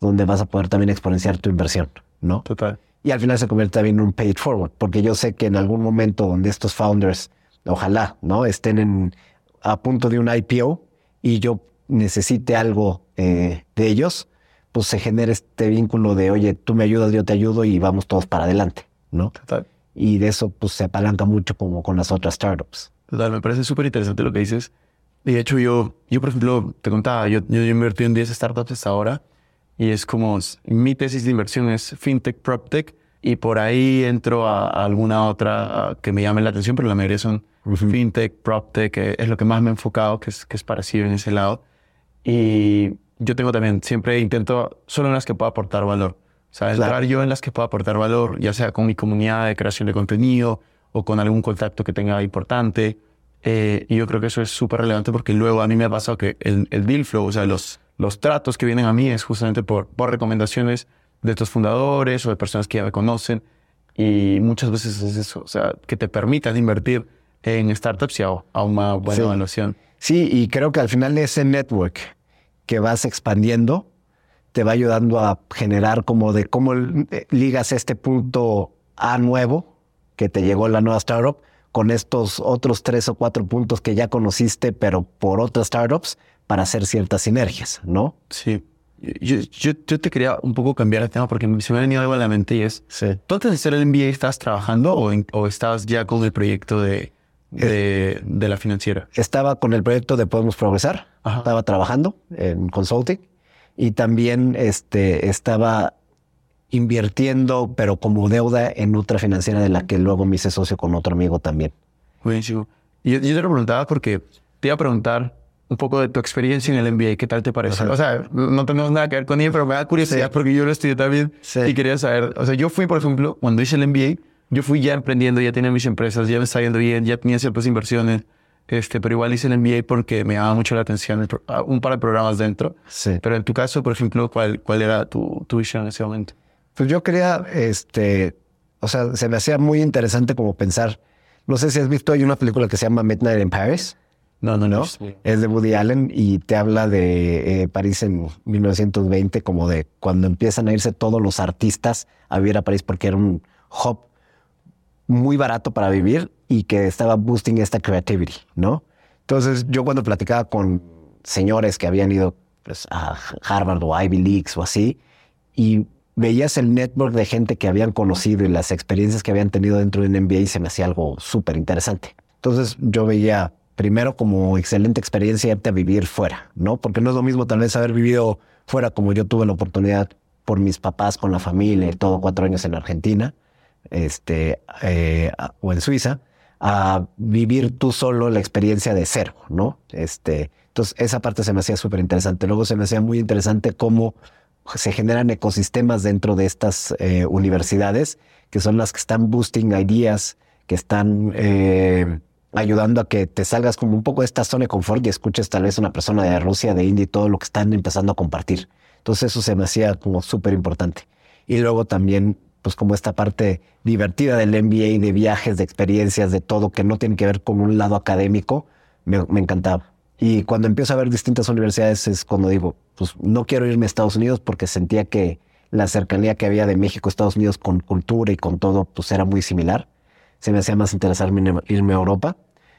donde 0.00 0.24
vas 0.24 0.40
a 0.40 0.46
poder 0.46 0.68
también 0.68 0.88
exponenciar 0.88 1.38
tu 1.38 1.50
inversión, 1.50 1.90
¿no? 2.20 2.42
Total. 2.42 2.78
Y 3.02 3.12
al 3.12 3.20
final 3.20 3.38
se 3.38 3.46
convierte 3.46 3.74
también 3.74 3.96
en 3.96 4.02
un 4.02 4.12
paid 4.12 4.36
forward, 4.36 4.72
porque 4.76 5.02
yo 5.02 5.14
sé 5.14 5.34
que 5.34 5.46
en 5.46 5.56
algún 5.56 5.82
momento 5.82 6.26
donde 6.26 6.50
estos 6.50 6.74
founders, 6.74 7.30
ojalá, 7.66 8.16
¿no? 8.20 8.44
Estén 8.44 8.78
en, 8.78 9.14
a 9.62 9.80
punto 9.82 10.08
de 10.08 10.18
un 10.18 10.28
IPO 10.28 10.82
y 11.22 11.38
yo 11.38 11.60
necesite 11.90 12.56
algo 12.56 13.06
eh, 13.16 13.64
de 13.76 13.86
ellos, 13.86 14.28
pues 14.72 14.86
se 14.86 14.98
genera 14.98 15.32
este 15.32 15.68
vínculo 15.68 16.14
de, 16.14 16.30
oye, 16.30 16.54
tú 16.54 16.74
me 16.74 16.84
ayudas, 16.84 17.12
yo 17.12 17.24
te 17.24 17.32
ayudo 17.32 17.64
y 17.64 17.78
vamos 17.78 18.06
todos 18.06 18.26
para 18.26 18.44
adelante, 18.44 18.86
¿no? 19.10 19.30
Total. 19.30 19.66
Y 19.94 20.18
de 20.18 20.28
eso 20.28 20.50
pues 20.50 20.72
se 20.72 20.84
apalanca 20.84 21.24
mucho 21.24 21.56
como 21.56 21.82
con 21.82 21.96
las 21.96 22.12
otras 22.12 22.34
startups. 22.34 22.92
Total, 23.06 23.32
me 23.32 23.40
parece 23.40 23.64
súper 23.64 23.86
interesante 23.86 24.22
lo 24.22 24.32
que 24.32 24.38
dices. 24.38 24.72
De 25.24 25.38
hecho, 25.38 25.58
yo, 25.58 25.94
yo 26.08 26.20
por 26.20 26.30
ejemplo, 26.30 26.74
te 26.80 26.90
contaba, 26.90 27.28
yo, 27.28 27.40
yo 27.48 27.60
he 27.60 27.68
invertido 27.68 28.06
en 28.06 28.14
10 28.14 28.30
startups 28.30 28.72
hasta 28.72 28.90
ahora 28.90 29.22
y 29.76 29.90
es 29.90 30.06
como, 30.06 30.38
mi 30.64 30.94
tesis 30.94 31.24
de 31.24 31.30
inversión 31.30 31.68
es 31.68 31.94
FinTech, 31.98 32.36
PropTech 32.38 32.94
y 33.22 33.36
por 33.36 33.58
ahí 33.58 34.04
entro 34.04 34.46
a, 34.46 34.68
alguna 34.68 35.26
otra 35.26 35.96
que 36.00 36.12
me 36.12 36.22
llame 36.22 36.40
la 36.40 36.50
atención, 36.50 36.76
pero 36.76 36.88
la 36.88 36.94
mayoría 36.94 37.18
son 37.18 37.44
FinTech, 37.64 38.34
PropTech, 38.42 38.92
que 38.92 39.16
es 39.18 39.28
lo 39.28 39.36
que 39.36 39.44
más 39.44 39.60
me 39.60 39.68
he 39.68 39.72
enfocado, 39.72 40.20
que 40.20 40.30
es, 40.30 40.46
que 40.46 40.56
es 40.56 40.64
parecido 40.64 41.06
en 41.06 41.12
ese 41.12 41.30
lado. 41.30 41.62
Y 42.24 42.90
yo 43.18 43.36
tengo 43.36 43.52
también, 43.52 43.82
siempre 43.82 44.18
intento 44.18 44.82
solo 44.86 45.08
en 45.08 45.14
las 45.14 45.24
que 45.24 45.34
pueda 45.34 45.50
aportar 45.50 45.84
valor. 45.84 46.16
O 46.50 46.54
sea, 46.54 46.72
entrar 46.72 47.04
yo 47.04 47.22
en 47.22 47.28
las 47.28 47.40
que 47.40 47.52
pueda 47.52 47.66
aportar 47.66 47.96
valor, 47.96 48.40
ya 48.40 48.52
sea 48.52 48.72
con 48.72 48.86
mi 48.86 48.94
comunidad 48.94 49.46
de 49.46 49.54
creación 49.54 49.86
de 49.86 49.92
contenido 49.92 50.60
o 50.92 51.04
con 51.04 51.20
algún 51.20 51.42
contacto 51.42 51.84
que 51.84 51.92
tenga 51.92 52.22
importante. 52.22 52.98
Eh, 53.42 53.86
y 53.88 53.96
yo 53.96 54.06
creo 54.06 54.20
que 54.20 54.26
eso 54.26 54.42
es 54.42 54.50
súper 54.50 54.80
relevante 54.80 55.12
porque 55.12 55.32
luego 55.32 55.62
a 55.62 55.68
mí 55.68 55.76
me 55.76 55.84
ha 55.84 55.90
pasado 55.90 56.18
que 56.18 56.36
el, 56.40 56.66
el, 56.70 56.86
deal 56.86 57.04
flow, 57.04 57.24
o 57.24 57.32
sea, 57.32 57.46
los, 57.46 57.80
los 57.96 58.20
tratos 58.20 58.58
que 58.58 58.66
vienen 58.66 58.84
a 58.84 58.92
mí 58.92 59.08
es 59.08 59.22
justamente 59.22 59.62
por, 59.62 59.86
por 59.86 60.10
recomendaciones 60.10 60.88
de 61.22 61.30
estos 61.30 61.48
fundadores 61.48 62.26
o 62.26 62.30
de 62.30 62.36
personas 62.36 62.68
que 62.68 62.78
ya 62.78 62.84
me 62.84 62.92
conocen. 62.92 63.42
Y 63.94 64.38
muchas 64.40 64.70
veces 64.70 65.02
es 65.02 65.16
eso, 65.16 65.42
o 65.42 65.46
sea, 65.46 65.74
que 65.86 65.96
te 65.96 66.08
permitan 66.08 66.56
invertir 66.56 67.06
en 67.42 67.74
startups 67.74 68.20
y 68.20 68.22
a, 68.22 68.28
a 68.52 68.62
una 68.62 68.94
buena 68.94 69.22
evaluación. 69.22 69.76
Sí, 70.00 70.28
y 70.32 70.48
creo 70.48 70.72
que 70.72 70.80
al 70.80 70.88
final 70.88 71.16
ese 71.18 71.44
network 71.44 72.00
que 72.64 72.80
vas 72.80 73.04
expandiendo 73.04 73.92
te 74.52 74.64
va 74.64 74.72
ayudando 74.72 75.20
a 75.20 75.40
generar 75.54 76.04
como 76.04 76.32
de 76.32 76.46
cómo 76.46 76.74
ligas 77.28 77.70
este 77.70 77.94
punto 77.94 78.72
A 78.96 79.18
nuevo 79.18 79.76
que 80.16 80.30
te 80.30 80.42
llegó 80.42 80.68
la 80.68 80.80
nueva 80.80 80.96
startup 80.96 81.36
con 81.70 81.90
estos 81.90 82.40
otros 82.40 82.82
tres 82.82 83.08
o 83.08 83.14
cuatro 83.14 83.46
puntos 83.46 83.80
que 83.82 83.94
ya 83.94 84.08
conociste, 84.08 84.72
pero 84.72 85.02
por 85.02 85.38
otras 85.38 85.68
startups, 85.68 86.18
para 86.46 86.62
hacer 86.62 86.86
ciertas 86.86 87.22
sinergias, 87.22 87.80
¿no? 87.84 88.16
Sí. 88.30 88.64
Yo, 89.20 89.36
yo, 89.36 89.74
te 89.74 90.10
quería 90.10 90.38
un 90.42 90.52
poco 90.52 90.74
cambiar 90.74 91.02
el 91.02 91.10
tema 91.10 91.28
porque 91.28 91.46
se 91.60 91.72
me 91.72 91.78
ha 91.78 91.82
venido 91.82 92.00
algo 92.00 92.14
a 92.14 92.16
la 92.16 92.28
mente 92.28 92.56
y 92.56 92.62
es, 92.62 92.84
sí. 92.88 93.18
¿tú 93.26 93.36
antes 93.36 93.50
de 93.50 93.54
hacer 93.54 93.74
el 93.74 93.86
MBA 93.86 94.06
estabas 94.06 94.38
trabajando 94.38 94.94
o, 94.94 95.10
o 95.32 95.46
estabas 95.46 95.86
ya 95.86 96.06
con 96.06 96.24
el 96.24 96.32
proyecto 96.32 96.80
de, 96.82 97.12
de, 97.50 98.20
de, 98.24 98.48
la 98.48 98.56
financiera? 98.56 99.08
Estaba 99.14 99.56
con 99.56 99.72
el 99.72 99.82
proyecto 99.82 100.16
de 100.16 100.26
Podemos 100.26 100.56
Progresar, 100.56 101.06
Ajá. 101.22 101.38
estaba 101.38 101.62
trabajando 101.62 102.16
en 102.36 102.68
consulting 102.68 103.18
y 103.76 103.92
también 103.92 104.56
este, 104.58 105.28
estaba 105.28 105.94
invirtiendo, 106.70 107.74
pero 107.76 107.96
como 107.96 108.28
deuda 108.28 108.70
en 108.70 108.94
otra 108.94 109.18
financiera 109.18 109.60
de 109.60 109.68
la 109.68 109.86
que 109.86 109.98
luego 109.98 110.24
me 110.24 110.36
hice 110.36 110.50
socio 110.50 110.76
con 110.76 110.94
otro 110.94 111.14
amigo 111.14 111.38
también. 111.38 111.72
Buenísimo. 112.22 112.68
Y 113.02 113.12
yo, 113.12 113.18
yo 113.18 113.34
te 113.34 113.42
lo 113.42 113.48
preguntaba 113.48 113.86
porque 113.86 114.20
te 114.60 114.68
iba 114.68 114.74
a 114.74 114.78
preguntar 114.78 115.34
un 115.70 115.76
poco 115.76 116.00
de 116.00 116.08
tu 116.08 116.18
experiencia 116.18 116.74
en 116.74 116.84
el 116.84 116.92
MBA, 116.92 117.16
¿qué 117.16 117.28
tal 117.28 117.44
te 117.44 117.52
parece? 117.52 117.84
O 117.84 117.96
sea, 117.96 118.24
no 118.32 118.66
tenemos 118.66 118.90
nada 118.90 119.08
que 119.08 119.16
ver 119.16 119.24
con 119.24 119.40
ello, 119.40 119.52
pero 119.52 119.66
me 119.66 119.76
da 119.76 119.84
curiosidad 119.86 120.26
sí. 120.26 120.30
porque 120.32 120.52
yo 120.52 120.64
lo 120.64 120.72
estudié 120.72 120.96
también 120.96 121.32
sí. 121.42 121.60
y 121.60 121.74
quería 121.74 121.96
saber. 121.96 122.34
O 122.36 122.44
sea, 122.44 122.56
yo 122.56 122.68
fui, 122.68 122.88
por 122.88 122.98
ejemplo, 122.98 123.38
cuando 123.40 123.62
hice 123.62 123.76
el 123.76 123.86
MBA, 123.86 124.20
yo 124.50 124.62
fui 124.62 124.80
ya 124.80 124.94
emprendiendo, 124.94 125.40
ya 125.40 125.52
tenía 125.52 125.70
mis 125.70 125.86
empresas, 125.86 126.28
ya 126.28 126.38
me 126.38 126.44
estaba 126.44 126.62
yendo 126.64 126.78
bien, 126.78 127.04
ya 127.04 127.16
tenía 127.16 127.38
ciertas 127.38 127.66
inversiones, 127.66 128.24
este, 128.66 129.00
pero 129.00 129.14
igual 129.14 129.32
hice 129.32 129.46
el 129.46 129.58
MBA 129.58 129.84
porque 129.86 130.24
me 130.24 130.34
llamaba 130.34 130.54
mucho 130.54 130.74
la 130.74 130.82
atención 130.82 131.22
el, 131.22 131.28
un 131.66 131.80
par 131.80 131.92
de 131.92 131.98
programas 131.98 132.38
dentro. 132.38 132.76
Sí. 132.86 133.18
Pero 133.22 133.36
en 133.36 133.44
tu 133.44 133.54
caso, 133.54 133.82
por 133.82 133.92
ejemplo, 133.92 134.30
¿cuál, 134.30 134.60
cuál 134.60 134.82
era 134.82 135.06
tu, 135.06 135.44
tu 135.48 135.58
visión 135.58 135.84
en 135.84 135.88
ese 135.88 136.04
momento? 136.04 136.34
Pues 136.74 136.88
yo 136.88 137.02
quería, 137.02 137.44
este, 137.52 138.36
o 138.80 138.88
sea, 138.88 139.16
se 139.16 139.28
me 139.28 139.36
hacía 139.36 139.58
muy 139.58 139.82
interesante 139.82 140.34
como 140.34 140.54
pensar. 140.54 141.00
No 141.46 141.56
sé 141.56 141.70
si 141.70 141.80
has 141.80 141.88
visto, 141.88 142.12
hay 142.12 142.22
una 142.22 142.36
película 142.36 142.68
que 142.68 142.76
se 142.76 142.86
llama 142.86 143.02
Midnight 143.02 143.40
in 143.40 143.50
Paris. 143.50 143.96
No, 144.40 144.56
no, 144.56 144.68
no. 144.68 144.84
Es 145.24 145.40
de 145.40 145.46
Woody 145.46 145.74
Allen 145.74 146.10
y 146.14 146.38
te 146.38 146.56
habla 146.56 146.88
de 146.88 147.62
eh, 147.62 147.68
París 147.68 148.02
en 148.02 148.28
1920, 148.46 149.42
como 149.42 149.68
de 149.68 149.86
cuando 150.00 150.26
empiezan 150.26 150.68
a 150.68 150.72
irse 150.72 150.92
todos 150.92 151.20
los 151.20 151.40
artistas 151.40 152.08
a 152.28 152.38
vivir 152.38 152.56
a 152.56 152.62
París 152.62 152.82
porque 152.82 153.08
era 153.08 153.16
un 153.16 153.42
hub 153.84 154.09
muy 155.10 155.36
barato 155.36 155.72
para 155.72 155.90
vivir 155.90 156.30
y 156.48 156.64
que 156.64 156.86
estaba 156.86 157.16
boosting 157.16 157.58
esta 157.58 157.80
creativity, 157.80 158.34
¿no? 158.54 158.84
Entonces 159.22 159.66
yo 159.68 159.84
cuando 159.84 160.02
platicaba 160.02 160.44
con 160.44 160.82
señores 161.22 161.78
que 161.78 161.86
habían 161.86 162.10
ido 162.10 162.34
pues, 162.62 162.86
a 162.90 163.16
Harvard 163.42 163.82
o 163.82 164.00
Ivy 164.00 164.18
Leagues 164.18 164.56
o 164.56 164.62
así 164.62 164.98
y 165.54 165.86
veías 166.16 166.56
el 166.56 166.74
network 166.74 167.14
de 167.14 167.24
gente 167.24 167.56
que 167.56 167.68
habían 167.68 167.92
conocido 167.92 168.44
y 168.44 168.48
las 168.48 168.70
experiencias 168.70 169.22
que 169.22 169.30
habían 169.30 169.50
tenido 169.50 169.78
dentro 169.78 170.02
de 170.02 170.08
un 170.08 170.24
MBA 170.24 170.38
y 170.38 170.46
se 170.46 170.60
me 170.60 170.68
hacía 170.68 170.84
algo 170.84 171.16
súper 171.18 171.56
interesante. 171.56 172.14
Entonces 172.36 172.76
yo 172.80 173.06
veía 173.06 173.52
primero 173.74 174.16
como 174.16 174.58
excelente 174.58 175.00
experiencia 175.00 175.52
irte 175.52 175.70
a 175.70 175.72
vivir 175.72 176.06
fuera, 176.06 176.50
¿no? 176.54 176.76
Porque 176.76 177.00
no 177.00 177.10
es 177.10 177.16
lo 177.16 177.22
mismo 177.22 177.46
tal 177.46 177.60
vez 177.60 177.74
haber 177.76 177.92
vivido 177.92 178.38
fuera 178.66 178.90
como 178.90 179.12
yo 179.12 179.24
tuve 179.24 179.46
la 179.46 179.52
oportunidad 179.52 180.10
por 180.44 180.60
mis 180.60 180.78
papás, 180.78 181.16
con 181.16 181.32
la 181.32 181.38
familia 181.38 181.88
y 181.88 181.94
todo, 181.94 182.20
cuatro 182.20 182.44
años 182.44 182.64
en 182.64 182.74
Argentina, 182.74 183.34
este, 183.90 184.62
eh, 184.82 185.32
o 185.60 185.72
en 185.72 185.80
Suiza, 185.80 186.20
a 186.60 187.06
vivir 187.16 187.78
tú 187.78 187.92
solo 187.92 188.28
la 188.30 188.38
experiencia 188.38 188.94
de 188.94 189.06
cero, 189.06 189.34
¿no? 189.48 189.78
Este, 189.90 190.50
entonces 190.68 190.94
esa 190.98 191.20
parte 191.20 191.42
se 191.42 191.52
me 191.52 191.60
hacía 191.60 191.76
súper 191.76 192.00
interesante. 192.00 192.46
Luego 192.46 192.64
se 192.64 192.76
me 192.76 192.84
hacía 192.84 193.00
muy 193.00 193.18
interesante 193.18 193.72
cómo 193.72 194.14
se 194.74 194.92
generan 194.92 195.30
ecosistemas 195.30 196.02
dentro 196.02 196.36
de 196.36 196.46
estas 196.46 196.94
eh, 196.98 197.26
universidades, 197.26 198.18
que 198.50 198.60
son 198.60 198.76
las 198.76 198.92
que 198.92 198.98
están 198.98 199.30
boosting 199.30 199.72
ideas, 199.72 200.36
que 200.66 200.74
están 200.74 201.32
eh, 201.34 202.20
ayudando 202.52 203.00
a 203.00 203.08
que 203.08 203.26
te 203.26 203.44
salgas 203.44 203.76
como 203.76 203.94
un 203.94 204.02
poco 204.02 204.20
de 204.22 204.26
esta 204.26 204.44
zona 204.44 204.64
de 204.64 204.68
confort 204.68 205.04
y 205.06 205.08
escuches 205.08 205.48
tal 205.48 205.62
vez 205.64 205.78
una 205.78 205.92
persona 205.92 206.22
de 206.24 206.38
Rusia, 206.38 206.74
de 206.74 206.84
India 206.84 207.04
y 207.04 207.06
todo 207.06 207.28
lo 207.28 207.38
que 207.38 207.44
están 207.44 207.72
empezando 207.72 208.12
a 208.12 208.14
compartir. 208.14 208.68
Entonces 208.98 209.32
eso 209.32 209.42
se 209.42 209.56
me 209.56 209.64
hacía 209.64 209.94
como 209.94 210.20
súper 210.22 210.52
importante. 210.52 211.08
Y 211.46 211.58
luego 211.58 211.86
también 211.86 212.38
pues 212.62 212.76
como 212.76 212.94
esta 212.94 213.14
parte 213.14 213.60
divertida 213.84 214.36
del 214.36 214.50
MBA, 214.50 215.04
de 215.04 215.12
viajes, 215.12 215.56
de 215.56 215.64
experiencias, 215.64 216.30
de 216.32 216.40
todo 216.40 216.70
que 216.70 216.84
no 216.84 216.98
tiene 216.98 217.16
que 217.16 217.26
ver 217.26 217.42
con 217.42 217.60
un 217.60 217.78
lado 217.78 217.96
académico, 217.96 218.66
me, 219.04 219.24
me 219.26 219.40
encantaba. 219.40 219.92
Y 220.18 220.44
cuando 220.44 220.68
empiezo 220.68 220.92
a 220.92 220.96
ver 220.96 221.08
distintas 221.08 221.48
universidades 221.48 222.06
es 222.06 222.24
cuando 222.24 222.48
digo, 222.48 222.76
pues 222.94 223.14
no 223.20 223.46
quiero 223.46 223.66
irme 223.66 223.86
a 223.86 223.88
Estados 223.88 224.16
Unidos 224.16 224.38
porque 224.40 224.66
sentía 224.66 225.06
que 225.06 225.40
la 225.70 225.86
cercanía 225.86 226.34
que 226.34 226.46
había 226.46 226.66
de 226.66 226.76
México 226.76 227.08
a 227.08 227.10
Estados 227.10 227.36
Unidos 227.36 227.56
con 227.56 227.80
cultura 227.80 228.32
y 228.32 228.36
con 228.36 228.58
todo, 228.58 228.84
pues 228.84 229.10
era 229.12 229.24
muy 229.24 229.40
similar. 229.40 229.88
Se 230.38 230.52
me 230.52 230.58
hacía 230.58 230.76
más 230.76 230.92
interesarme 230.92 231.54
irme 231.68 231.92
a 231.92 231.96
Europa. 231.96 232.36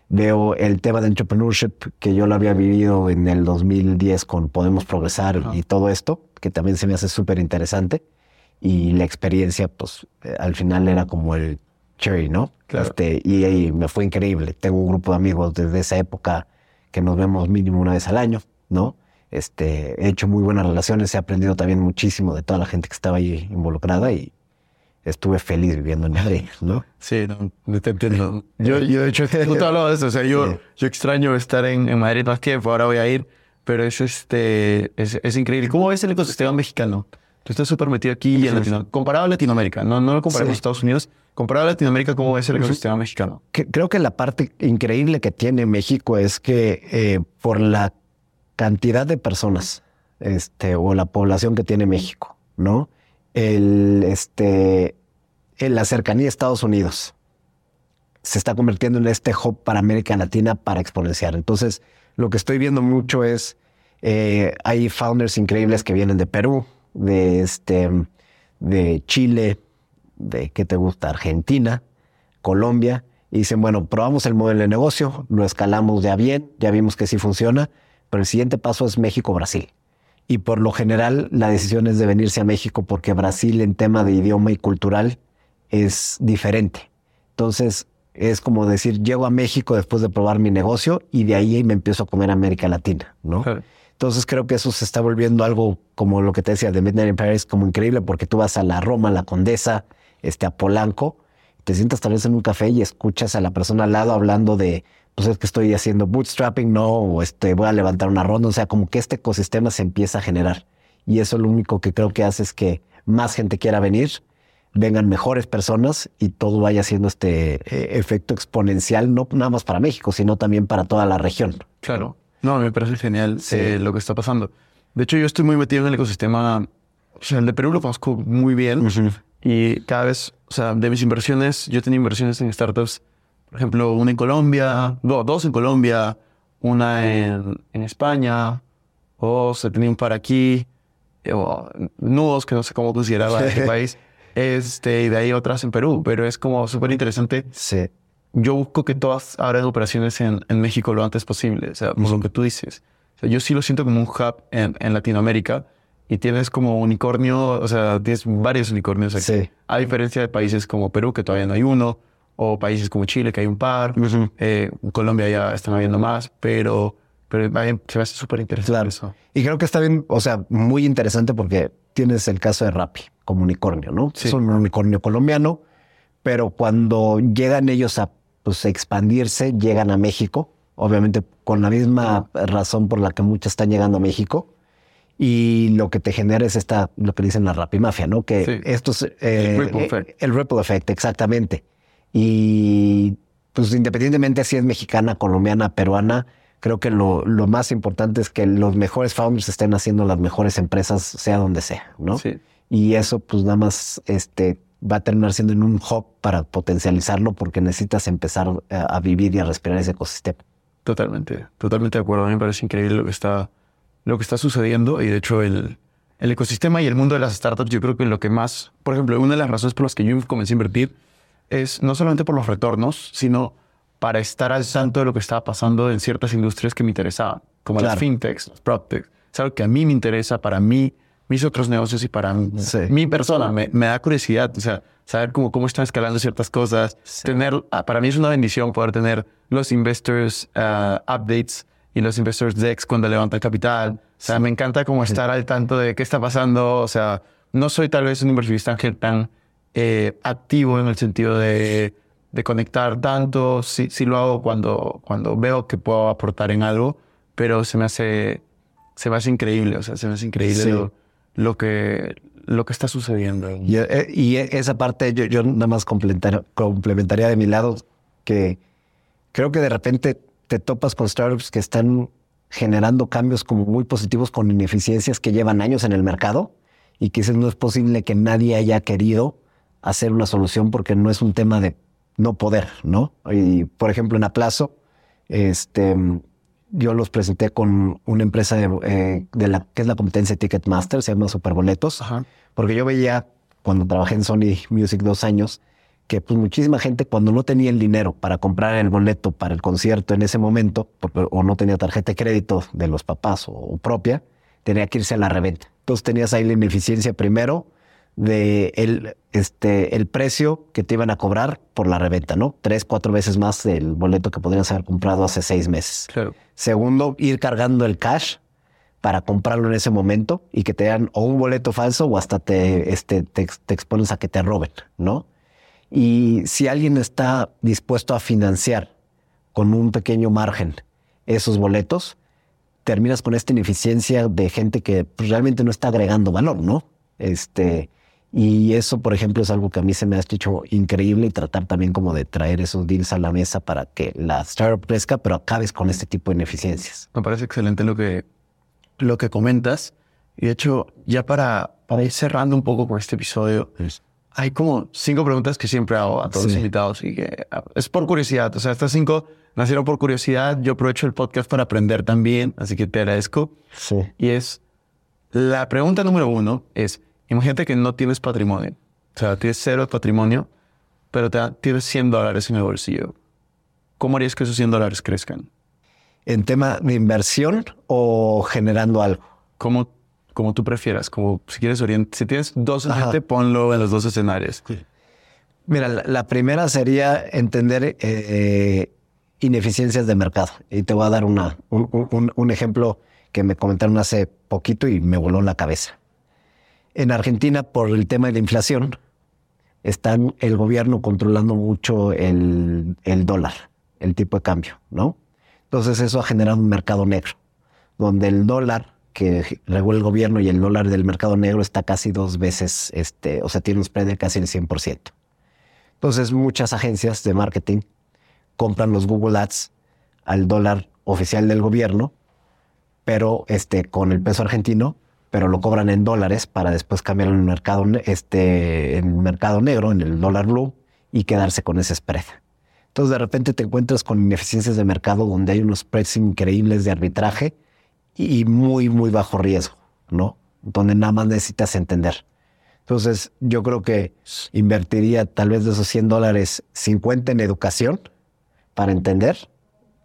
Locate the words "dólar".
403.25-403.53, 408.45-408.93, 410.59-410.89, 420.47-420.89, 430.19-430.45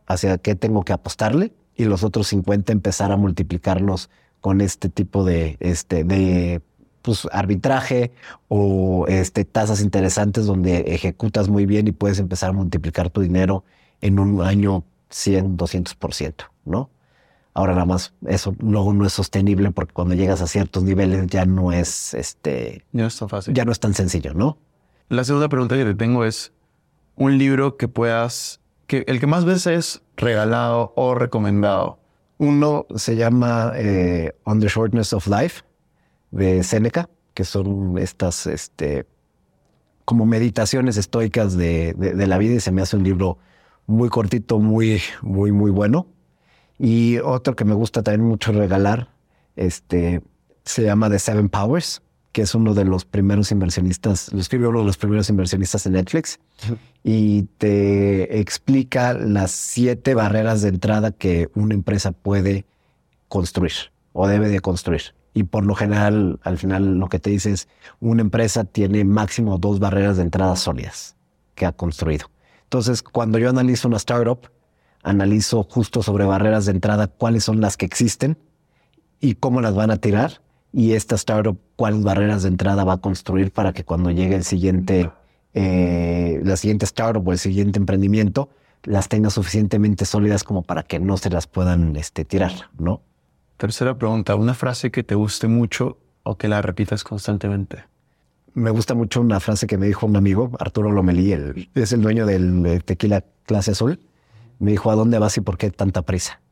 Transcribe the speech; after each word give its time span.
hacia 0.07 0.39
qué 0.39 0.55
tengo 0.55 0.85
que 0.85 0.93
apostarle 0.93 1.53
y 1.75 1.85
los 1.85 2.05
otros 2.05 2.29
50 2.29 2.73
empezar 2.73 3.11
a 3.11 3.17
multiplicarlos 3.17 4.09
con 4.41 4.61
este 4.61 4.89
tipo 4.89 5.25
de, 5.25 5.57
este, 5.61 6.05
de 6.05 6.63
pues, 7.03 7.29
arbitraje 7.33 8.13
o 8.49 9.07
este, 9.09 9.45
tasas 9.45 9.81
interesantes 9.81 10.47
donde 10.47 10.79
ejecutas 10.95 11.49
muy 11.49 11.67
bien 11.67 11.89
y 11.89 11.93
puedes 11.93 12.19
empezar 12.19 12.51
a 12.51 12.53
multiplicar 12.53 13.11
tu 13.11 13.21
dinero 13.21 13.65
en 14.01 14.19
un 14.19 14.43
año 14.43 14.85
100, 15.11 15.57
200%, 15.57 16.35
¿no? 16.65 16.91
Ahora 17.55 17.73
nada 17.73 17.87
más 17.87 18.13
eso 18.27 18.55
luego 18.59 18.93
no 18.93 19.07
es 19.07 19.15
sostenible 19.15 19.71
porque 19.71 19.95
cuando 19.95 20.15
llegas 20.15 20.43
a 20.43 20.47
ciertos 20.47 20.83
niveles 20.83 21.27
ya 21.29 21.47
no 21.47 21.73
es 21.73 22.13
este 22.13 22.85
ya 22.93 23.03
no 23.03 23.09
es 23.09 23.19
tan 23.19 23.29
fácil. 23.31 23.55
Ya 23.55 23.65
no 23.65 23.73
es 23.73 23.81
tan 23.81 23.95
sencillo, 23.95 24.35
¿no? 24.35 24.59
La 25.09 25.25
segunda 25.25 25.49
pregunta 25.49 25.75
que 25.75 25.85
te 25.85 25.95
tengo 25.95 26.27
es 26.27 26.53
un 27.15 27.39
libro 27.39 27.79
que 27.79 27.89
puedas 27.89 28.61
que 28.87 29.05
el 29.07 29.21
que 29.21 29.27
más 29.27 29.47
veces 29.47 29.67
es 29.67 30.03
regalado 30.17 30.93
o 30.97 31.15
recomendado 31.15 31.99
uno 32.39 32.87
se 32.97 33.17
llama 33.17 33.73
eh, 33.77 34.33
On 34.45 34.61
the 34.61 34.69
Shortness 34.69 35.13
of 35.13 35.27
Life 35.27 35.63
de 36.31 36.63
Seneca, 36.63 37.09
que 37.35 37.45
son 37.45 37.99
estas 37.99 38.47
este, 38.47 39.07
como 40.05 40.27
meditaciones 40.27 40.97
estoicas 40.97 41.57
de, 41.57 41.95
la 41.99 42.39
vida 42.39 42.55
y 42.55 42.61
se 42.61 42.73
me 42.73 42.83
hace 42.83 42.97
un 42.97 43.05
libro 43.05 43.39
muy 43.87 44.09
cortito, 44.09 44.59
muy, 44.59 45.01
muy, 45.23 45.53
muy 45.53 45.71
bueno. 45.71 46.07
Y 46.79 47.19
otro 47.19 47.57
que 47.57 47.65
me 47.65 47.75
gusta 47.75 48.03
también 48.03 48.29
mucho 48.29 48.53
regalar, 48.53 49.09
este, 49.55 50.23
se 50.65 50.83
llama 50.83 51.09
The 51.09 51.19
Seven 51.19 51.49
Powers, 51.49 52.03
que 52.37 52.43
es 52.43 52.55
uno 52.55 52.75
de 52.75 52.85
los 52.85 53.07
primeros 53.07 53.51
inversionistas, 53.51 54.31
lo 54.31 54.41
escribió 54.41 54.69
uno 54.69 54.81
de 54.81 54.85
los 54.85 54.99
primeros 54.99 55.31
inversionistas 55.31 55.87
en 55.87 55.95
Netflix, 55.95 56.39
y 57.03 57.45
te 57.57 58.41
explica 58.41 59.15
las 59.15 59.53
siete 59.53 60.13
barreras 60.13 60.61
de 60.61 60.69
entrada 60.69 61.13
que 61.13 61.49
una 61.55 61.73
empresa 61.73 62.13
puede 62.13 62.67
construir 63.29 63.73
o 64.13 64.29
debe 64.29 64.51
de 64.51 64.61
construir. 64.61 65.15
Y 65.33 65.45
por 65.45 65.65
lo 65.65 65.75
general, 65.75 66.39
al 66.43 66.59
final 66.59 66.99
lo 66.99 67.09
que 67.09 67.19
te 67.19 67.31
dice 67.31 67.53
es, 67.53 67.69
una 68.01 68.21
empresa 68.21 68.65
tiene 68.65 69.03
máximo 69.05 69.57
dos 69.57 69.81
barreras 69.81 70.19
de 70.19 70.25
entrada 70.25 70.57
sólidas 70.57 71.17
que 71.55 71.65
ha 71.65 71.73
construido. 71.73 72.27
Entonces, 72.65 73.03
cuando 73.03 73.39
yo 73.39 73.49
analizo 73.49 73.89
una 73.89 73.97
startup, 73.97 74.51
analizo 75.03 75.63
justo 75.63 76.03
sobre 76.03 76.27
barreras 76.27 76.67
de 76.67 76.73
entrada 76.73 77.07
cuáles 77.07 77.45
son 77.45 77.63
las 77.63 77.79
que 77.79 77.87
existen 77.87 78.37
y 79.21 79.37
cómo 79.37 79.63
las 79.63 79.75
van 79.75 79.91
a 79.91 79.97
tirar 79.97 80.43
y 80.77 80.93
esta 80.93 81.15
startup 81.15 81.59
cuáles 81.75 82.03
barreras 82.03 82.43
de 82.43 82.51
entrada 82.51 82.85
va 82.85 82.93
a 82.93 82.97
construir 82.99 83.51
para 83.51 83.73
que 83.73 83.83
cuando 83.83 84.11
llegue 84.11 84.35
el 84.37 84.45
siguiente, 84.45 85.11
eh, 85.55 86.39
la 86.45 86.59
siguiente 86.59 86.85
startup 86.85 87.27
o 87.27 87.33
el 87.33 87.39
siguiente 87.39 87.79
emprendimiento, 87.79 88.51
las 88.83 89.09
tenga 89.09 89.31
suficientemente 89.31 90.05
sólidas 90.05 90.45
como 90.45 90.65
para 90.65 90.83
que 90.83 91.01
no 91.01 91.17
se 91.17 91.31
las 91.31 91.47
puedan 91.47 91.97
este, 91.97 92.27
tirar, 92.27 92.53
¿no? 92.79 93.01
Tercera 93.57 93.97
pregunta, 93.97 94.35
una 94.35 94.53
frase 94.53 94.91
que 94.91 95.03
te 95.03 95.15
guste 95.15 95.47
mucho 95.47 95.97
o 96.25 96.37
que 96.37 96.47
la 96.47 96.61
repitas 96.61 97.05
constantemente. 97.05 97.85
Me 98.53 98.69
gusta 98.69 98.93
mucho 98.93 99.23
una 99.23 99.41
frase 99.41 99.67
que 99.67 99.79
me 99.79 99.87
dijo 99.87 100.05
un 100.05 100.17
amigo, 100.17 100.51
Arturo 100.59 100.93
Lomelí, 100.93 101.33
el, 101.33 101.71
es 101.75 101.93
el 101.95 102.03
dueño 102.03 102.27
del 102.27 102.85
tequila 102.85 103.25
clase 103.47 103.71
azul. 103.71 103.99
Me 104.59 104.73
dijo, 104.73 104.91
¿a 104.91 104.95
dónde 104.95 105.19
vas 105.19 105.39
y 105.39 105.41
por 105.41 105.57
qué 105.57 105.71
tanta 105.71 106.03
prisa? 106.03 106.43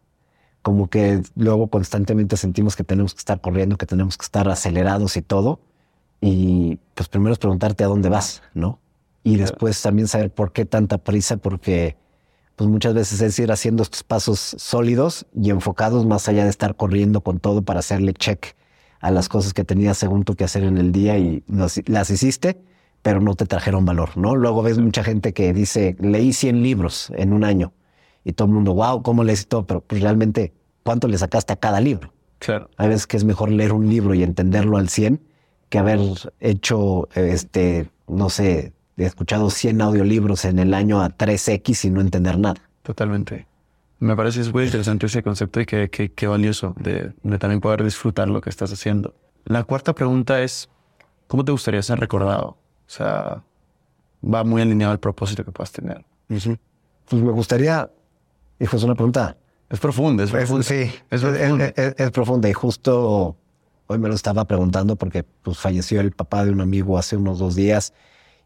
Como 0.64 0.88
que 0.88 1.20
luego 1.36 1.68
constantemente 1.68 2.38
sentimos 2.38 2.74
que 2.74 2.84
tenemos 2.84 3.12
que 3.12 3.18
estar 3.18 3.38
corriendo, 3.42 3.76
que 3.76 3.84
tenemos 3.84 4.16
que 4.16 4.24
estar 4.24 4.48
acelerados 4.48 5.18
y 5.18 5.22
todo. 5.22 5.60
Y 6.22 6.78
pues 6.94 7.06
primero 7.10 7.34
es 7.34 7.38
preguntarte 7.38 7.84
a 7.84 7.86
dónde 7.86 8.08
vas, 8.08 8.42
¿no? 8.54 8.78
Y 9.22 9.36
después 9.36 9.82
también 9.82 10.08
saber 10.08 10.30
por 10.30 10.52
qué 10.52 10.64
tanta 10.64 10.96
prisa, 10.96 11.36
porque 11.36 11.98
pues 12.56 12.70
muchas 12.70 12.94
veces 12.94 13.20
es 13.20 13.38
ir 13.38 13.52
haciendo 13.52 13.82
estos 13.82 14.04
pasos 14.04 14.38
sólidos 14.58 15.26
y 15.34 15.50
enfocados 15.50 16.06
más 16.06 16.28
allá 16.30 16.44
de 16.44 16.50
estar 16.50 16.76
corriendo 16.76 17.20
con 17.20 17.40
todo 17.40 17.60
para 17.60 17.80
hacerle 17.80 18.14
check 18.14 18.56
a 19.00 19.10
las 19.10 19.28
cosas 19.28 19.52
que 19.52 19.64
tenías 19.64 19.98
según 19.98 20.24
tú 20.24 20.34
que 20.34 20.44
hacer 20.44 20.64
en 20.64 20.78
el 20.78 20.92
día 20.92 21.18
y 21.18 21.44
las 21.46 22.10
hiciste, 22.10 22.58
pero 23.02 23.20
no 23.20 23.34
te 23.34 23.44
trajeron 23.44 23.84
valor, 23.84 24.16
¿no? 24.16 24.34
Luego 24.34 24.62
ves 24.62 24.78
mucha 24.78 25.04
gente 25.04 25.34
que 25.34 25.52
dice, 25.52 25.94
leí 26.00 26.32
100 26.32 26.62
libros 26.62 27.12
en 27.14 27.34
un 27.34 27.44
año 27.44 27.74
y 28.24 28.32
todo 28.32 28.48
el 28.48 28.54
mundo, 28.54 28.74
wow, 28.74 29.02
¿cómo 29.02 29.24
lees 29.24 29.46
todo? 29.46 29.66
Pero 29.66 29.80
pues 29.80 30.02
realmente, 30.02 30.52
¿cuánto 30.82 31.08
le 31.08 31.18
sacaste 31.18 31.52
a 31.52 31.56
cada 31.56 31.80
libro? 31.80 32.12
Claro. 32.38 32.70
Hay 32.76 32.88
veces 32.88 33.06
que 33.06 33.16
es 33.16 33.24
mejor 33.24 33.50
leer 33.50 33.72
un 33.72 33.88
libro 33.88 34.14
y 34.14 34.22
entenderlo 34.22 34.76
al 34.76 34.88
100 34.88 35.20
que 35.68 35.78
haber 35.78 36.00
hecho, 36.40 37.08
este, 37.14 37.90
no 38.06 38.30
sé, 38.30 38.72
escuchado 38.96 39.50
100 39.50 39.80
audiolibros 39.80 40.44
en 40.44 40.58
el 40.58 40.74
año 40.74 41.00
a 41.00 41.08
3X 41.10 41.86
y 41.86 41.90
no 41.90 42.00
entender 42.00 42.38
nada. 42.38 42.60
Totalmente. 42.82 43.46
Me 43.98 44.14
parece 44.16 44.50
muy 44.52 44.64
interesante 44.64 45.06
ese 45.06 45.22
concepto 45.22 45.60
y 45.60 45.66
que, 45.66 45.88
que, 45.88 46.26
valioso 46.26 46.74
de, 46.78 47.12
de 47.22 47.38
también 47.38 47.60
poder 47.60 47.82
disfrutar 47.82 48.28
lo 48.28 48.40
que 48.40 48.50
estás 48.50 48.72
haciendo. 48.72 49.14
La 49.44 49.64
cuarta 49.64 49.94
pregunta 49.94 50.42
es, 50.42 50.68
¿cómo 51.26 51.44
te 51.44 51.52
gustaría 51.52 51.82
ser 51.82 51.98
recordado? 52.00 52.48
O 52.86 52.90
sea, 52.90 53.42
va 54.22 54.44
muy 54.44 54.62
alineado 54.62 54.92
al 54.92 55.00
propósito 55.00 55.44
que 55.44 55.52
puedas 55.52 55.72
tener. 55.72 56.04
Pues 56.28 56.46
me 57.10 57.32
gustaría, 57.32 57.90
hijo, 58.60 58.76
es 58.76 58.82
una 58.82 58.94
pregunta. 58.94 59.36
Es 59.70 59.80
profunda, 59.80 60.24
es 60.24 60.30
profunda. 60.30 60.62
sí, 60.62 60.90
es, 61.10 62.10
profunda. 62.10 62.48
Y 62.48 62.52
justo 62.52 63.36
hoy 63.86 63.98
me 63.98 64.08
lo 64.08 64.14
estaba 64.14 64.44
preguntando 64.44 64.96
porque 64.96 65.24
pues, 65.42 65.58
falleció 65.58 66.00
el 66.00 66.12
papá 66.12 66.44
de 66.44 66.50
un 66.50 66.60
amigo 66.60 66.98
hace 66.98 67.16
unos 67.16 67.38
dos 67.38 67.54
días 67.54 67.92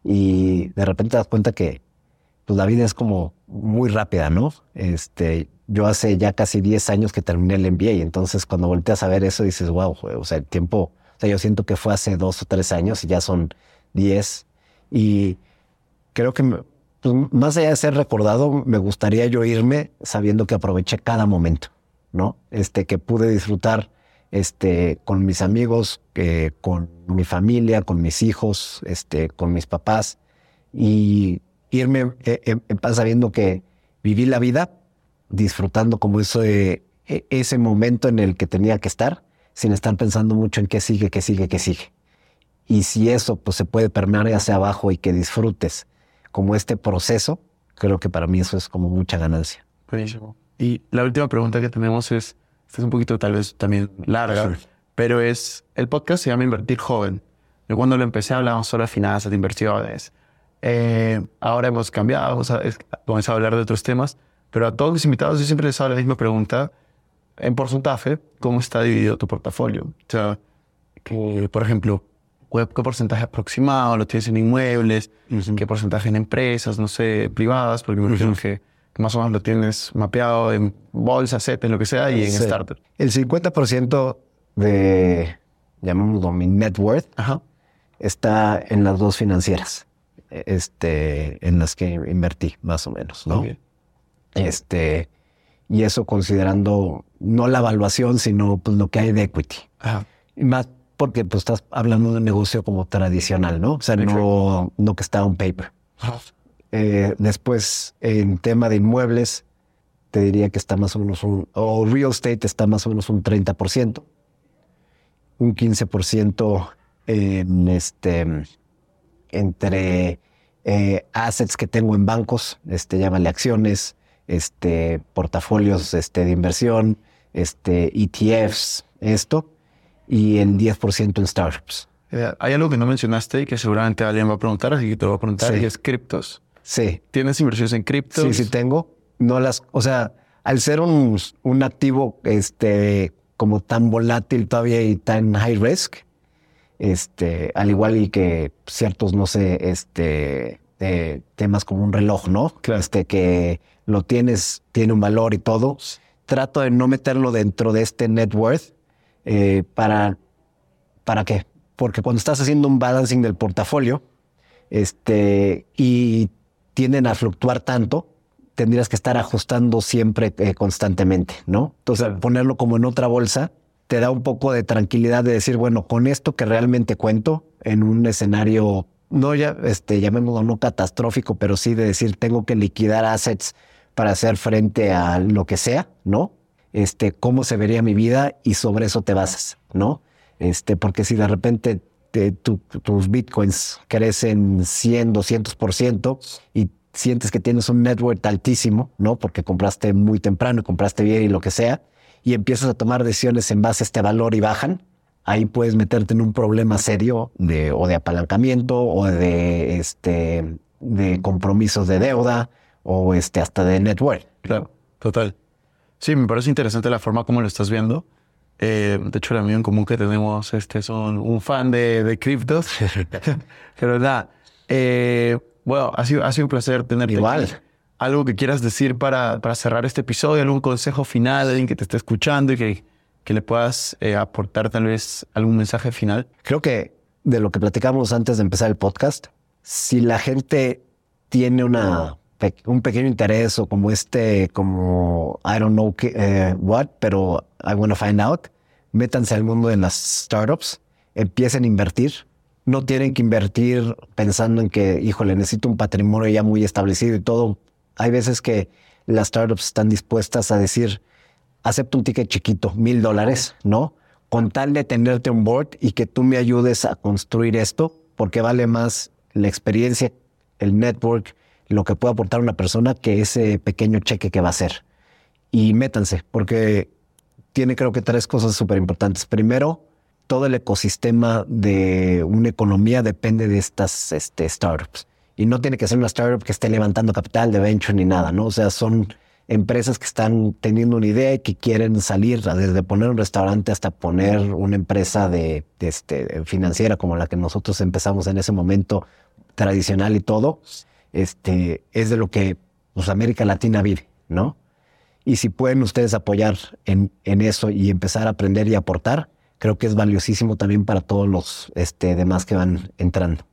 y 0.03 0.69
de 0.69 0.85
repente 0.85 1.11
te 1.11 1.17
das 1.17 1.27
cuenta 1.27 1.51
que 1.51 1.81
pues, 2.45 2.57
la 2.57 2.65
vida 2.65 2.85
es 2.85 2.93
como 2.93 3.33
muy 3.47 3.89
rápida, 3.89 4.29
¿no? 4.29 4.53
Este, 4.73 5.49
yo 5.67 5.85
hace 5.85 6.17
ya 6.17 6.33
casi 6.33 6.61
10 6.61 6.89
años 6.89 7.13
que 7.13 7.21
terminé 7.21 7.55
el 7.55 7.71
MBA 7.71 7.91
y 7.91 8.01
entonces 8.01 8.45
cuando 8.45 8.67
volteas 8.67 9.03
a 9.03 9.07
ver 9.07 9.23
eso 9.23 9.43
dices, 9.43 9.69
wow, 9.69 9.95
o 10.01 10.23
sea, 10.23 10.39
el 10.39 10.45
tiempo, 10.45 10.91
o 11.17 11.19
sea, 11.19 11.29
yo 11.29 11.37
siento 11.37 11.65
que 11.65 11.75
fue 11.75 11.93
hace 11.93 12.17
dos 12.17 12.41
o 12.41 12.45
tres 12.45 12.71
años 12.71 13.03
y 13.03 13.07
ya 13.07 13.21
son 13.21 13.53
10. 13.93 14.45
Y 14.91 15.37
creo 16.13 16.33
que 16.33 16.63
pues, 17.01 17.15
más 17.31 17.57
allá 17.57 17.69
de 17.69 17.75
ser 17.75 17.93
recordado, 17.95 18.63
me 18.65 18.77
gustaría 18.77 19.25
yo 19.27 19.43
irme 19.45 19.91
sabiendo 20.01 20.45
que 20.47 20.55
aproveché 20.55 20.97
cada 20.99 21.25
momento, 21.25 21.69
¿no? 22.11 22.37
Este, 22.51 22.85
que 22.85 22.97
pude 22.97 23.29
disfrutar 23.29 23.89
este, 24.31 24.99
con 25.05 25.25
mis 25.25 25.41
amigos, 25.41 26.01
que 26.13 26.53
con 26.61 26.89
mi 27.07 27.23
familia, 27.23 27.81
con 27.81 28.01
mis 28.01 28.21
hijos, 28.21 28.81
este, 28.85 29.29
con 29.29 29.53
mis 29.53 29.65
papás 29.65 30.17
y 30.73 31.41
irme 31.71 32.13
eh, 32.25 32.57
paz 32.79 32.97
sabiendo 32.97 33.31
que 33.31 33.63
viví 34.03 34.25
la 34.25 34.39
vida 34.39 34.71
disfrutando 35.29 35.99
como 35.99 36.19
ese, 36.19 36.83
e, 37.07 37.25
ese 37.29 37.57
momento 37.57 38.07
en 38.07 38.19
el 38.19 38.35
que 38.35 38.47
tenía 38.47 38.79
que 38.79 38.87
estar 38.87 39.23
sin 39.53 39.71
estar 39.71 39.95
pensando 39.97 40.35
mucho 40.35 40.61
en 40.61 40.67
qué 40.67 40.79
sigue, 40.79 41.09
qué 41.09 41.21
sigue, 41.21 41.47
qué 41.47 41.59
sigue. 41.59 41.91
Y 42.67 42.83
si 42.83 43.09
eso 43.09 43.35
pues, 43.35 43.57
se 43.57 43.65
puede 43.65 43.89
permear 43.89 44.27
hacia 44.27 44.55
abajo 44.55 44.91
y 44.91 44.97
que 44.97 45.11
disfrutes 45.11 45.87
como 46.31 46.55
este 46.55 46.77
proceso, 46.77 47.39
creo 47.75 47.99
que 47.99 48.09
para 48.09 48.27
mí 48.27 48.39
eso 48.39 48.57
es 48.57 48.69
como 48.69 48.89
mucha 48.89 49.17
ganancia. 49.17 49.65
Buenísimo. 49.89 50.35
Y 50.57 50.81
la 50.91 51.03
última 51.03 51.27
pregunta 51.27 51.61
que 51.61 51.69
tenemos 51.69 52.11
es, 52.11 52.35
esta 52.67 52.81
es 52.81 52.83
un 52.83 52.89
poquito 52.89 53.17
tal 53.17 53.33
vez 53.33 53.55
también 53.55 53.89
larga, 54.05 54.57
pero 54.95 55.21
es, 55.21 55.63
el 55.75 55.87
podcast 55.87 56.23
se 56.23 56.29
llama 56.29 56.43
Invertir 56.43 56.77
Joven. 56.77 57.21
Yo 57.67 57.77
cuando 57.77 57.97
lo 57.97 58.03
empecé 58.03 58.33
hablábamos 58.33 58.67
solo 58.67 58.83
de 58.83 58.87
finanzas, 58.87 59.29
de 59.29 59.35
inversiones. 59.35 60.11
Eh, 60.61 61.25
ahora 61.39 61.69
hemos 61.69 61.89
cambiado, 61.91 62.41
vamos 63.05 63.29
a 63.29 63.31
hablar 63.31 63.55
de 63.55 63.61
otros 63.61 63.83
temas, 63.83 64.17
pero 64.51 64.67
a 64.67 64.75
todos 64.75 64.91
mis 64.91 65.05
invitados 65.05 65.39
yo 65.39 65.45
siempre 65.45 65.67
les 65.67 65.79
hago 65.79 65.89
la 65.89 65.95
misma 65.95 66.17
pregunta. 66.17 66.71
En 67.37 67.55
porcentaje, 67.55 68.19
¿cómo 68.39 68.59
está 68.59 68.81
dividido 68.81 69.17
tu 69.17 69.27
portafolio? 69.27 69.83
O 69.83 70.05
sea, 70.09 70.39
que, 71.03 71.47
por 71.49 71.63
ejemplo, 71.63 72.03
¿Qué, 72.51 72.83
porcentaje 72.83 73.23
aproximado 73.23 73.97
lo 73.97 74.07
tienes 74.07 74.27
en 74.27 74.37
inmuebles? 74.37 75.11
¿Qué 75.55 75.67
porcentaje 75.67 76.09
en 76.09 76.15
empresas, 76.15 76.79
no 76.79 76.87
sé, 76.87 77.29
privadas? 77.33 77.83
Porque 77.83 78.01
me 78.01 78.07
imagino 78.07 78.33
que, 78.33 78.61
más 78.97 79.13
o 79.15 79.19
menos 79.19 79.31
lo 79.31 79.41
tienes 79.41 79.91
mapeado 79.93 80.51
en 80.51 80.73
bolsa, 80.91 81.39
CEP, 81.39 81.65
en 81.65 81.71
lo 81.71 81.79
que 81.79 81.85
sea, 81.85 82.11
y 82.11 82.23
en 82.23 82.29
startup. 82.29 82.77
El 82.97 83.11
50% 83.11 84.17
de, 84.55 85.37
llamémoslo 85.81 86.31
mi 86.31 86.47
net 86.47 86.77
worth, 86.79 87.07
está 87.99 88.61
en 88.67 88.83
las 88.83 88.97
dos 88.97 89.17
financieras, 89.17 89.85
este, 90.31 91.45
en 91.47 91.59
las 91.59 91.75
que 91.75 91.93
invertí, 91.93 92.55
más 92.61 92.87
o 92.87 92.91
menos, 92.91 93.27
¿no? 93.27 93.45
Este, 94.33 95.09
y 95.69 95.83
eso 95.83 96.05
considerando 96.05 97.05
no 97.19 97.47
la 97.47 97.59
evaluación, 97.59 98.17
sino 98.17 98.57
pues, 98.57 98.75
lo 98.77 98.87
que 98.87 98.99
hay 98.99 99.11
de 99.11 99.23
equity. 99.23 99.57
Ajá. 99.79 100.05
Y 100.35 100.43
más 100.43 100.67
porque 100.99 101.23
pues 101.23 101.39
estás 101.43 101.63
hablando 101.71 102.11
de 102.11 102.17
un 102.17 102.25
negocio 102.25 102.61
como 102.61 102.83
tradicional, 102.83 103.61
¿no? 103.61 103.75
O 103.75 103.81
sea, 103.81 103.95
no, 103.95 104.73
no 104.75 104.95
que 104.97 105.01
está 105.01 105.23
un 105.23 105.37
paper. 105.37 105.71
Eh, 106.73 107.15
después, 107.17 107.95
en 108.01 108.37
tema 108.37 108.67
de 108.67 108.75
inmuebles, 108.75 109.45
te 110.11 110.19
diría 110.19 110.49
que 110.49 110.59
está 110.59 110.75
más 110.75 110.97
o 110.97 110.99
menos 110.99 111.23
un, 111.23 111.47
o 111.53 111.85
real 111.85 112.11
estate 112.11 112.45
está 112.45 112.67
más 112.67 112.85
o 112.85 112.89
menos 112.89 113.09
un 113.09 113.23
30%, 113.23 114.03
un 115.37 115.55
15% 115.55 116.69
en 117.07 117.67
este, 117.69 118.43
entre 119.29 120.19
eh, 120.65 121.05
assets 121.13 121.55
que 121.55 121.67
tengo 121.67 121.95
en 121.95 122.05
bancos, 122.05 122.59
este, 122.67 122.99
llámale 122.99 123.29
acciones, 123.29 123.95
este, 124.27 124.99
portafolios 125.13 125.93
este, 125.93 126.25
de 126.25 126.31
inversión, 126.31 126.97
este, 127.31 127.89
ETFs, 127.97 128.83
esto 128.99 129.49
y 130.09 130.39
el 130.39 130.57
10% 130.57 131.19
en 131.19 131.27
startups. 131.27 131.87
Eh, 132.11 132.33
hay 132.39 132.53
algo 132.53 132.69
que 132.69 132.77
no 132.77 132.87
mencionaste 132.87 133.41
y 133.41 133.45
que 133.45 133.57
seguramente 133.57 134.03
alguien 134.03 134.27
va 134.27 134.33
a 134.33 134.39
preguntar, 134.39 134.73
así 134.73 134.89
que 134.89 134.97
te 134.97 135.05
voy 135.05 135.15
a 135.15 135.19
preguntar, 135.19 135.55
y 135.55 135.63
es 135.63 135.77
criptos. 135.77 136.41
Sí. 136.63 137.01
¿Tienes 137.11 137.39
inversiones 137.39 137.71
en 137.73 137.83
criptos? 137.83 138.35
Sí, 138.35 138.43
sí 138.43 138.49
tengo. 138.49 138.95
No 139.19 139.39
las, 139.39 139.63
o 139.71 139.81
sea, 139.81 140.13
al 140.43 140.59
ser 140.59 140.81
un, 140.81 141.17
un 141.43 141.63
activo 141.63 142.19
este, 142.23 143.13
como 143.37 143.59
tan 143.59 143.91
volátil 143.91 144.47
todavía 144.47 144.81
y 144.81 144.95
tan 144.95 145.35
high 145.35 145.55
risk, 145.55 145.97
este, 146.79 147.51
al 147.53 147.69
igual 147.69 147.97
y 147.97 148.09
que 148.09 148.51
ciertos, 148.65 149.13
no 149.13 149.27
sé, 149.27 149.69
este, 149.69 150.59
temas 151.35 151.65
como 151.65 151.83
un 151.83 151.93
reloj, 151.93 152.27
¿no? 152.27 152.49
Claro. 152.61 152.79
Este, 152.79 153.05
que 153.05 153.61
lo 153.85 154.01
tienes, 154.01 154.63
tiene 154.71 154.93
un 154.93 154.99
valor 154.99 155.35
y 155.35 155.37
todo. 155.37 155.77
Trato 156.25 156.61
de 156.61 156.71
no 156.71 156.87
meterlo 156.87 157.31
dentro 157.31 157.73
de 157.73 157.81
este 157.81 158.07
net 158.07 158.33
worth 158.33 158.73
eh, 159.25 159.63
para, 159.73 160.17
¿Para 161.09 161.25
qué? 161.25 161.47
Porque 161.75 162.03
cuando 162.03 162.19
estás 162.19 162.39
haciendo 162.39 162.67
un 162.67 162.77
balancing 162.77 163.23
del 163.23 163.33
portafolio 163.33 164.03
este, 164.69 165.65
y 165.75 166.29
tienden 166.75 167.07
a 167.07 167.15
fluctuar 167.15 167.61
tanto, 167.61 168.07
tendrías 168.53 168.89
que 168.89 168.95
estar 168.95 169.17
ajustando 169.17 169.81
siempre 169.81 170.31
eh, 170.37 170.53
constantemente, 170.53 171.33
¿no? 171.47 171.73
Entonces, 171.79 172.09
ponerlo 172.21 172.57
como 172.57 172.77
en 172.77 172.85
otra 172.85 173.07
bolsa 173.07 173.51
te 173.87 173.99
da 173.99 174.11
un 174.11 174.21
poco 174.21 174.51
de 174.51 174.61
tranquilidad 174.61 175.23
de 175.23 175.31
decir, 175.31 175.57
bueno, 175.57 175.87
con 175.87 176.05
esto 176.05 176.35
que 176.35 176.45
realmente 176.45 176.95
cuento 176.95 177.43
en 177.63 177.81
un 177.81 178.05
escenario, 178.05 178.85
no 179.09 179.33
ya, 179.33 179.57
este, 179.63 179.99
llamémoslo 179.99 180.43
no 180.43 180.57
catastrófico, 180.57 181.35
pero 181.35 181.57
sí 181.57 181.73
de 181.73 181.85
decir, 181.85 182.17
tengo 182.17 182.45
que 182.45 182.55
liquidar 182.55 183.03
assets 183.03 183.55
para 183.95 184.11
hacer 184.11 184.37
frente 184.37 184.91
a 184.91 185.17
lo 185.17 185.45
que 185.45 185.57
sea, 185.57 185.89
¿no? 186.03 186.33
Este, 186.73 187.11
cómo 187.11 187.43
se 187.43 187.57
vería 187.57 187.81
mi 187.81 187.93
vida 187.93 188.35
y 188.43 188.55
sobre 188.55 188.85
eso 188.85 189.01
te 189.01 189.13
basas, 189.13 189.57
¿no? 189.73 190.01
Este, 190.39 190.77
porque 190.77 191.03
si 191.03 191.15
de 191.15 191.27
repente 191.27 191.81
tus 192.41 193.09
bitcoins 193.09 193.79
crecen 193.87 194.65
100, 194.65 195.13
200% 195.13 196.19
y 196.53 196.69
sientes 196.93 197.31
que 197.31 197.39
tienes 197.39 197.69
un 197.69 197.83
network 197.83 198.25
altísimo, 198.25 198.91
¿no? 198.97 199.17
Porque 199.17 199.43
compraste 199.43 199.93
muy 199.93 200.19
temprano 200.19 200.63
compraste 200.63 201.03
bien 201.03 201.23
y 201.23 201.27
lo 201.27 201.39
que 201.39 201.51
sea, 201.51 201.81
y 202.23 202.33
empiezas 202.33 202.69
a 202.69 202.73
tomar 202.73 203.03
decisiones 203.03 203.49
en 203.51 203.61
base 203.61 203.83
a 203.83 203.85
este 203.85 204.01
valor 204.01 204.35
y 204.35 204.39
bajan, 204.39 204.83
ahí 205.23 205.45
puedes 205.45 205.75
meterte 205.75 206.13
en 206.13 206.21
un 206.21 206.33
problema 206.33 206.77
serio 206.77 207.31
de, 207.37 207.71
o 207.71 207.87
de 207.87 207.95
apalancamiento 207.95 208.81
o 208.81 209.05
de, 209.05 209.77
este, 209.77 210.57
de 210.79 211.21
compromisos 211.21 211.87
de 211.87 211.99
deuda 211.99 212.49
o 212.83 213.13
este, 213.13 213.39
hasta 213.39 213.63
de 213.63 213.79
network. 213.79 214.27
Claro, 214.41 214.71
total. 214.99 215.35
Sí, 215.99 216.15
me 216.15 216.27
parece 216.27 216.49
interesante 216.49 216.89
la 216.89 216.99
forma 216.99 217.23
como 217.25 217.41
lo 217.41 217.47
estás 217.47 217.69
viendo. 217.69 218.05
Eh, 218.57 218.99
de 219.01 219.17
hecho, 219.17 219.33
el 219.33 219.41
amigo 219.41 219.55
en 219.55 219.63
común 219.63 219.85
que 219.85 219.97
tenemos 219.97 220.53
este, 220.53 220.81
son 220.81 221.17
un 221.17 221.39
fan 221.39 221.71
de, 221.71 222.03
de 222.03 222.19
criptos. 222.19 222.67
Pero 223.79 223.99
nada, 223.99 224.29
eh, 224.67 225.37
bueno, 225.63 225.91
ha 225.95 226.05
sido, 226.05 226.23
ha 226.23 226.31
sido 226.31 226.45
un 226.45 226.49
placer 226.49 226.83
tenerte 226.83 227.13
Igual. 227.13 227.61
¿Algo 227.97 228.23
que 228.23 228.35
quieras 228.35 228.61
decir 228.61 228.97
para, 228.97 229.39
para 229.41 229.55
cerrar 229.55 229.85
este 229.85 230.01
episodio? 230.01 230.41
¿Algún 230.41 230.61
consejo 230.61 231.03
final? 231.03 231.49
¿Alguien 231.49 231.67
que 231.67 231.75
te 231.75 231.83
esté 231.83 231.97
escuchando 231.97 232.53
y 232.53 232.57
que, 232.57 232.83
que 233.25 233.33
le 233.33 233.41
puedas 233.41 233.97
eh, 233.99 234.15
aportar 234.15 234.69
tal 234.69 234.85
vez 234.85 235.25
algún 235.33 235.57
mensaje 235.57 235.91
final? 235.91 236.27
Creo 236.43 236.61
que 236.61 236.93
de 237.25 237.41
lo 237.41 237.51
que 237.51 237.59
platicamos 237.59 238.13
antes 238.13 238.37
de 238.37 238.43
empezar 238.43 238.69
el 238.69 238.77
podcast, 238.77 239.27
si 239.63 239.99
la 239.99 240.17
gente 240.17 240.81
tiene 241.27 241.65
una 241.65 242.15
un 242.65 242.81
pequeño 242.81 243.07
interés 243.07 243.59
o 243.59 243.65
como 243.65 243.91
este, 243.91 244.49
como 244.49 245.39
I 245.43 245.59
don't 245.59 245.73
know 245.73 245.93
eh, 246.01 246.55
what, 246.59 246.87
pero 246.99 247.45
I 247.63 247.73
want 247.73 247.91
to 247.91 247.95
find 247.95 248.21
out, 248.21 248.47
métanse 248.91 249.35
al 249.35 249.43
mundo 249.43 249.67
de 249.67 249.77
las 249.77 249.93
startups, 249.93 250.79
empiecen 251.15 251.63
a 251.63 251.67
invertir 251.67 252.29
no 252.69 252.85
tienen 252.85 253.13
que 253.13 253.21
invertir 253.21 253.95
pensando 254.15 254.61
en 254.61 254.69
que, 254.69 255.01
híjole, 255.01 255.35
necesito 255.35 255.67
un 255.67 255.77
patrimonio 255.77 256.29
ya 256.29 256.43
muy 256.43 256.63
establecido 256.63 257.15
y 257.15 257.19
todo. 257.19 257.57
Hay 257.95 258.11
veces 258.11 258.41
que 258.41 258.69
las 259.07 259.29
startups 259.29 259.65
están 259.65 259.89
dispuestas 259.89 260.51
a 260.51 260.57
decir, 260.57 261.01
acepto 261.63 261.97
un 261.97 262.03
ticket 262.03 262.27
chiquito, 262.27 262.71
mil 262.75 263.01
dólares, 263.01 263.55
¿no? 263.63 263.95
Con 264.29 264.51
tal 264.51 264.73
de 264.73 264.83
tenerte 264.83 265.31
un 265.31 265.43
board 265.43 265.69
y 265.79 265.93
que 265.93 266.05
tú 266.05 266.23
me 266.23 266.37
ayudes 266.37 266.85
a 266.85 266.95
construir 266.95 267.57
esto, 267.57 267.91
porque 268.15 268.41
vale 268.41 268.67
más 268.67 269.11
la 269.33 269.47
experiencia, 269.47 270.11
el 270.59 270.77
network, 270.77 271.35
lo 271.69 271.83
que 271.83 271.95
puede 271.95 272.13
aportar 272.13 272.41
una 272.41 272.53
persona 272.53 272.95
que 272.95 273.21
ese 273.21 273.59
pequeño 273.59 273.99
cheque 273.99 274.31
que 274.31 274.41
va 274.41 274.47
a 274.47 274.51
hacer. 274.51 274.83
Y 275.51 275.73
métanse, 275.73 276.23
porque 276.29 276.89
tiene 277.53 277.75
creo 277.75 277.91
que 277.91 278.01
tres 278.01 278.27
cosas 278.27 278.55
súper 278.55 278.77
importantes. 278.77 279.25
Primero, 279.25 279.85
todo 280.27 280.45
el 280.45 280.55
ecosistema 280.55 281.45
de 281.47 282.23
una 282.23 282.49
economía 282.49 283.01
depende 283.01 283.47
de 283.47 283.57
estas 283.57 284.11
este, 284.11 284.47
startups. 284.47 285.07
Y 285.35 285.45
no 285.45 285.61
tiene 285.61 285.77
que 285.77 285.87
ser 285.87 285.97
una 285.97 286.07
startup 286.07 286.43
que 286.43 286.51
esté 286.51 286.69
levantando 286.69 287.13
capital 287.13 287.51
de 287.51 287.59
venture 287.59 287.93
ni 287.93 288.05
nada, 288.05 288.31
¿no? 288.31 288.45
O 288.45 288.51
sea, 288.51 288.69
son 288.69 289.13
empresas 289.47 289.97
que 289.97 290.05
están 290.05 290.53
teniendo 290.53 290.97
una 290.97 291.07
idea 291.07 291.33
y 291.33 291.39
que 291.39 291.55
quieren 291.55 291.99
salir 292.01 292.41
desde 292.41 292.83
poner 292.83 293.09
un 293.09 293.17
restaurante 293.17 293.71
hasta 293.71 293.89
poner 293.89 294.39
una 294.53 294.75
empresa 294.75 295.27
de, 295.27 295.65
este, 295.79 296.43
financiera 296.45 296.97
como 296.97 297.15
la 297.15 297.25
que 297.25 297.35
nosotros 297.35 297.81
empezamos 297.81 298.27
en 298.27 298.37
ese 298.37 298.51
momento, 298.51 299.07
tradicional 299.55 300.15
y 300.15 300.19
todo, 300.19 300.61
este, 301.13 301.83
es 301.91 302.09
de 302.09 302.17
lo 302.17 302.27
que 302.29 302.57
pues, 302.93 303.09
América 303.09 303.45
Latina 303.45 303.81
vive, 303.81 304.07
¿no? 304.27 304.57
Y 305.25 305.35
si 305.35 305.49
pueden 305.49 305.83
ustedes 305.83 306.13
apoyar 306.13 306.57
en, 306.85 307.11
en 307.23 307.41
eso 307.41 307.69
y 307.69 307.89
empezar 307.89 308.27
a 308.27 308.31
aprender 308.31 308.67
y 308.67 308.75
aportar, 308.75 309.29
creo 309.59 309.77
que 309.77 309.85
es 309.85 309.95
valiosísimo 309.95 310.55
también 310.55 310.85
para 310.85 311.01
todos 311.01 311.27
los 311.27 311.71
este, 311.75 312.15
demás 312.15 312.45
que 312.45 312.55
van 312.55 312.91
entrando. 312.97 313.45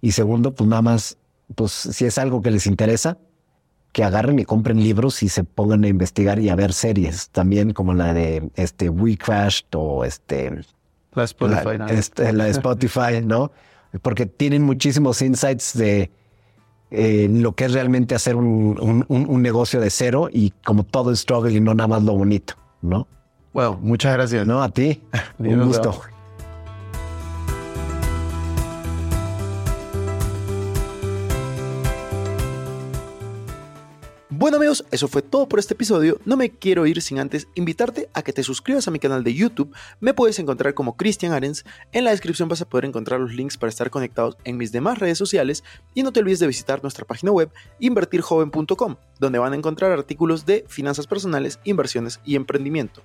Y 0.00 0.12
segundo, 0.12 0.54
pues 0.54 0.68
nada 0.68 0.82
más, 0.82 1.18
pues 1.54 1.70
si 1.70 2.06
es 2.06 2.18
algo 2.18 2.42
que 2.42 2.50
les 2.50 2.66
interesa, 2.66 3.18
que 3.92 4.02
agarren 4.02 4.38
y 4.38 4.44
compren 4.44 4.80
libros 4.80 5.22
y 5.22 5.28
se 5.28 5.44
pongan 5.44 5.84
a 5.84 5.88
investigar 5.88 6.38
y 6.38 6.48
a 6.48 6.56
ver 6.56 6.72
series, 6.72 7.28
también 7.28 7.72
como 7.72 7.92
la 7.94 8.14
de 8.14 8.50
este 8.56 8.88
We 8.88 9.16
Crashed 9.16 9.66
o 9.74 10.04
este 10.04 10.62
la 11.14 11.24
Spotify, 11.24 11.78
¿no? 11.78 11.86
Este, 11.88 12.32
la 12.32 12.44
de 12.44 12.50
Spotify, 12.50 13.20
¿no? 13.22 13.52
Porque 14.00 14.24
tienen 14.24 14.62
muchísimos 14.62 15.20
insights 15.20 15.76
de 15.76 16.10
eh, 16.94 17.26
lo 17.30 17.52
que 17.52 17.64
es 17.64 17.72
realmente 17.72 18.14
hacer 18.14 18.36
un, 18.36 19.04
un, 19.08 19.42
negocio 19.42 19.80
de 19.80 19.88
cero 19.88 20.28
y 20.30 20.50
como 20.62 20.84
todo 20.84 21.08
el 21.08 21.16
struggle 21.16 21.52
y 21.52 21.60
no 21.60 21.74
nada 21.74 21.88
más 21.88 22.02
lo 22.02 22.12
bonito, 22.12 22.54
¿no? 22.82 23.06
Bueno, 23.54 23.78
muchas 23.80 24.12
gracias. 24.12 24.46
No, 24.46 24.62
a 24.62 24.68
ti. 24.68 25.02
Un 25.38 25.66
gusto. 25.66 26.00
Bueno 34.42 34.56
amigos, 34.56 34.84
eso 34.90 35.06
fue 35.06 35.22
todo 35.22 35.48
por 35.48 35.60
este 35.60 35.74
episodio. 35.74 36.18
No 36.24 36.36
me 36.36 36.50
quiero 36.50 36.84
ir 36.84 37.00
sin 37.00 37.20
antes 37.20 37.46
invitarte 37.54 38.08
a 38.12 38.22
que 38.22 38.32
te 38.32 38.42
suscribas 38.42 38.88
a 38.88 38.90
mi 38.90 38.98
canal 38.98 39.22
de 39.22 39.34
YouTube. 39.34 39.72
Me 40.00 40.14
puedes 40.14 40.36
encontrar 40.40 40.74
como 40.74 40.96
Cristian 40.96 41.30
Arens. 41.30 41.64
En 41.92 42.02
la 42.02 42.10
descripción 42.10 42.48
vas 42.48 42.60
a 42.60 42.68
poder 42.68 42.86
encontrar 42.86 43.20
los 43.20 43.32
links 43.34 43.56
para 43.56 43.70
estar 43.70 43.88
conectados 43.88 44.36
en 44.42 44.56
mis 44.56 44.72
demás 44.72 44.98
redes 44.98 45.16
sociales. 45.16 45.62
Y 45.94 46.02
no 46.02 46.12
te 46.12 46.18
olvides 46.18 46.40
de 46.40 46.48
visitar 46.48 46.82
nuestra 46.82 47.04
página 47.04 47.30
web 47.30 47.52
invertirjoven.com, 47.78 48.96
donde 49.20 49.38
van 49.38 49.52
a 49.52 49.56
encontrar 49.56 49.92
artículos 49.92 50.44
de 50.44 50.64
finanzas 50.66 51.06
personales, 51.06 51.60
inversiones 51.62 52.18
y 52.24 52.34
emprendimiento. 52.34 53.04